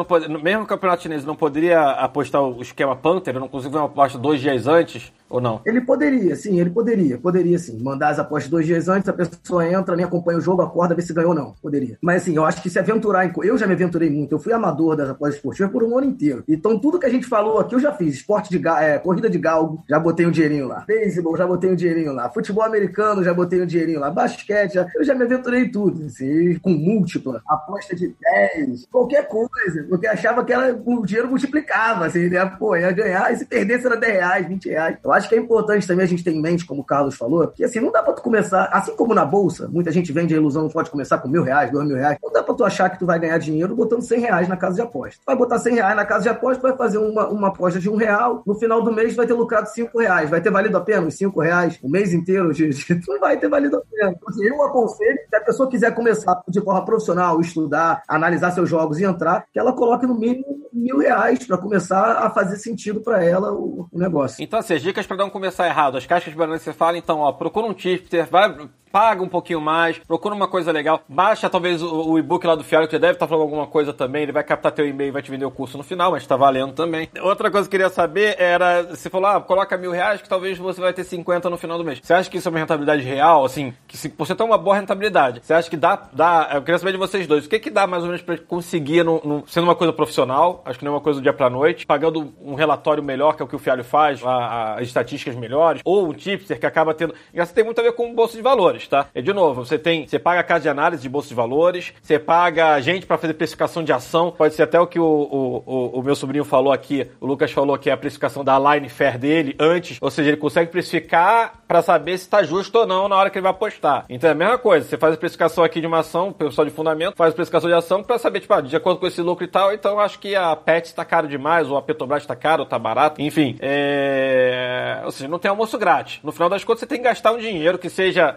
pode, 0.04 0.28
no 0.28 0.40
mesmo 0.40 0.66
campeonato 0.66 1.02
chinês, 1.02 1.24
não 1.24 1.34
poderia 1.34 1.80
apostar 1.80 2.42
o 2.76 2.84
esquema 2.84 2.94
Panther? 2.94 3.34
Eu 3.34 3.40
não 3.40 3.48
consigo 3.48 3.72
ver 3.72 3.78
uma 3.78 3.86
aposta 3.86 4.18
dois 4.18 4.40
dias 4.40 4.66
antes? 4.66 5.12
Ou 5.28 5.40
não? 5.40 5.60
Ele 5.66 5.80
poderia, 5.80 6.36
sim, 6.36 6.60
ele 6.60 6.70
poderia, 6.70 7.18
poderia 7.18 7.58
sim. 7.58 7.78
Mandar 7.82 8.10
as 8.10 8.18
apostas 8.18 8.50
dois 8.50 8.64
dias 8.66 8.88
antes, 8.88 9.08
a 9.08 9.12
pessoa 9.12 9.68
entra, 9.68 9.96
nem 9.96 10.04
acompanha 10.04 10.38
o 10.38 10.40
jogo, 10.40 10.62
acorda, 10.62 10.94
vê 10.94 11.02
se 11.02 11.12
ganhou 11.12 11.30
ou 11.30 11.34
não. 11.36 11.54
Poderia. 11.60 11.98
Mas 12.00 12.22
assim, 12.22 12.36
eu 12.36 12.44
acho 12.44 12.62
que 12.62 12.70
se 12.70 12.78
aventurar 12.78 13.26
em. 13.26 13.32
Eu 13.42 13.58
já 13.58 13.66
me 13.66 13.72
aventurei 13.74 14.08
muito, 14.10 14.32
eu 14.34 14.38
fui 14.38 14.52
amador 14.52 14.94
das 14.96 15.10
apostas 15.10 15.36
esportivas 15.36 15.72
por 15.72 15.82
um 15.82 15.96
ano 15.98 16.06
inteiro. 16.06 16.44
Então 16.48 16.78
tudo 16.78 16.98
que 16.98 17.06
a 17.06 17.10
gente 17.10 17.26
falou 17.26 17.58
aqui 17.58 17.74
eu 17.74 17.80
já 17.80 17.92
fiz. 17.92 18.14
Esporte 18.14 18.50
de 18.50 18.58
ga- 18.58 18.82
é, 18.82 18.98
corrida 18.98 19.28
de 19.28 19.38
galgo, 19.38 19.82
já 19.88 19.98
botei 19.98 20.26
um 20.26 20.30
dinheirinho 20.30 20.68
lá. 20.68 20.84
Beisebol, 20.86 21.36
já 21.36 21.46
botei 21.46 21.70
um 21.70 21.76
dinheirinho 21.76 22.12
lá. 22.12 22.28
Futebol 22.30 22.64
americano, 22.64 23.24
já 23.24 23.34
botei 23.34 23.60
um 23.62 23.66
dinheirinho 23.66 24.00
lá. 24.00 24.10
Basquete, 24.10 24.74
já- 24.74 24.86
eu 24.94 25.04
já 25.04 25.14
me 25.14 25.24
aventurei 25.24 25.68
tudo. 25.68 26.04
Assim, 26.06 26.58
com 26.60 26.70
múltipla, 26.70 27.42
aposta 27.48 27.94
de 27.96 28.14
10, 28.54 28.86
qualquer 28.90 29.26
coisa. 29.28 29.84
Porque 29.88 30.06
achava 30.06 30.44
que 30.44 30.52
o 30.84 31.04
dinheiro 31.04 31.28
multiplicava, 31.28 32.06
assim, 32.06 32.28
né? 32.28 32.44
Pô, 32.58 32.76
ia 32.76 32.92
ganhar, 32.92 33.32
e 33.32 33.36
se 33.36 33.44
perdesse 33.44 33.86
era 33.86 33.96
10 33.96 34.12
reais, 34.14 34.46
20 34.46 34.68
reais. 34.68 34.96
Eu 35.02 35.12
acho 35.16 35.28
que 35.28 35.34
é 35.34 35.38
importante 35.38 35.86
também 35.86 36.04
a 36.04 36.08
gente 36.08 36.22
ter 36.24 36.30
em 36.32 36.40
mente, 36.40 36.64
como 36.64 36.80
o 36.82 36.84
Carlos 36.84 37.14
falou, 37.16 37.46
que 37.48 37.64
assim, 37.64 37.80
não 37.80 37.90
dá 37.90 38.02
pra 38.02 38.12
tu 38.12 38.22
começar, 38.22 38.64
assim 38.72 38.94
como 38.96 39.14
na 39.14 39.24
bolsa, 39.24 39.68
muita 39.68 39.90
gente 39.90 40.12
vende 40.12 40.34
a 40.34 40.36
ilusão, 40.36 40.68
pode 40.68 40.90
começar 40.90 41.18
com 41.18 41.28
mil 41.28 41.42
reais, 41.42 41.70
dois 41.70 41.86
mil 41.86 41.96
reais. 41.96 42.18
Não 42.22 42.32
dá 42.32 42.42
pra 42.42 42.54
tu 42.54 42.64
achar 42.64 42.88
que 42.90 42.98
tu 42.98 43.06
vai 43.06 43.18
ganhar 43.18 43.38
dinheiro 43.38 43.74
botando 43.74 44.02
100 44.02 44.20
reais 44.20 44.48
na 44.48 44.56
casa 44.56 44.76
de 44.76 44.82
aposta. 44.82 45.20
Tu 45.20 45.26
vai 45.26 45.36
botar 45.36 45.58
100 45.58 45.74
reais 45.74 45.96
na 45.96 46.04
casa 46.04 46.22
de 46.24 46.28
aposta, 46.28 46.60
tu 46.60 46.68
vai 46.68 46.76
fazer 46.76 46.98
uma, 46.98 47.28
uma 47.28 47.48
aposta 47.48 47.78
de 47.80 47.88
um 47.90 47.96
real, 47.96 48.42
no 48.46 48.54
final 48.54 48.82
do 48.82 48.92
mês 48.92 49.12
tu 49.14 49.16
vai 49.16 49.26
ter 49.26 49.32
lucrado 49.34 49.68
5 49.68 49.98
reais. 49.98 50.30
Vai 50.30 50.40
ter 50.40 50.50
valido 50.50 50.76
a 50.76 50.80
pena 50.80 51.06
os 51.06 51.14
5 51.14 51.40
reais 51.40 51.78
o 51.82 51.88
mês 51.88 52.12
inteiro? 52.12 52.52
De, 52.52 52.68
de- 52.68 53.00
não 53.08 53.18
vai 53.20 53.38
ter 53.38 53.48
valido 53.48 53.76
a 53.76 53.80
pena. 53.80 54.10
Então, 54.16 54.28
assim, 54.28 54.44
eu 54.44 54.62
aconselho, 54.62 55.18
se 55.28 55.36
a 55.36 55.40
pessoa 55.40 55.68
quiser 55.68 55.94
começar 55.94 56.40
de 56.48 56.60
forma 56.60 56.84
profissional, 56.84 57.40
estudar, 57.40 58.02
analisar 58.08 58.50
seus 58.50 58.68
jogos 58.68 58.98
e 58.98 59.04
entrar, 59.04 59.44
que 59.52 59.58
ela 59.58 59.72
coloque 59.72 60.06
no 60.06 60.14
mínimo 60.14 60.66
mil 60.72 60.98
reais 60.98 61.44
pra 61.46 61.56
começar 61.56 62.18
a 62.18 62.30
fazer 62.30 62.56
sentido 62.56 63.00
pra 63.00 63.24
ela 63.24 63.52
o, 63.52 63.88
o 63.90 63.98
negócio. 63.98 64.42
Então, 64.44 64.58
assim, 64.58 64.74
as 64.74 64.82
dicas 64.82 65.05
pra 65.06 65.16
não 65.16 65.30
começar 65.30 65.66
errado. 65.66 65.96
As 65.96 66.06
caixas 66.06 66.32
de 66.32 66.38
banana 66.38 66.58
você 66.58 66.72
fala, 66.72 66.98
então, 66.98 67.20
ó, 67.20 67.32
procura 67.32 67.66
um 67.66 67.74
tipster, 67.74 68.28
vai, 68.30 68.68
paga 68.96 69.22
um 69.22 69.28
pouquinho 69.28 69.60
mais, 69.60 69.98
procura 69.98 70.34
uma 70.34 70.48
coisa 70.48 70.72
legal, 70.72 71.02
baixa 71.06 71.50
talvez 71.50 71.82
o, 71.82 72.12
o 72.12 72.18
e-book 72.18 72.46
lá 72.46 72.54
do 72.54 72.64
Fialho, 72.64 72.86
que 72.86 72.92
já 72.94 72.98
deve 72.98 73.12
estar 73.12 73.28
falando 73.28 73.42
alguma 73.42 73.66
coisa 73.66 73.92
também, 73.92 74.22
ele 74.22 74.32
vai 74.32 74.42
captar 74.42 74.72
teu 74.72 74.88
e-mail 74.88 75.08
e 75.08 75.10
vai 75.10 75.20
te 75.20 75.30
vender 75.30 75.44
o 75.44 75.50
curso 75.50 75.76
no 75.76 75.84
final, 75.84 76.12
mas 76.12 76.26
tá 76.26 76.34
valendo 76.34 76.72
também. 76.72 77.06
Outra 77.20 77.50
coisa 77.50 77.68
que 77.68 77.76
eu 77.76 77.78
queria 77.78 77.90
saber 77.92 78.36
era, 78.38 78.84
você 78.84 79.10
falou, 79.10 79.28
ah, 79.28 79.38
coloca 79.38 79.76
mil 79.76 79.90
reais 79.90 80.22
que 80.22 80.28
talvez 80.30 80.56
você 80.56 80.80
vai 80.80 80.94
ter 80.94 81.04
50 81.04 81.50
no 81.50 81.58
final 81.58 81.76
do 81.76 81.84
mês. 81.84 82.00
Você 82.02 82.14
acha 82.14 82.30
que 82.30 82.38
isso 82.38 82.48
é 82.48 82.50
uma 82.50 82.58
rentabilidade 82.58 83.02
real, 83.02 83.44
assim, 83.44 83.74
que 83.86 83.98
se 83.98 84.08
você 84.16 84.34
tem 84.34 84.46
uma 84.46 84.56
boa 84.56 84.76
rentabilidade, 84.76 85.40
você 85.42 85.52
acha 85.52 85.68
que 85.68 85.76
dá, 85.76 86.08
dá, 86.14 86.52
eu 86.54 86.62
queria 86.62 86.78
saber 86.78 86.92
de 86.92 86.98
vocês 86.98 87.26
dois, 87.26 87.44
o 87.44 87.50
que 87.50 87.58
que 87.58 87.68
dá 87.68 87.86
mais 87.86 88.02
ou 88.02 88.08
menos 88.08 88.22
pra 88.22 88.38
conseguir, 88.38 89.02
no, 89.04 89.20
no- 89.22 89.44
sendo 89.46 89.64
uma 89.64 89.74
coisa 89.74 89.92
profissional, 89.92 90.62
acho 90.64 90.78
que 90.78 90.86
não 90.86 90.92
é 90.92 90.94
uma 90.94 91.02
coisa 91.02 91.20
do 91.20 91.22
dia 91.22 91.34
pra 91.34 91.50
noite, 91.50 91.84
pagando 91.84 92.32
um 92.40 92.54
relatório 92.54 93.02
melhor, 93.02 93.36
que 93.36 93.42
é 93.42 93.44
o 93.44 93.48
que 93.48 93.56
o 93.56 93.58
Fialho 93.58 93.84
faz, 93.84 94.24
a- 94.24 94.30
a- 94.30 94.74
as 94.76 94.84
estatísticas 94.84 95.34
melhores, 95.36 95.82
ou 95.84 96.08
um 96.08 96.14
tipster 96.14 96.58
que 96.58 96.64
acaba 96.64 96.94
tendo, 96.94 97.14
isso 97.34 97.52
tem 97.52 97.62
muito 97.62 97.78
a 97.78 97.84
ver 97.84 97.92
com 97.92 98.14
bolsa 98.14 98.34
de 98.34 98.42
valores, 98.42 98.85
tá? 98.88 99.06
É 99.14 99.20
de 99.20 99.32
novo, 99.32 99.64
você 99.64 99.78
tem, 99.78 100.06
você 100.06 100.18
paga 100.18 100.40
a 100.40 100.44
casa 100.44 100.62
de 100.62 100.68
análise 100.68 101.02
de 101.02 101.08
bolsa 101.08 101.28
de 101.28 101.34
valores, 101.34 101.92
você 102.02 102.18
paga 102.18 102.80
gente 102.80 103.06
pra 103.06 103.18
fazer 103.18 103.34
precificação 103.34 103.82
de 103.82 103.92
ação, 103.92 104.30
pode 104.30 104.54
ser 104.54 104.62
até 104.62 104.78
o 104.80 104.86
que 104.86 104.98
o, 104.98 105.04
o, 105.04 105.62
o- 105.66 106.00
o 106.00 106.02
meu 106.02 106.14
sobrinho 106.14 106.44
falou 106.44 106.72
aqui, 106.72 107.06
o 107.20 107.26
Lucas 107.26 107.50
falou 107.52 107.76
que 107.78 107.90
é 107.90 107.92
a 107.92 107.96
precificação 107.96 108.44
da 108.44 108.58
line 108.58 108.88
fair 108.88 109.18
dele 109.18 109.54
antes, 109.58 109.98
ou 110.00 110.10
seja, 110.10 110.30
ele 110.30 110.36
consegue 110.36 110.70
precificar 110.70 111.60
pra 111.66 111.82
saber 111.82 112.16
se 112.18 112.28
tá 112.28 112.42
justo 112.42 112.78
ou 112.78 112.86
não 112.86 113.08
na 113.08 113.16
hora 113.16 113.30
que 113.30 113.38
ele 113.38 113.42
vai 113.42 113.50
apostar. 113.50 114.04
Então 114.08 114.28
é 114.28 114.32
a 114.32 114.36
mesma 114.36 114.58
coisa, 114.58 114.86
você 114.86 114.96
faz 114.96 115.14
a 115.14 115.16
precificação 115.16 115.64
aqui 115.64 115.80
de 115.80 115.86
uma 115.86 116.00
ação, 116.00 116.32
pessoal 116.32 116.64
de 116.64 116.70
fundamento 116.70 117.16
faz 117.16 117.32
a 117.32 117.34
precificação 117.34 117.68
de 117.68 117.74
ação 117.76 118.02
pra 118.02 118.18
saber, 118.18 118.40
tipo, 118.40 118.52
ah, 118.54 118.60
de 118.60 118.74
acordo 118.76 119.00
com 119.00 119.06
esse 119.06 119.20
lucro 119.20 119.44
e 119.44 119.48
tal, 119.48 119.72
então 119.72 119.98
acho 119.98 120.18
que 120.18 120.34
a 120.34 120.54
Pet 120.54 120.94
tá 120.94 121.04
caro 121.04 121.26
demais, 121.28 121.68
ou 121.68 121.76
a 121.76 121.82
Petrobras 121.82 122.24
tá 122.26 122.36
caro, 122.36 122.62
ou 122.62 122.68
tá 122.68 122.78
barato, 122.78 123.20
enfim. 123.20 123.56
É... 123.60 125.00
Ou 125.04 125.10
seja, 125.10 125.28
não 125.28 125.38
tem 125.38 125.48
almoço 125.50 125.78
grátis. 125.78 126.20
No 126.22 126.32
final 126.32 126.48
das 126.48 126.64
contas, 126.64 126.80
você 126.80 126.86
tem 126.86 126.98
que 126.98 127.04
gastar 127.04 127.32
um 127.32 127.38
dinheiro 127.38 127.78
que 127.78 127.88
seja 127.88 128.36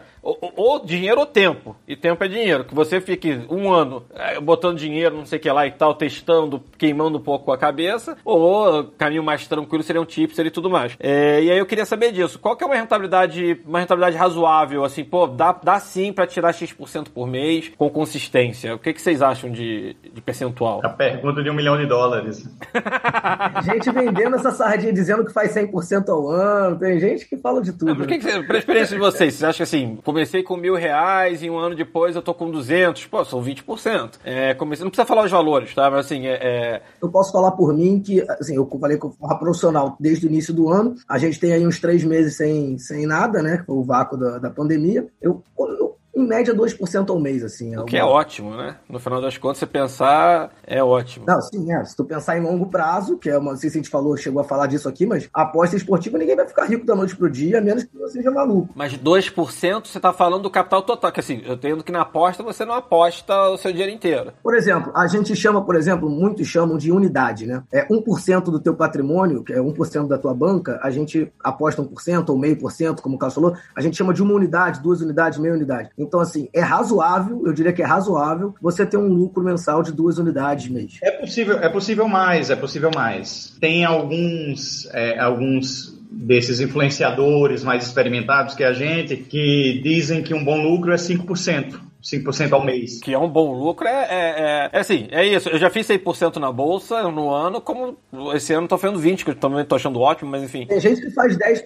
ou, 0.56 0.84
dinheiro 0.86 1.20
ou 1.20 1.26
tempo. 1.26 1.76
E 1.88 1.96
tempo 1.96 2.24
é 2.24 2.28
dinheiro. 2.28 2.64
Que 2.64 2.74
você 2.74 3.00
fique 3.02 3.42
um 3.50 3.72
ano 3.72 4.06
é, 4.14 4.40
botando 4.40 4.78
dinheiro, 4.78 5.16
não 5.16 5.26
sei 5.26 5.40
o 5.40 5.42
que 5.42 5.52
lá 5.52 5.68
e 5.68 5.72
tal, 5.72 5.94
testando, 5.94 6.64
queimando 6.78 7.18
um 7.18 7.22
pouco 7.22 7.52
a 7.52 7.58
cabeça, 7.58 8.18
ou 8.24 8.84
caminho 8.98 9.24
mais 9.24 9.48
tranquilo 9.48 9.84
seria 9.84 10.02
um 10.02 10.06
tipster 10.06 10.46
e 10.46 10.52
tudo 10.52 10.70
mais. 10.70 10.96
É, 11.00 11.42
e 11.42 11.52
aí 11.52 11.58
eu 11.58 11.66
queria 11.66 11.86
saber 11.86 12.12
disso. 12.12 12.40
Qual 12.40 12.56
que 12.56 12.64
é 12.64 12.68
uma 12.68 12.76
rentabilidade, 12.76 13.62
uma 13.66 13.80
rentabilidade 13.80 14.18
razoável, 14.18 14.84
assim, 14.84 15.04
pô, 15.04 15.28
dá, 15.28 15.52
dá 15.52 15.80
sim 15.80 16.14
pra 16.14 16.28
tirar 16.28 16.54
X% 16.54 17.10
por 17.14 17.28
mês 17.28 17.72
com 17.78 17.90
consistência. 17.90 18.76
O 18.76 18.80
que, 18.80 18.94
que 18.94 19.02
vocês 19.02 19.22
acham 19.22 19.52
de, 19.52 19.96
de 20.14 20.22
percentual? 20.22 20.82
A 20.84 20.90
pergunta 20.90 21.44
de 21.44 21.50
um 21.50 21.54
milhão 21.54 21.78
de 21.78 21.86
dólares. 21.86 22.48
Gente 23.66 23.92
vendendo 23.92 24.36
essa 24.36 24.52
sardinha 24.52 24.94
dizendo 24.94 25.26
que 25.26 25.34
faz 25.34 25.54
100% 25.56 26.10
ao 26.10 26.30
ano. 26.30 26.78
Tem 26.78 27.00
gente 27.00 27.28
que 27.28 27.38
fala 27.38 27.62
de 27.62 27.74
tudo. 27.74 27.96
Por 27.96 28.08
que, 28.08 28.18
que 28.18 28.24
você, 28.24 28.44
pra 28.44 28.58
experiência 28.58 28.96
de 28.96 29.02
vocês, 29.02 29.34
vocês 29.34 29.44
acham 29.44 29.58
que 29.58 29.64
assim, 29.64 29.96
comecei 30.20 30.44
com 30.44 30.58
mil 30.58 30.76
reais 30.76 31.42
e 31.42 31.50
um 31.50 31.58
ano 31.58 31.74
depois 31.74 32.14
eu 32.14 32.22
tô 32.22 32.34
com 32.34 32.52
200? 32.52 33.06
Pô, 33.06 33.24
são 33.24 33.42
20%. 33.42 34.16
É, 34.26 34.54
comecei, 34.54 34.84
não 34.84 34.92
precisa 34.92 35.06
falar 35.06 35.24
os 35.24 35.32
valores, 35.32 35.74
tá? 35.74 35.90
Mas 35.90 36.06
assim, 36.06 36.28
é, 36.28 36.34
é, 36.42 36.82
Eu 37.02 37.10
posso 37.10 37.32
falar 37.32 37.52
por 37.52 37.74
mim 37.74 38.02
que, 38.02 38.22
assim, 38.22 38.56
eu 38.56 38.68
falei 38.80 38.98
com 38.98 39.14
a 39.24 39.36
profissional 39.36 39.96
desde 39.98 40.28
o 40.28 40.30
início 40.30 40.54
do 40.54 40.68
ano. 40.68 40.96
A 41.08 41.18
gente 41.18 41.40
tem 41.40 41.54
aí 41.54 41.66
uns 41.66 41.80
três 41.80 42.04
meses 42.04 42.36
sem, 42.36 42.78
sem 42.78 43.06
nada, 43.06 43.42
né? 43.42 43.64
O 43.66 43.82
vácuo 43.82 44.18
da, 44.18 44.40
da 44.40 44.50
pandemia. 44.50 45.08
Eu, 45.22 45.42
eu 45.58 45.96
em 46.20 46.28
média 46.28 46.54
2% 46.54 47.10
ao 47.10 47.20
mês, 47.20 47.44
assim. 47.44 47.76
O 47.78 47.86
que 47.86 47.98
é 47.98 48.04
ótimo, 48.04 48.56
né? 48.56 48.78
No 48.88 49.00
final 49.00 49.22
das 49.22 49.38
contas, 49.38 49.60
você 49.60 49.66
pensar, 49.66 50.52
é 50.66 50.84
ótimo. 50.84 51.26
Não, 51.28 51.42
sim, 51.42 51.72
é. 51.74 51.84
Se 51.86 51.96
tu 51.96 52.04
pensar 52.04 52.38
em 52.38 52.42
longo 52.42 52.68
prazo, 52.68 53.18
que 53.18 53.30
é 53.30 53.38
uma, 53.38 53.52
não 53.52 53.58
sei 53.58 53.70
se 53.70 53.78
a 53.78 53.82
gente 53.82 53.90
falou, 53.90 54.16
chegou 54.18 54.42
a 54.42 54.44
falar 54.44 54.68
disso 54.68 54.88
aqui, 54.88 55.06
mas 55.06 55.30
aposta 55.34 55.76
esportiva 55.76 56.18
ninguém 56.18 56.36
vai 56.36 56.48
ficar 56.48 56.66
rico 56.66 56.86
da 56.86 56.96
noite 56.96 57.16
pro 57.16 57.30
dia, 57.30 57.60
a 57.60 57.62
menos 57.62 57.84
que 57.84 57.98
você 57.98 58.18
seja 58.18 58.32
maluco. 58.32 58.70
Mas 58.76 58.94
2% 58.98 59.88
você 59.88 60.00
tá 60.00 60.14
falando 60.14 60.44
do 60.44 60.50
capital 60.50 60.82
total, 60.82 61.12
que 61.12 61.20
assim, 61.20 61.42
eu 61.46 61.54
entendo 61.54 61.84
que 61.84 61.92
na 61.92 62.02
aposta 62.02 62.44
você 62.44 62.66
não 62.66 62.74
aposta 62.74 63.50
o 63.50 63.58
seu 63.58 63.72
dinheiro 63.72 63.94
inteiro. 63.94 64.34
Por 64.42 64.56
exemplo, 64.56 64.92
a 64.96 65.08
gente 65.08 65.36
chama, 65.36 65.64
por 65.64 65.76
exemplo, 65.76 66.10
muitos 66.10 66.48
chamam 66.48 66.78
de 66.78 66.92
unidade, 66.92 67.46
né? 67.46 67.64
É 67.72 67.88
1% 67.88 68.44
do 68.46 68.60
teu 68.60 68.76
patrimônio, 68.76 69.44
que 69.44 69.54
é 69.54 69.60
1% 69.60 70.08
da 70.08 70.18
tua 70.18 70.34
banca, 70.34 70.80
a 70.82 70.90
gente 70.90 71.32
aposta 71.44 71.82
1% 71.82 72.30
ou 72.30 72.38
meio 72.38 72.58
por 72.58 72.72
cento, 72.72 73.02
como 73.02 73.16
o 73.16 73.20
Carlos 73.20 73.36
falou, 73.36 73.56
a 73.76 73.82
gente 73.82 73.98
chama 73.98 74.14
de 74.14 74.22
uma 74.22 74.34
unidade, 74.34 74.82
duas 74.82 75.02
unidades, 75.02 75.40
meia 75.40 75.54
unidade. 75.54 75.90
Então, 75.98 76.09
assim, 76.18 76.48
é 76.54 76.62
razoável, 76.62 77.44
eu 77.46 77.54
diria 77.54 77.74
que 77.74 77.82
é 77.82 77.86
razoável, 77.86 78.56
você 78.62 78.86
ter 78.86 78.98
um 78.98 79.10
lucro 79.10 79.44
mensal 79.44 79.84
de 79.84 79.92
duas 79.92 80.18
unidades 80.18 80.70
mês. 80.70 80.98
É 81.04 81.12
possível, 81.12 81.58
é 81.60 81.70
possível 81.70 82.08
mais, 82.08 82.50
é 82.50 82.56
possível 82.56 82.90
mais. 82.96 83.56
Tem 83.60 83.84
alguns, 83.84 84.88
é, 84.94 85.20
alguns 85.20 86.00
desses 86.10 86.60
influenciadores 86.60 87.64
mais 87.64 87.86
experimentados 87.86 88.56
que 88.56 88.64
a 88.64 88.74
gente 88.74 89.16
que 89.16 89.80
dizem 89.84 90.24
que 90.24 90.34
um 90.34 90.44
bom 90.44 90.62
lucro 90.62 90.92
é 90.92 90.96
5%. 90.96 91.89
5% 92.04 92.54
ao 92.54 92.64
mês. 92.64 93.00
Que 93.02 93.14
é 93.14 93.20
um 93.20 93.30
bom 93.30 93.54
lucro, 93.54 93.88
é, 93.88 93.92
é, 93.92 94.10
é, 94.10 94.70
é 94.72 94.80
assim, 94.80 95.08
é 95.12 95.26
isso. 95.26 95.50
Eu 95.50 95.58
já 95.58 95.70
fiz 95.70 95.88
100% 95.88 96.38
na 96.38 96.52
bolsa 96.52 97.04
no 97.04 97.30
ano, 97.30 97.62
como 97.62 97.98
esse 98.34 98.54
ano 98.54 98.64
eu 98.64 98.70
tô 98.70 98.78
fazendo 98.78 99.00
20%, 99.02 99.24
que 99.24 99.32
eu 99.32 99.36
também 99.36 99.66
tô 99.66 99.76
achando 99.76 100.00
ótimo, 100.00 100.32
mas 100.32 100.44
enfim. 100.44 100.66
Tem 100.66 100.80
gente 100.80 101.02
que 101.02 101.12
faz 101.12 101.38
10% 101.38 101.64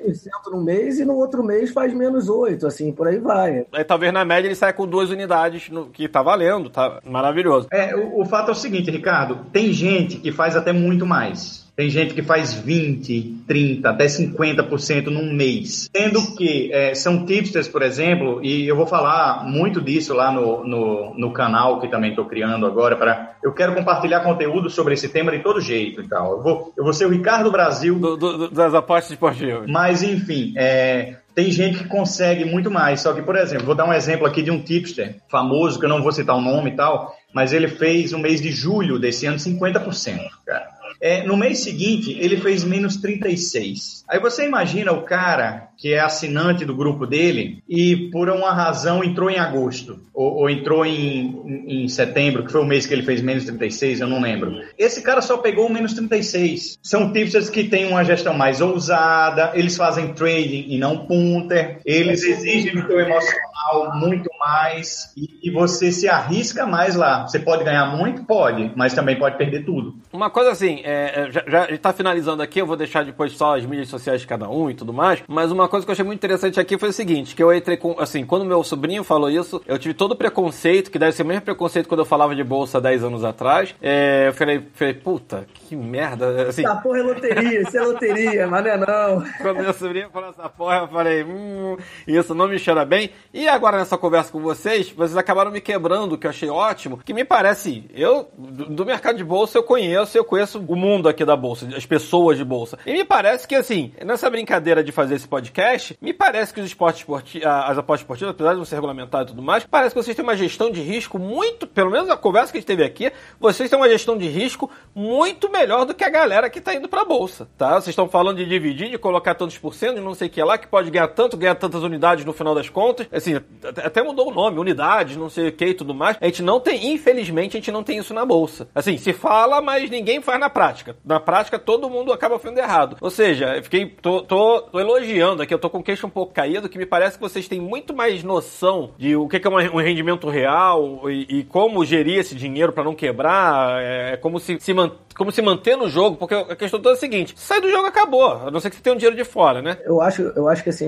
no 0.52 0.64
mês 0.64 1.00
e 1.00 1.06
no 1.06 1.16
outro 1.16 1.44
mês 1.44 1.72
faz 1.72 1.94
menos 1.94 2.28
8%, 2.28 2.66
assim, 2.66 2.92
por 2.92 3.08
aí 3.08 3.20
vai. 3.20 3.66
Aí 3.72 3.84
talvez 3.84 4.12
na 4.12 4.26
média 4.26 4.48
ele 4.48 4.56
saia 4.56 4.74
com 4.74 4.88
duas 4.88 5.10
unidades, 5.10 5.70
no, 5.70 5.88
que 5.88 6.08
tá 6.08 6.22
valendo, 6.22 6.70
tá 6.70 7.00
maravilhoso. 7.06 7.68
É, 7.72 7.96
o, 7.96 8.22
o 8.22 8.26
fato 8.26 8.50
é 8.50 8.52
o 8.52 8.56
seguinte, 8.56 8.90
Ricardo, 8.90 9.46
tem 9.52 9.72
gente 9.72 10.18
que 10.18 10.32
faz 10.32 10.56
até 10.56 10.74
muito 10.74 11.06
mais. 11.06 11.63
Tem 11.76 11.90
gente 11.90 12.14
que 12.14 12.22
faz 12.22 12.54
20, 12.54 13.38
30, 13.48 13.90
até 13.90 14.06
50% 14.06 15.08
num 15.08 15.34
mês. 15.34 15.90
Sendo 15.96 16.36
que 16.36 16.72
é, 16.72 16.94
são 16.94 17.26
tipsters, 17.26 17.68
por 17.68 17.82
exemplo, 17.82 18.40
e 18.44 18.68
eu 18.68 18.76
vou 18.76 18.86
falar 18.86 19.44
muito 19.44 19.82
disso 19.82 20.14
lá 20.14 20.32
no, 20.32 20.64
no, 20.68 21.14
no 21.18 21.34
canal 21.34 21.82
que 21.82 21.88
também 21.88 22.12
estou 22.12 22.26
criando 22.26 22.68
agora. 22.68 22.96
para 22.96 23.36
Eu 23.44 23.52
quero 23.54 23.74
compartilhar 23.74 24.20
conteúdo 24.20 24.70
sobre 24.70 24.94
esse 24.94 25.10
tema 25.10 25.32
de 25.32 25.40
todo 25.40 25.60
jeito 25.60 26.02
e 26.02 26.08
tal. 26.08 26.34
Eu 26.34 26.44
vou, 26.44 26.74
eu 26.78 26.84
vou 26.84 26.94
ser 26.94 27.06
o 27.06 27.10
Ricardo 27.10 27.52
Brasil. 27.52 27.98
Do- 27.98 28.18
do- 28.18 28.52
das 28.52 28.74
apostas 28.76 29.12
esportivas. 29.12 29.68
Mas, 29.68 30.04
enfim, 30.04 30.54
é, 30.56 31.16
tem 31.34 31.50
gente 31.50 31.80
que 31.80 31.86
consegue 31.88 32.46
muito 32.46 32.70
mais. 32.70 33.02
Só 33.02 33.14
que, 33.14 33.22
por 33.24 33.36
exemplo, 33.36 33.66
vou 33.66 33.74
dar 33.76 33.86
um 33.90 33.94
exemplo 33.94 34.28
aqui 34.28 34.44
de 34.44 34.52
um 34.52 34.62
tipster 34.62 35.16
famoso, 35.28 35.80
que 35.80 35.86
eu 35.86 35.90
não 35.90 36.04
vou 36.04 36.12
citar 36.12 36.36
o 36.36 36.42
nome 36.42 36.70
e 36.70 36.76
tal, 36.76 37.16
mas 37.34 37.52
ele 37.52 37.68
fez 37.68 38.12
no 38.12 38.20
mês 38.20 38.40
de 38.40 38.52
julho 38.52 39.00
desse 39.00 39.26
ano 39.26 39.38
50%, 39.38 40.20
cara. 40.46 40.68
É, 41.04 41.22
no 41.22 41.36
mês 41.36 41.60
seguinte, 41.60 42.16
ele 42.18 42.38
fez 42.38 42.64
menos 42.64 42.96
36. 42.96 44.06
Aí 44.08 44.22
você 44.22 44.46
imagina 44.46 44.94
o 44.94 45.02
cara 45.02 45.68
que 45.78 45.94
é 45.94 46.00
assinante 46.00 46.64
do 46.64 46.74
grupo 46.74 47.06
dele 47.06 47.62
e 47.68 48.10
por 48.10 48.30
uma 48.30 48.54
razão 48.54 49.04
entrou 49.04 49.30
em 49.30 49.38
agosto 49.38 50.00
ou, 50.14 50.36
ou 50.36 50.50
entrou 50.50 50.86
em, 50.86 51.42
em, 51.46 51.84
em 51.84 51.88
setembro, 51.90 52.46
que 52.46 52.54
foi 52.54 52.62
o 52.62 52.66
mês 52.66 52.86
que 52.86 52.94
ele 52.94 53.04
fez 53.04 53.22
menos 53.22 53.44
36, 53.44 54.00
eu 54.00 54.08
não 54.08 54.22
lembro. 54.22 54.62
Esse 54.78 55.02
cara 55.02 55.22
só 55.22 55.36
pegou 55.40 55.68
o 55.68 55.74
menos 55.74 55.92
36. 55.92 56.80
São 56.82 57.12
tipsters 57.12 57.50
que 57.50 57.66
têm 57.66 57.86
uma 57.86 58.06
gestão 58.06 58.34
mais 58.34 58.62
ousada, 58.62 59.52
eles 59.56 59.76
fazem 59.76 60.14
trading 60.14 60.68
e 60.70 60.78
não 60.78 61.06
punter, 61.06 61.82
eles 61.86 62.24
exigem 62.24 62.76
do 62.76 62.88
teu 62.88 63.02
emocional 63.02 63.53
muito 63.96 64.30
mais 64.40 65.14
e, 65.16 65.40
e 65.44 65.52
você 65.52 65.92
se 65.92 66.08
arrisca 66.08 66.66
mais 66.66 66.96
lá. 66.96 67.28
Você 67.28 67.40
pode 67.40 67.64
ganhar 67.64 67.86
muito? 67.86 68.24
Pode, 68.24 68.72
mas 68.76 68.94
também 68.94 69.18
pode 69.18 69.38
perder 69.38 69.66
tudo. 69.66 69.96
Uma 70.12 70.30
coisa 70.30 70.52
assim, 70.52 70.82
é, 70.84 71.28
é, 71.28 71.32
já, 71.32 71.44
já 71.48 71.66
está 71.70 71.94
finalizando 71.94 72.42
aqui, 72.42 72.60
eu 72.60 72.66
vou 72.66 72.76
deixar 72.76 73.04
depois 73.06 73.36
só 73.36 73.58
as 73.58 73.66
mídias 73.66 73.88
sociais 73.88 74.22
de 74.22 74.28
cada 74.28 74.50
um 74.50 74.70
e 74.70 74.74
tudo 74.74 74.94
mais, 74.94 75.24
mas 75.28 75.52
uma 75.52 75.68
coisa 75.68 75.86
que 75.86 75.92
eu 75.92 75.94
achei 75.94 76.06
muito 76.06 76.20
interessante 76.20 76.60
aqui 76.60 76.78
foi 76.78 76.90
o 76.90 76.94
seguinte, 76.94 77.36
que 77.36 77.44
eu 77.44 77.54
entrei 77.54 77.78
com, 77.78 77.96
assim, 78.00 78.26
quando 78.26 78.46
meu 78.46 78.64
sobrinho 78.64 79.04
falou 79.04 79.30
isso, 79.30 79.62
eu 79.68 79.78
tive 79.78 79.94
todo 79.94 80.12
o 80.12 80.16
preconceito, 80.16 80.92
que 80.92 81.00
deve 81.00 81.14
ser 81.14 81.24
o 81.24 81.26
mesmo 81.26 81.42
preconceito 81.42 81.88
quando 81.88 82.02
eu 82.02 82.06
falava 82.06 82.36
de 82.36 82.44
bolsa 82.44 82.80
10 82.80 83.04
anos 83.04 83.24
atrás, 83.24 83.74
é, 83.82 84.28
eu 84.28 84.34
falei, 84.34 84.64
falei, 84.74 84.94
puta, 84.94 85.46
que 85.54 85.76
merda, 85.76 86.50
assim, 86.50 86.66
Essa 86.66 86.76
porra 86.76 87.00
é 87.00 87.04
loteria, 87.04 87.62
isso 87.62 87.78
é 87.78 87.82
loteria, 87.82 88.48
mas 88.48 88.64
não 88.64 88.72
é 88.72 88.78
não. 88.78 89.24
quando 89.42 89.58
meu 89.58 89.74
sobrinho 89.74 90.10
falou 90.10 90.30
essa 90.30 90.50
porra, 90.50 90.78
eu 90.78 90.88
falei, 90.88 91.24
hum, 91.24 91.78
isso 92.08 92.34
não 92.34 92.48
me 92.48 92.60
cheira 92.60 92.86
bem. 92.86 93.10
E 93.34 93.48
agora 93.54 93.78
nessa 93.78 93.98
conversa 93.98 94.32
com 94.32 94.40
vocês, 94.40 94.90
vocês 94.92 95.16
acabaram 95.16 95.52
me 95.52 95.62
quebrando, 95.62 96.18
que 96.18 96.28
eu 96.28 96.32
achei 96.32 96.50
ótimo, 96.50 97.00
que 97.04 97.14
me 97.14 97.24
parece, 97.24 97.86
eu, 97.94 98.28
do, 98.38 98.66
do 98.66 98.86
mercado 98.86 99.18
de 99.18 99.24
bolsa, 99.24 99.58
eu 99.58 99.64
conheço, 99.64 100.18
eu 100.18 100.26
conheço 100.26 100.60
o 100.60 100.76
mundo 100.76 101.08
aqui 101.08 101.24
da 101.24 101.36
bolsa, 101.36 101.68
as 101.76 101.86
pessoas 101.86 102.38
de 102.38 102.44
bolsa. 102.44 102.78
E 102.86 102.94
me 102.94 103.04
parece 103.04 103.48
que, 103.48 103.56
assim, 103.56 103.94
nessa 104.04 104.30
brincadeira 104.30 104.84
de 104.84 104.92
fazer 104.92 105.16
esse 105.16 105.28
podcast, 105.28 105.98
me 106.02 106.14
parece 106.14 106.54
que 106.54 106.60
os 106.60 106.66
esportes 106.66 107.02
esportivos, 107.02 107.48
as 107.48 107.78
apostas 107.78 108.02
esportivas, 108.02 108.32
apesar 108.34 108.52
de 108.52 108.58
não 108.58 108.66
ser 108.66 108.76
regulamentado 108.76 109.24
e 109.24 109.28
tudo 109.28 109.42
mais, 109.42 109.64
parece 109.64 109.96
que 109.96 110.02
vocês 110.02 110.16
têm 110.16 110.24
uma 110.24 110.36
gestão 110.36 110.72
de 110.72 110.82
risco 110.82 111.20
muito, 111.20 111.68
pelo 111.68 111.92
menos 111.92 112.08
na 112.08 112.18
conversa 112.18 112.52
que 112.52 112.58
a 112.58 112.62
gente 112.62 112.68
teve 112.68 112.84
aqui, 112.84 113.12
vocês 113.40 113.70
têm 113.70 113.78
uma 113.78 113.90
gestão 113.90 114.18
de 114.18 114.28
risco 114.28 114.70
muito 114.96 115.50
melhor 115.50 115.86
do 115.86 115.94
que 115.94 116.04
a 116.04 116.10
galera 116.10 116.50
que 116.50 116.62
tá 116.62 116.74
indo 116.74 116.88
pra 116.88 117.06
bolsa, 117.06 117.48
tá? 117.58 117.74
Vocês 117.74 117.90
estão 117.90 118.08
falando 118.08 118.38
de 118.38 118.46
dividir, 118.46 118.90
de 118.90 118.98
colocar 118.98 119.36
tantos 119.36 119.58
por 119.58 119.74
cento, 119.74 119.96
de 119.96 120.02
não 120.02 120.14
sei 120.14 120.28
o 120.28 120.32
que 120.32 120.44
lá, 120.44 120.58
que 120.58 120.68
pode 120.68 120.90
ganhar 120.90 121.08
tanto, 121.10 121.38
ganhar 121.38 121.56
tantas 121.56 121.84
unidades 121.84 122.26
no 122.26 122.34
final 122.34 122.56
das 122.56 122.70
contas. 122.70 123.08
Assim, 123.12 123.40
até 123.84 124.02
mudou 124.04 124.30
o 124.30 124.34
nome, 124.34 124.60
unidades, 124.60 125.16
não 125.16 125.30
sei 125.30 125.50
o 125.50 125.52
que 125.52 125.66
e 125.66 125.74
tudo 125.74 125.94
mais. 125.94 126.18
A 126.20 126.26
gente 126.26 126.42
não 126.42 126.60
tem, 126.60 126.94
infelizmente, 126.94 127.58
a 127.58 127.60
gente 127.60 127.72
não 127.72 127.84
tem 127.84 127.98
isso 127.98 128.14
na 128.14 128.26
bolsa. 128.26 128.68
Assim, 128.74 128.98
se 128.98 129.14
fala, 129.14 129.62
mas 129.62 129.90
ninguém 129.90 130.22
faz 130.22 130.40
na 130.40 130.50
prática. 130.50 130.96
Na 131.06 131.20
prática, 131.20 131.58
todo 131.58 131.90
mundo 131.90 132.12
acaba 132.12 132.40
fazendo 132.40 132.60
errado. 132.60 132.98
Ou 133.00 133.10
seja, 133.10 133.58
eu 133.58 133.64
fiquei, 133.64 133.86
tô, 133.86 134.22
tô, 134.22 134.62
tô 134.62 134.80
elogiando 134.80 135.42
aqui, 135.42 135.54
eu 135.54 135.60
tô 135.60 135.70
com 135.70 135.80
o 135.80 135.84
queixo 135.84 136.08
um 136.08 136.10
pouco 136.10 136.34
caído, 136.34 136.70
que 136.70 136.78
me 136.78 136.86
parece 136.86 137.18
que 137.18 137.24
vocês 137.24 137.48
têm 137.48 137.60
muito 137.60 137.94
mais 137.94 138.24
noção 138.24 138.92
de 138.98 139.16
o 139.16 139.28
que 139.28 139.38
é 139.38 139.50
um 139.50 139.78
rendimento 139.78 140.30
real 140.30 141.10
e, 141.10 141.40
e 141.40 141.44
como 141.44 141.86
gerir 141.86 142.20
esse 142.20 142.36
dinheiro 142.36 142.74
pra 142.74 142.84
não 142.84 142.96
quebrar, 142.96 143.82
é, 143.82 144.18
como 144.18 144.40
se, 144.40 144.60
se 144.60 144.74
como 145.16 145.32
se 145.32 145.42
manter 145.42 145.78
no 145.78 145.90
jogo, 145.90 146.18
porque 146.18 146.34
a 146.34 146.56
questão 146.56 146.80
toda 146.80 146.96
é 146.96 146.98
a 146.98 147.00
seguinte: 147.00 147.34
sai 147.38 147.62
do 147.62 147.70
jogo, 147.70 147.86
acabou. 147.86 148.48
A 148.48 148.52
não 148.52 148.60
ser 148.60 148.70
que 148.70 148.76
você 148.76 148.82
tenha 148.82 148.96
um 148.96 148.98
dinheiro 148.98 149.16
de 149.16 149.24
fora, 149.24 149.62
né? 149.62 149.78
Eu 149.86 150.02
acho, 150.02 150.22
eu 150.22 150.48
acho 150.48 150.64
que 150.64 150.70
assim, 150.70 150.88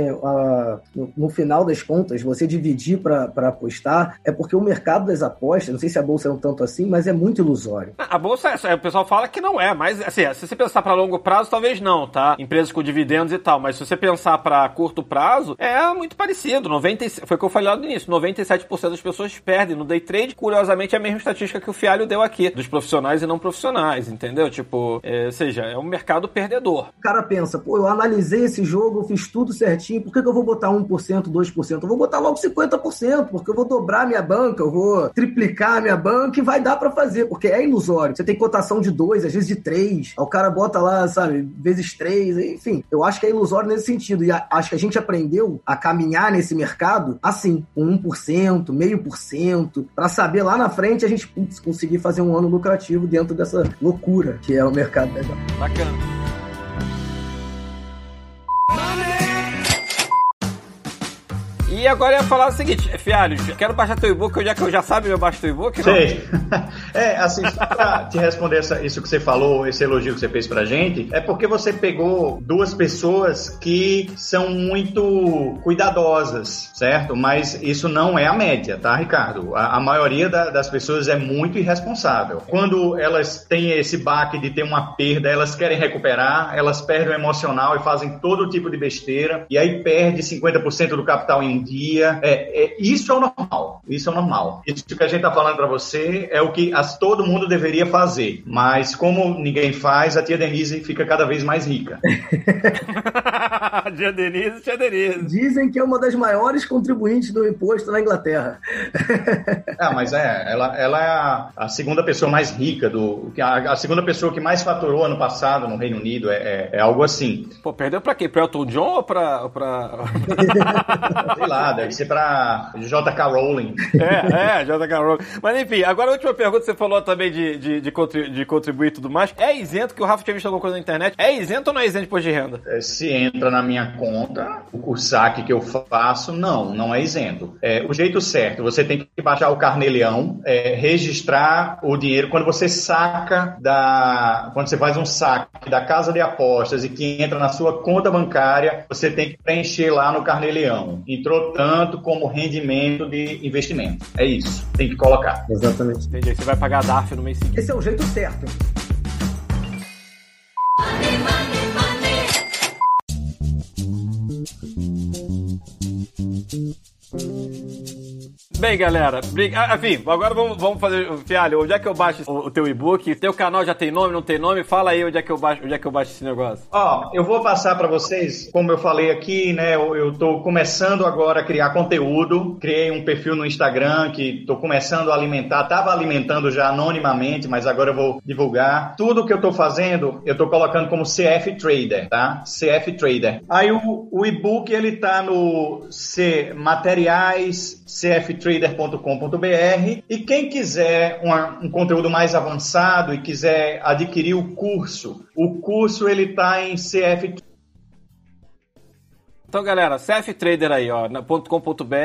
no, 0.96 1.14
no 1.16 1.30
final 1.30 1.64
das 1.64 1.82
contas, 1.82 2.22
você 2.22 2.45
dividir 2.48 2.98
para 3.00 3.26
apostar 3.48 4.20
é 4.24 4.32
porque 4.32 4.56
o 4.56 4.62
mercado 4.62 5.06
das 5.08 5.22
apostas, 5.22 5.70
não 5.74 5.80
sei 5.80 5.90
se 5.90 6.00
a 6.00 6.04
bolsa 6.04 6.28
é 6.28 6.32
um 6.32 6.38
tanto 6.38 6.64
assim, 6.64 6.86
mas 6.86 7.08
é 7.08 7.14
muito 7.14 7.42
ilusório. 7.42 7.94
A 7.98 8.18
bolsa, 8.18 8.50
é- 8.64 8.74
o 8.74 8.80
pessoal 8.80 9.06
fala 9.06 9.28
que 9.28 9.42
não 9.42 9.60
é, 9.60 9.74
mas 9.74 10.02
assim, 10.02 10.22
se 10.34 10.48
você 10.48 10.56
pensar 10.56 10.82
pra 10.82 10.94
longo 10.94 11.20
prazo, 11.20 11.50
talvez 11.50 11.80
não, 11.82 12.08
tá? 12.08 12.36
Empresas 12.40 12.72
com 12.72 12.82
dividendos 12.84 13.34
e 13.34 13.38
tal, 13.38 13.60
mas 13.60 13.76
se 13.76 13.86
você 13.86 13.96
pensar 13.98 14.38
pra 14.40 14.68
curto 14.70 15.02
prazo, 15.04 15.56
é 15.58 15.94
muito 15.94 16.16
parecido. 16.16 16.70
90, 16.70 17.06
e- 17.06 17.10
foi 17.10 17.36
o 17.36 17.40
que 17.40 17.46
eu 17.46 17.50
falei 17.50 17.70
lá 17.70 17.76
no 17.76 17.86
início: 17.86 18.10
97% 18.10 18.90
das 18.92 19.02
pessoas 19.02 19.38
perdem 19.40 19.76
no 19.76 19.84
day 19.86 20.00
trade. 20.00 20.36
Curiosamente, 20.36 20.96
é 20.96 20.98
a 20.98 21.02
mesma 21.02 21.18
estatística 21.18 21.60
que 21.60 21.70
o 21.70 21.74
Fialho 21.74 22.06
deu 22.06 22.22
aqui, 22.22 22.50
dos 22.50 22.68
profissionais 22.68 23.22
e 23.22 23.28
não 23.28 23.40
profissionais, 23.40 24.10
entendeu? 24.10 24.50
Tipo, 24.50 25.00
é, 25.04 25.26
ou 25.28 25.32
seja, 25.32 25.62
é 25.64 25.78
um 25.78 25.84
mercado 25.84 26.28
perdedor. 26.28 26.90
O 26.98 27.02
cara 27.02 27.24
pensa, 27.24 27.58
pô, 27.60 27.78
eu 27.78 27.88
analisei 27.88 28.46
esse 28.46 28.64
jogo, 28.64 29.00
eu 29.00 29.04
fiz 29.04 29.28
tudo 29.28 29.54
certinho, 29.54 30.02
por 30.02 30.12
que, 30.14 30.22
que 30.22 30.28
eu 30.28 30.34
vou 30.34 30.44
botar 30.44 30.70
1%, 30.70 31.30
2%? 31.30 31.84
Eu 31.84 31.88
vou 31.90 31.98
botar 31.98 32.20
logo 32.20 32.35
50%, 32.36 33.28
porque 33.30 33.50
eu 33.52 33.56
vou 33.56 33.66
dobrar 33.66 34.08
minha 34.08 34.22
banca, 34.22 34.64
eu 34.64 34.72
vou 34.72 35.10
triplicar 35.10 35.82
minha 35.82 35.96
banca 35.98 36.40
e 36.40 36.44
vai 36.44 36.62
dar 36.62 36.76
pra 36.78 36.92
fazer, 36.92 37.26
porque 37.26 37.48
é 37.48 37.64
ilusório. 37.64 38.16
Você 38.16 38.24
tem 38.24 38.36
cotação 38.36 38.80
de 38.82 38.92
2, 38.92 39.26
às 39.26 39.34
vezes 39.34 39.48
de 39.48 39.56
3, 39.56 40.14
o 40.18 40.28
cara 40.28 40.50
bota 40.50 40.80
lá, 40.80 41.08
sabe, 41.08 41.48
vezes 41.58 41.94
3, 41.94 42.38
enfim. 42.38 42.84
Eu 42.92 43.04
acho 43.04 43.20
que 43.20 43.26
é 43.26 43.30
ilusório 43.30 43.70
nesse 43.70 43.86
sentido, 43.86 44.24
e 44.24 44.32
a- 44.32 44.46
acho 44.52 44.70
que 44.70 44.76
a 44.76 44.80
gente 44.80 44.98
aprendeu 44.98 45.60
a 45.66 45.76
caminhar 45.76 46.32
nesse 46.32 46.54
mercado 46.56 47.18
assim, 47.22 47.66
com 47.74 47.84
1%, 47.86 48.72
meio 48.74 49.00
por 49.04 49.18
cento, 49.18 49.88
pra 49.96 50.08
saber 50.10 50.44
lá 50.44 50.58
na 50.58 50.70
frente 50.70 51.06
a 51.06 51.10
gente 51.10 51.28
putz, 51.28 51.60
conseguir 51.60 52.00
fazer 52.00 52.22
um 52.22 52.36
ano 52.36 52.48
lucrativo 52.48 53.08
dentro 53.08 53.36
dessa 53.36 53.64
loucura 53.82 54.40
que 54.42 54.56
é 54.56 54.64
o 54.64 54.72
mercado. 54.72 55.12
Bacana. 55.60 56.15
E 61.86 61.88
agora 61.88 62.16
eu 62.16 62.22
ia 62.22 62.24
falar 62.24 62.48
o 62.48 62.52
seguinte, 62.52 62.90
Fialho, 62.98 63.38
quero 63.56 63.72
baixar 63.72 63.96
teu 63.96 64.10
e-book, 64.10 64.44
já 64.44 64.56
que 64.56 64.62
eu 64.64 64.72
já 64.72 64.82
sabe 64.82 65.08
eu 65.10 65.20
baixo 65.20 65.40
teu 65.40 65.52
e-book? 65.52 65.84
Sei. 65.84 66.20
É, 66.96 67.18
assim, 67.18 67.46
só 67.50 67.66
pra 67.66 68.06
te 68.06 68.18
responder 68.18 68.58
essa- 68.58 68.82
isso 68.82 69.02
que 69.02 69.10
você 69.10 69.20
falou, 69.20 69.68
esse 69.68 69.84
elogio 69.84 70.14
que 70.14 70.20
você 70.22 70.30
fez 70.30 70.48
pra 70.48 70.64
gente, 70.64 71.10
é 71.12 71.20
porque 71.20 71.46
você 71.46 71.74
pegou 71.74 72.40
duas 72.42 72.74
pessoas 72.74 73.50
que 73.50 74.10
são 74.16 74.50
muito 74.50 75.60
cuidadosas, 75.62 76.72
certo? 76.74 77.16
Mas 77.16 77.62
isso 77.62 77.90
não 77.90 78.18
é 78.18 78.26
a 78.26 78.34
média, 78.34 78.78
tá, 78.82 78.96
Ricardo? 78.96 79.54
A, 79.56 79.76
a 79.76 79.80
maioria 79.82 80.30
da- 80.30 80.50
das 80.50 80.70
pessoas 80.70 81.08
é 81.10 81.18
muito 81.18 81.58
irresponsável. 81.58 82.42
Quando 82.48 82.98
elas 82.98 83.44
têm 83.48 83.72
esse 83.72 83.98
baque 83.98 84.40
de 84.40 84.50
ter 84.52 84.64
uma 84.64 84.96
perda, 84.96 85.30
elas 85.30 85.54
querem 85.54 85.78
recuperar, 85.78 86.54
elas 86.56 86.80
perdem 86.82 87.10
o 87.10 87.14
emocional 87.14 87.76
e 87.76 87.80
fazem 87.80 88.18
todo 88.20 88.50
tipo 88.50 88.72
de 88.72 88.78
besteira, 88.78 89.46
e 89.50 89.58
aí 89.58 89.84
perde 89.84 90.22
50% 90.24 90.96
do 90.96 91.04
capital 91.04 91.44
em 91.44 91.60
um 91.60 91.62
dia 91.64 91.75
É, 92.02 92.64
é, 92.64 92.76
isso 92.80 93.12
é 93.12 93.16
o 93.16 93.20
normal. 93.20 93.82
Isso 93.88 94.10
é 94.10 94.12
o 94.12 94.16
normal. 94.16 94.62
Isso 94.66 94.86
que 94.86 95.04
a 95.04 95.08
gente 95.08 95.22
tá 95.22 95.32
falando 95.32 95.56
para 95.56 95.68
você 95.68 96.28
é 96.32 96.42
o 96.42 96.52
que 96.52 96.74
as, 96.74 96.98
todo 96.98 97.26
mundo 97.26 97.48
deveria 97.48 97.86
fazer. 97.86 98.44
Mas 98.46 98.96
como 98.96 99.40
ninguém 99.40 99.74
faz, 99.74 100.18
a 100.18 100.24
tia 100.24 100.38
Denise 100.38 100.82
fica 100.84 101.06
cada 101.06 101.26
vez 101.26 101.44
mais 101.44 101.66
rica. 101.66 102.00
tia 103.96 104.12
Denise, 104.12 104.62
tia 104.62 104.78
Denise. 104.78 105.26
Dizem 105.26 105.70
que 105.72 105.80
é 105.80 105.84
uma 105.84 106.00
das 106.00 106.14
maiores 106.16 106.66
contribuintes 106.66 107.32
do 107.32 107.48
imposto 107.48 107.92
na 107.92 108.00
Inglaterra. 108.00 108.60
Ah, 109.78 109.92
mas 109.94 110.14
é, 110.14 110.52
ela, 110.52 110.78
ela 110.78 111.04
é 111.04 111.08
a, 111.08 111.50
a 111.58 111.68
segunda 111.68 112.02
pessoa 112.04 112.32
mais 112.32 112.50
rica 112.52 112.90
do. 112.90 113.32
A, 113.40 113.74
a 113.74 113.76
segunda 113.76 114.02
pessoa 114.04 114.34
que 114.34 114.40
mais 114.40 114.64
faturou 114.64 115.04
ano 115.04 115.18
passado 115.18 115.68
no 115.68 115.76
Reino 115.76 115.98
Unido. 115.98 116.30
É, 116.32 116.36
é, 116.38 116.70
é 116.74 116.80
algo 116.80 117.04
assim. 117.04 117.50
Pô, 117.62 117.74
perdeu 117.74 118.00
pra 118.00 118.16
quê? 118.16 118.30
Pro 118.30 118.42
Elton 118.42 118.66
John 118.68 118.96
ou 118.96 119.04
pra... 119.04 119.50
pra... 119.50 119.92
Sei 121.36 121.48
lá, 121.48 121.74
deve 121.74 121.92
ser 121.92 122.06
pra 122.06 122.72
J.K. 122.78 123.26
Rowling. 123.28 123.76
É, 123.96 124.62
é, 124.62 124.64
JK 124.64 124.94
Rowling. 124.94 125.24
Mas 125.42 125.62
enfim, 125.62 125.84
agora 125.84 126.10
a 126.12 126.14
última 126.14 126.34
pergunta, 126.34 126.64
você 126.64 126.74
falou 126.74 127.02
também 127.02 127.32
de, 127.32 127.58
de, 127.58 127.82
de, 127.82 127.92
contri- 127.92 128.30
de 128.30 128.46
contribuir 128.46 128.88
e 128.88 128.92
tudo 128.92 129.10
mais. 129.10 129.34
É 129.38 129.56
isento, 129.56 129.94
que 129.94 130.02
o 130.02 130.06
Rafa 130.06 130.24
tinha 130.24 130.34
visto 130.34 130.46
alguma 130.46 130.62
coisa 130.62 130.76
na 130.76 130.82
internet, 130.82 131.16
é 131.18 131.34
isento 131.36 131.70
ou 131.70 131.74
não 131.74 131.82
é 131.82 131.86
isento 131.86 132.02
de 132.02 132.08
imposto 132.08 132.30
de 132.30 132.34
renda? 132.34 132.62
É, 132.68 132.80
Se 132.82 133.10
entra 133.12 133.45
na 133.50 133.62
minha 133.62 133.94
conta, 133.98 134.64
o, 134.72 134.96
saque 134.96 135.44
que 135.44 135.54
eu 135.54 135.62
faço, 135.62 136.32
não, 136.32 136.74
não 136.74 136.94
é 136.94 137.02
isento. 137.02 137.58
É, 137.62 137.86
o 137.88 137.94
jeito 137.94 138.20
certo, 138.22 138.64
você 138.64 138.84
tem 138.84 139.08
que 139.16 139.22
baixar 139.22 139.50
o 139.50 139.58
carneleão, 139.58 140.42
é, 140.46 140.76
registrar 140.76 141.80
o 141.84 141.98
dinheiro 141.98 142.30
quando 142.30 142.46
você 142.46 142.68
saca 142.68 143.58
da. 143.60 144.52
Quando 144.54 144.68
você 144.68 144.78
faz 144.78 144.98
um 144.98 145.06
saque 145.06 145.70
da 145.70 145.82
casa 145.82 146.12
de 146.12 146.22
apostas 146.22 146.84
e 146.84 146.90
que 146.90 147.22
entra 147.22 147.40
na 147.40 147.50
sua 147.50 147.82
conta 147.82 148.12
bancária, 148.12 148.86
você 148.90 149.10
tem 149.10 149.30
que 149.30 149.38
preencher 149.38 149.92
lá 149.92 150.12
no 150.12 150.24
carneleão. 150.24 151.04
Entrou 151.08 151.52
tanto 151.54 152.02
como 152.02 152.28
rendimento 152.28 153.10
de 153.10 153.46
investimento. 153.46 154.06
É 154.18 154.26
isso, 154.26 154.66
tem 154.76 154.90
que 154.90 154.96
colocar. 154.96 155.46
Exatamente. 155.50 156.08
Entendi, 156.08 156.36
você 156.36 156.44
vai 156.44 156.56
pagar 156.56 156.80
a 156.84 156.88
DARF 156.88 157.16
no 157.16 157.24
mês 157.24 157.38
seguinte. 157.38 157.60
Esse 157.60 157.72
é 157.72 157.76
o 157.76 157.82
jeito 157.82 158.04
certo. 158.04 158.46
Bem, 168.66 168.80
galera, 168.80 169.22
ah, 169.56 169.76
enfim, 169.76 170.02
agora 170.08 170.34
vamos, 170.34 170.58
vamos 170.58 170.80
fazer. 170.80 171.08
Fialho, 171.24 171.62
onde 171.62 171.72
é 171.72 171.78
que 171.78 171.88
eu 171.88 171.94
baixo 171.94 172.24
o, 172.26 172.48
o 172.48 172.50
teu 172.50 172.68
e-book? 172.68 173.14
Teu 173.14 173.32
canal 173.32 173.64
já 173.64 173.76
tem 173.76 173.92
nome, 173.92 174.12
não 174.12 174.24
tem 174.24 174.40
nome? 174.40 174.64
Fala 174.64 174.90
aí 174.90 175.06
onde 175.06 175.20
é 175.20 175.22
que 175.22 175.32
eu 175.32 175.38
baixo, 175.38 175.62
onde 175.64 175.76
é 175.76 175.78
que 175.78 175.86
eu 175.86 175.92
baixo 175.92 176.10
esse 176.10 176.24
negócio. 176.24 176.66
Ó, 176.72 177.12
eu 177.14 177.24
vou 177.24 177.44
passar 177.44 177.76
para 177.76 177.88
vocês, 177.88 178.50
como 178.52 178.72
eu 178.72 178.80
falei 178.80 179.12
aqui, 179.12 179.54
né? 179.54 179.76
Eu, 179.76 179.96
eu 179.96 180.14
tô 180.14 180.40
começando 180.40 181.06
agora 181.06 181.42
a 181.42 181.44
criar 181.44 181.74
conteúdo. 181.74 182.58
Criei 182.60 182.90
um 182.90 183.06
perfil 183.06 183.36
no 183.36 183.46
Instagram 183.46 184.10
que 184.10 184.44
tô 184.48 184.58
começando 184.58 185.12
a 185.12 185.14
alimentar. 185.14 185.66
Tava 185.66 185.92
alimentando 185.92 186.50
já 186.50 186.70
anonimamente, 186.70 187.48
mas 187.48 187.68
agora 187.68 187.92
eu 187.92 187.96
vou 187.96 188.20
divulgar. 188.26 188.96
Tudo 188.96 189.28
que 189.28 189.34
eu 189.34 189.40
tô 189.40 189.54
fazendo, 189.54 190.24
eu 190.26 190.36
tô 190.36 190.50
colocando 190.50 190.90
como 190.90 191.04
CF 191.04 191.56
Trader, 191.60 192.10
tá? 192.10 192.42
CF 192.44 192.94
Trader. 192.94 193.44
Aí 193.48 193.72
o, 193.72 194.10
o 194.12 194.26
e-book 194.26 194.74
ele 194.74 194.94
tá 194.94 195.22
no 195.22 195.86
C 195.92 196.52
materiais 196.56 197.84
cftrader.com.br 198.60 200.04
e 200.10 200.18
quem 200.20 200.50
quiser 200.50 201.22
um 201.62 201.70
conteúdo 201.70 202.10
mais 202.10 202.36
avançado 202.36 203.14
e 203.14 203.22
quiser 203.22 203.82
adquirir 203.84 204.34
o 204.34 204.56
curso, 204.56 205.26
o 205.36 205.56
curso 205.60 206.08
ele 206.08 206.34
tá 206.34 206.62
em 206.64 206.76
CF 206.76 207.36
Então, 209.56 209.64
galera, 209.64 209.96
CF 209.98 210.34
Trader 210.34 210.70
aí, 210.70 210.92
ó, 210.92 211.08
.com.br, 211.48 211.96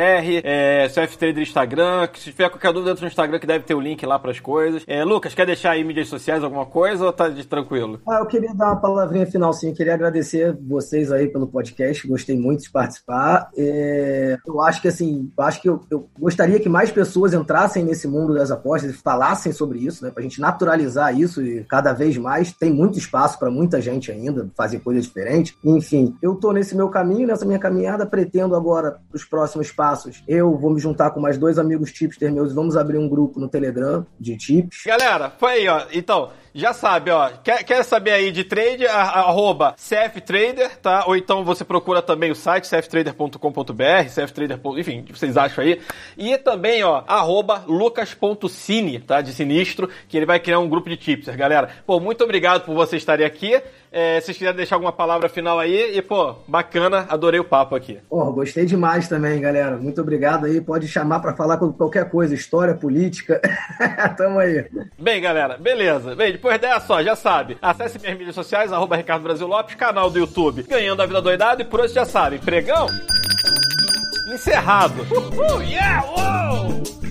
é, 0.45 0.87
CF 0.87 1.19
Trader 1.19 1.43
Instagram, 1.43 2.07
que 2.07 2.21
se 2.21 2.31
tiver 2.31 2.49
qualquer 2.49 2.73
dúvida 2.73 2.93
entra 2.93 3.03
no 3.03 3.09
Instagram 3.09 3.41
que 3.41 3.47
deve 3.49 3.65
ter 3.65 3.75
o 3.75 3.81
link 3.81 4.07
lá 4.07 4.21
pras 4.21 4.39
coisas. 4.39 4.85
É, 4.87 5.03
Lucas, 5.03 5.35
quer 5.35 5.47
deixar 5.47 5.73
aí 5.73 5.83
mídias 5.83 6.07
sociais 6.07 6.45
alguma 6.45 6.65
coisa 6.65 7.05
ou 7.05 7.13
tá 7.13 7.29
de 7.29 7.45
tranquilo? 7.45 8.01
Ah, 8.09 8.21
eu 8.21 8.27
queria 8.27 8.55
dar 8.55 8.67
uma 8.67 8.77
palavrinha 8.77 9.27
final, 9.27 9.53
sim. 9.53 9.75
Queria 9.75 9.95
agradecer 9.95 10.57
vocês 10.63 11.11
aí 11.11 11.27
pelo 11.27 11.49
podcast. 11.49 12.07
Gostei 12.07 12.39
muito 12.39 12.63
de 12.63 12.71
participar. 12.71 13.51
É, 13.59 14.39
eu 14.47 14.63
acho 14.63 14.81
que, 14.81 14.87
assim, 14.87 15.29
eu 15.37 15.45
acho 15.45 15.61
que 15.61 15.69
eu, 15.69 15.81
eu 15.91 16.09
gostaria 16.21 16.61
que 16.61 16.69
mais 16.69 16.93
pessoas 16.93 17.35
entrassem 17.35 17.83
nesse 17.83 18.07
mundo 18.07 18.33
das 18.33 18.53
apostas 18.53 18.93
e 18.93 18.95
falassem 18.95 19.51
sobre 19.51 19.81
isso, 19.81 20.05
né? 20.05 20.13
Pra 20.13 20.23
gente 20.23 20.41
naturalizar 20.41 21.19
isso 21.19 21.43
e 21.43 21.65
cada 21.65 21.93
vez 21.93 22.17
mais. 22.17 22.53
Tem 22.53 22.73
muito 22.73 22.97
espaço 22.97 23.41
para 23.41 23.51
muita 23.51 23.81
gente 23.81 24.13
ainda 24.13 24.49
fazer 24.57 24.79
coisas 24.79 25.05
diferentes. 25.05 25.57
Enfim, 25.65 26.15
eu 26.23 26.37
tô 26.37 26.53
nesse 26.53 26.77
meu 26.77 26.89
caminho, 26.89 27.27
minha 27.47 27.59
caminhada. 27.59 28.07
Pretendo 28.07 28.55
agora, 28.55 28.99
os 29.13 29.25
próximos 29.25 29.71
passos, 29.73 30.23
eu 30.27 30.57
vou 30.57 30.71
me 30.71 30.81
juntar 30.81 31.11
com 31.11 31.21
mais 31.21 31.39
dois 31.39 31.59
amigos 31.59 31.93
tipster 31.93 32.33
meus 32.33 32.53
e 32.53 32.55
vamos 32.55 32.77
abrir 32.77 32.99
um 32.99 33.09
grupo 33.09 33.39
no 33.39 33.49
Telegram 33.49 34.07
de 34.19 34.37
tips. 34.37 34.83
Galera, 34.87 35.31
foi 35.31 35.53
aí, 35.53 35.69
ó. 35.69 35.83
Então, 35.93 36.31
já 36.55 36.73
sabe, 36.73 37.11
ó. 37.11 37.31
Quer, 37.45 37.63
quer 37.65 37.85
saber 37.85 38.13
aí 38.13 38.33
de 38.33 38.45
trade? 38.45 38.87
Arroba 38.87 39.75
CFTrader, 39.77 40.79
tá? 40.79 41.05
Ou 41.07 41.17
então 41.17 41.45
você 41.45 41.65
procura 41.65 42.03
também 42.03 42.31
o 42.31 42.35
site 42.35 42.69
cftrader.com.br, 42.69 44.09
cftrader. 44.09 44.61
Enfim, 44.77 45.05
vocês 45.09 45.37
acham 45.37 45.63
aí. 45.63 45.81
E 46.19 46.37
também, 46.39 46.83
ó, 46.83 47.05
arroba 47.07 47.65
lucas.cine, 47.67 49.01
tá? 49.01 49.21
De 49.21 49.33
sinistro, 49.33 49.89
que 50.09 50.17
ele 50.17 50.27
vai 50.27 50.41
criar 50.41 50.59
um 50.59 50.69
grupo 50.69 50.89
de 50.89 50.97
tipsters, 50.97 51.37
galera. 51.37 51.71
Pô, 51.87 52.01
muito 52.01 52.25
obrigado 52.25 52.65
por 52.65 52.75
vocês 52.75 53.01
estarem 53.01 53.25
aqui. 53.25 53.61
É, 53.93 54.21
se 54.21 54.27
vocês 54.27 54.39
quiserem 54.39 54.57
deixar 54.57 54.77
alguma 54.77 54.93
palavra 54.93 55.29
final 55.29 55.59
aí, 55.59 55.97
e, 55.97 56.03
pô, 56.03 56.37
bacana, 56.47 57.07
adorei 57.09 57.41
o 57.41 57.45
papo 57.45 57.75
aqui. 57.75 57.99
Porra, 58.09 58.31
gostei 58.31 58.65
demais 58.65 59.09
também, 59.09 59.41
galera. 59.41 59.77
Muito 59.77 60.01
obrigado 60.01 60.47
aí. 60.47 60.61
Pode 60.61 60.87
chamar 60.87 61.21
pra 61.21 61.35
falar 61.35 61.57
com 61.57 61.73
qualquer 61.73 62.09
coisa, 62.09 62.35
história, 62.35 62.75
política. 62.75 63.41
Tamo 64.17 64.39
aí. 64.39 64.67
Bem, 64.99 65.21
galera, 65.21 65.57
beleza. 65.59 66.15
Bem, 66.15 66.33
depois 66.33 66.61
dessa, 66.61 66.87
só, 66.87 67.03
já 67.03 67.17
sabe. 67.17 67.59
Acesse 67.61 67.99
minhas 67.99 68.17
mídias 68.17 68.35
sociais, 68.35 68.73
arroba 68.73 68.97
Ricardo 68.97 69.23
Brasil 69.23 69.47
Lopes, 69.47 69.75
canal 69.75 70.11
do 70.11 70.19
YouTube, 70.19 70.63
Ganhando 70.63 71.03
a 71.03 71.07
Vida 71.07 71.21
Doidado, 71.21 71.63
e 71.63 71.65
por 71.65 71.81
hoje 71.81 71.95
já 71.95 72.05
sabe, 72.05 72.39
pregão 72.39 72.87
encerrado. 74.33 75.03
Uhul, 75.11 75.63
yeah, 75.63 76.05
uou! 76.07 77.10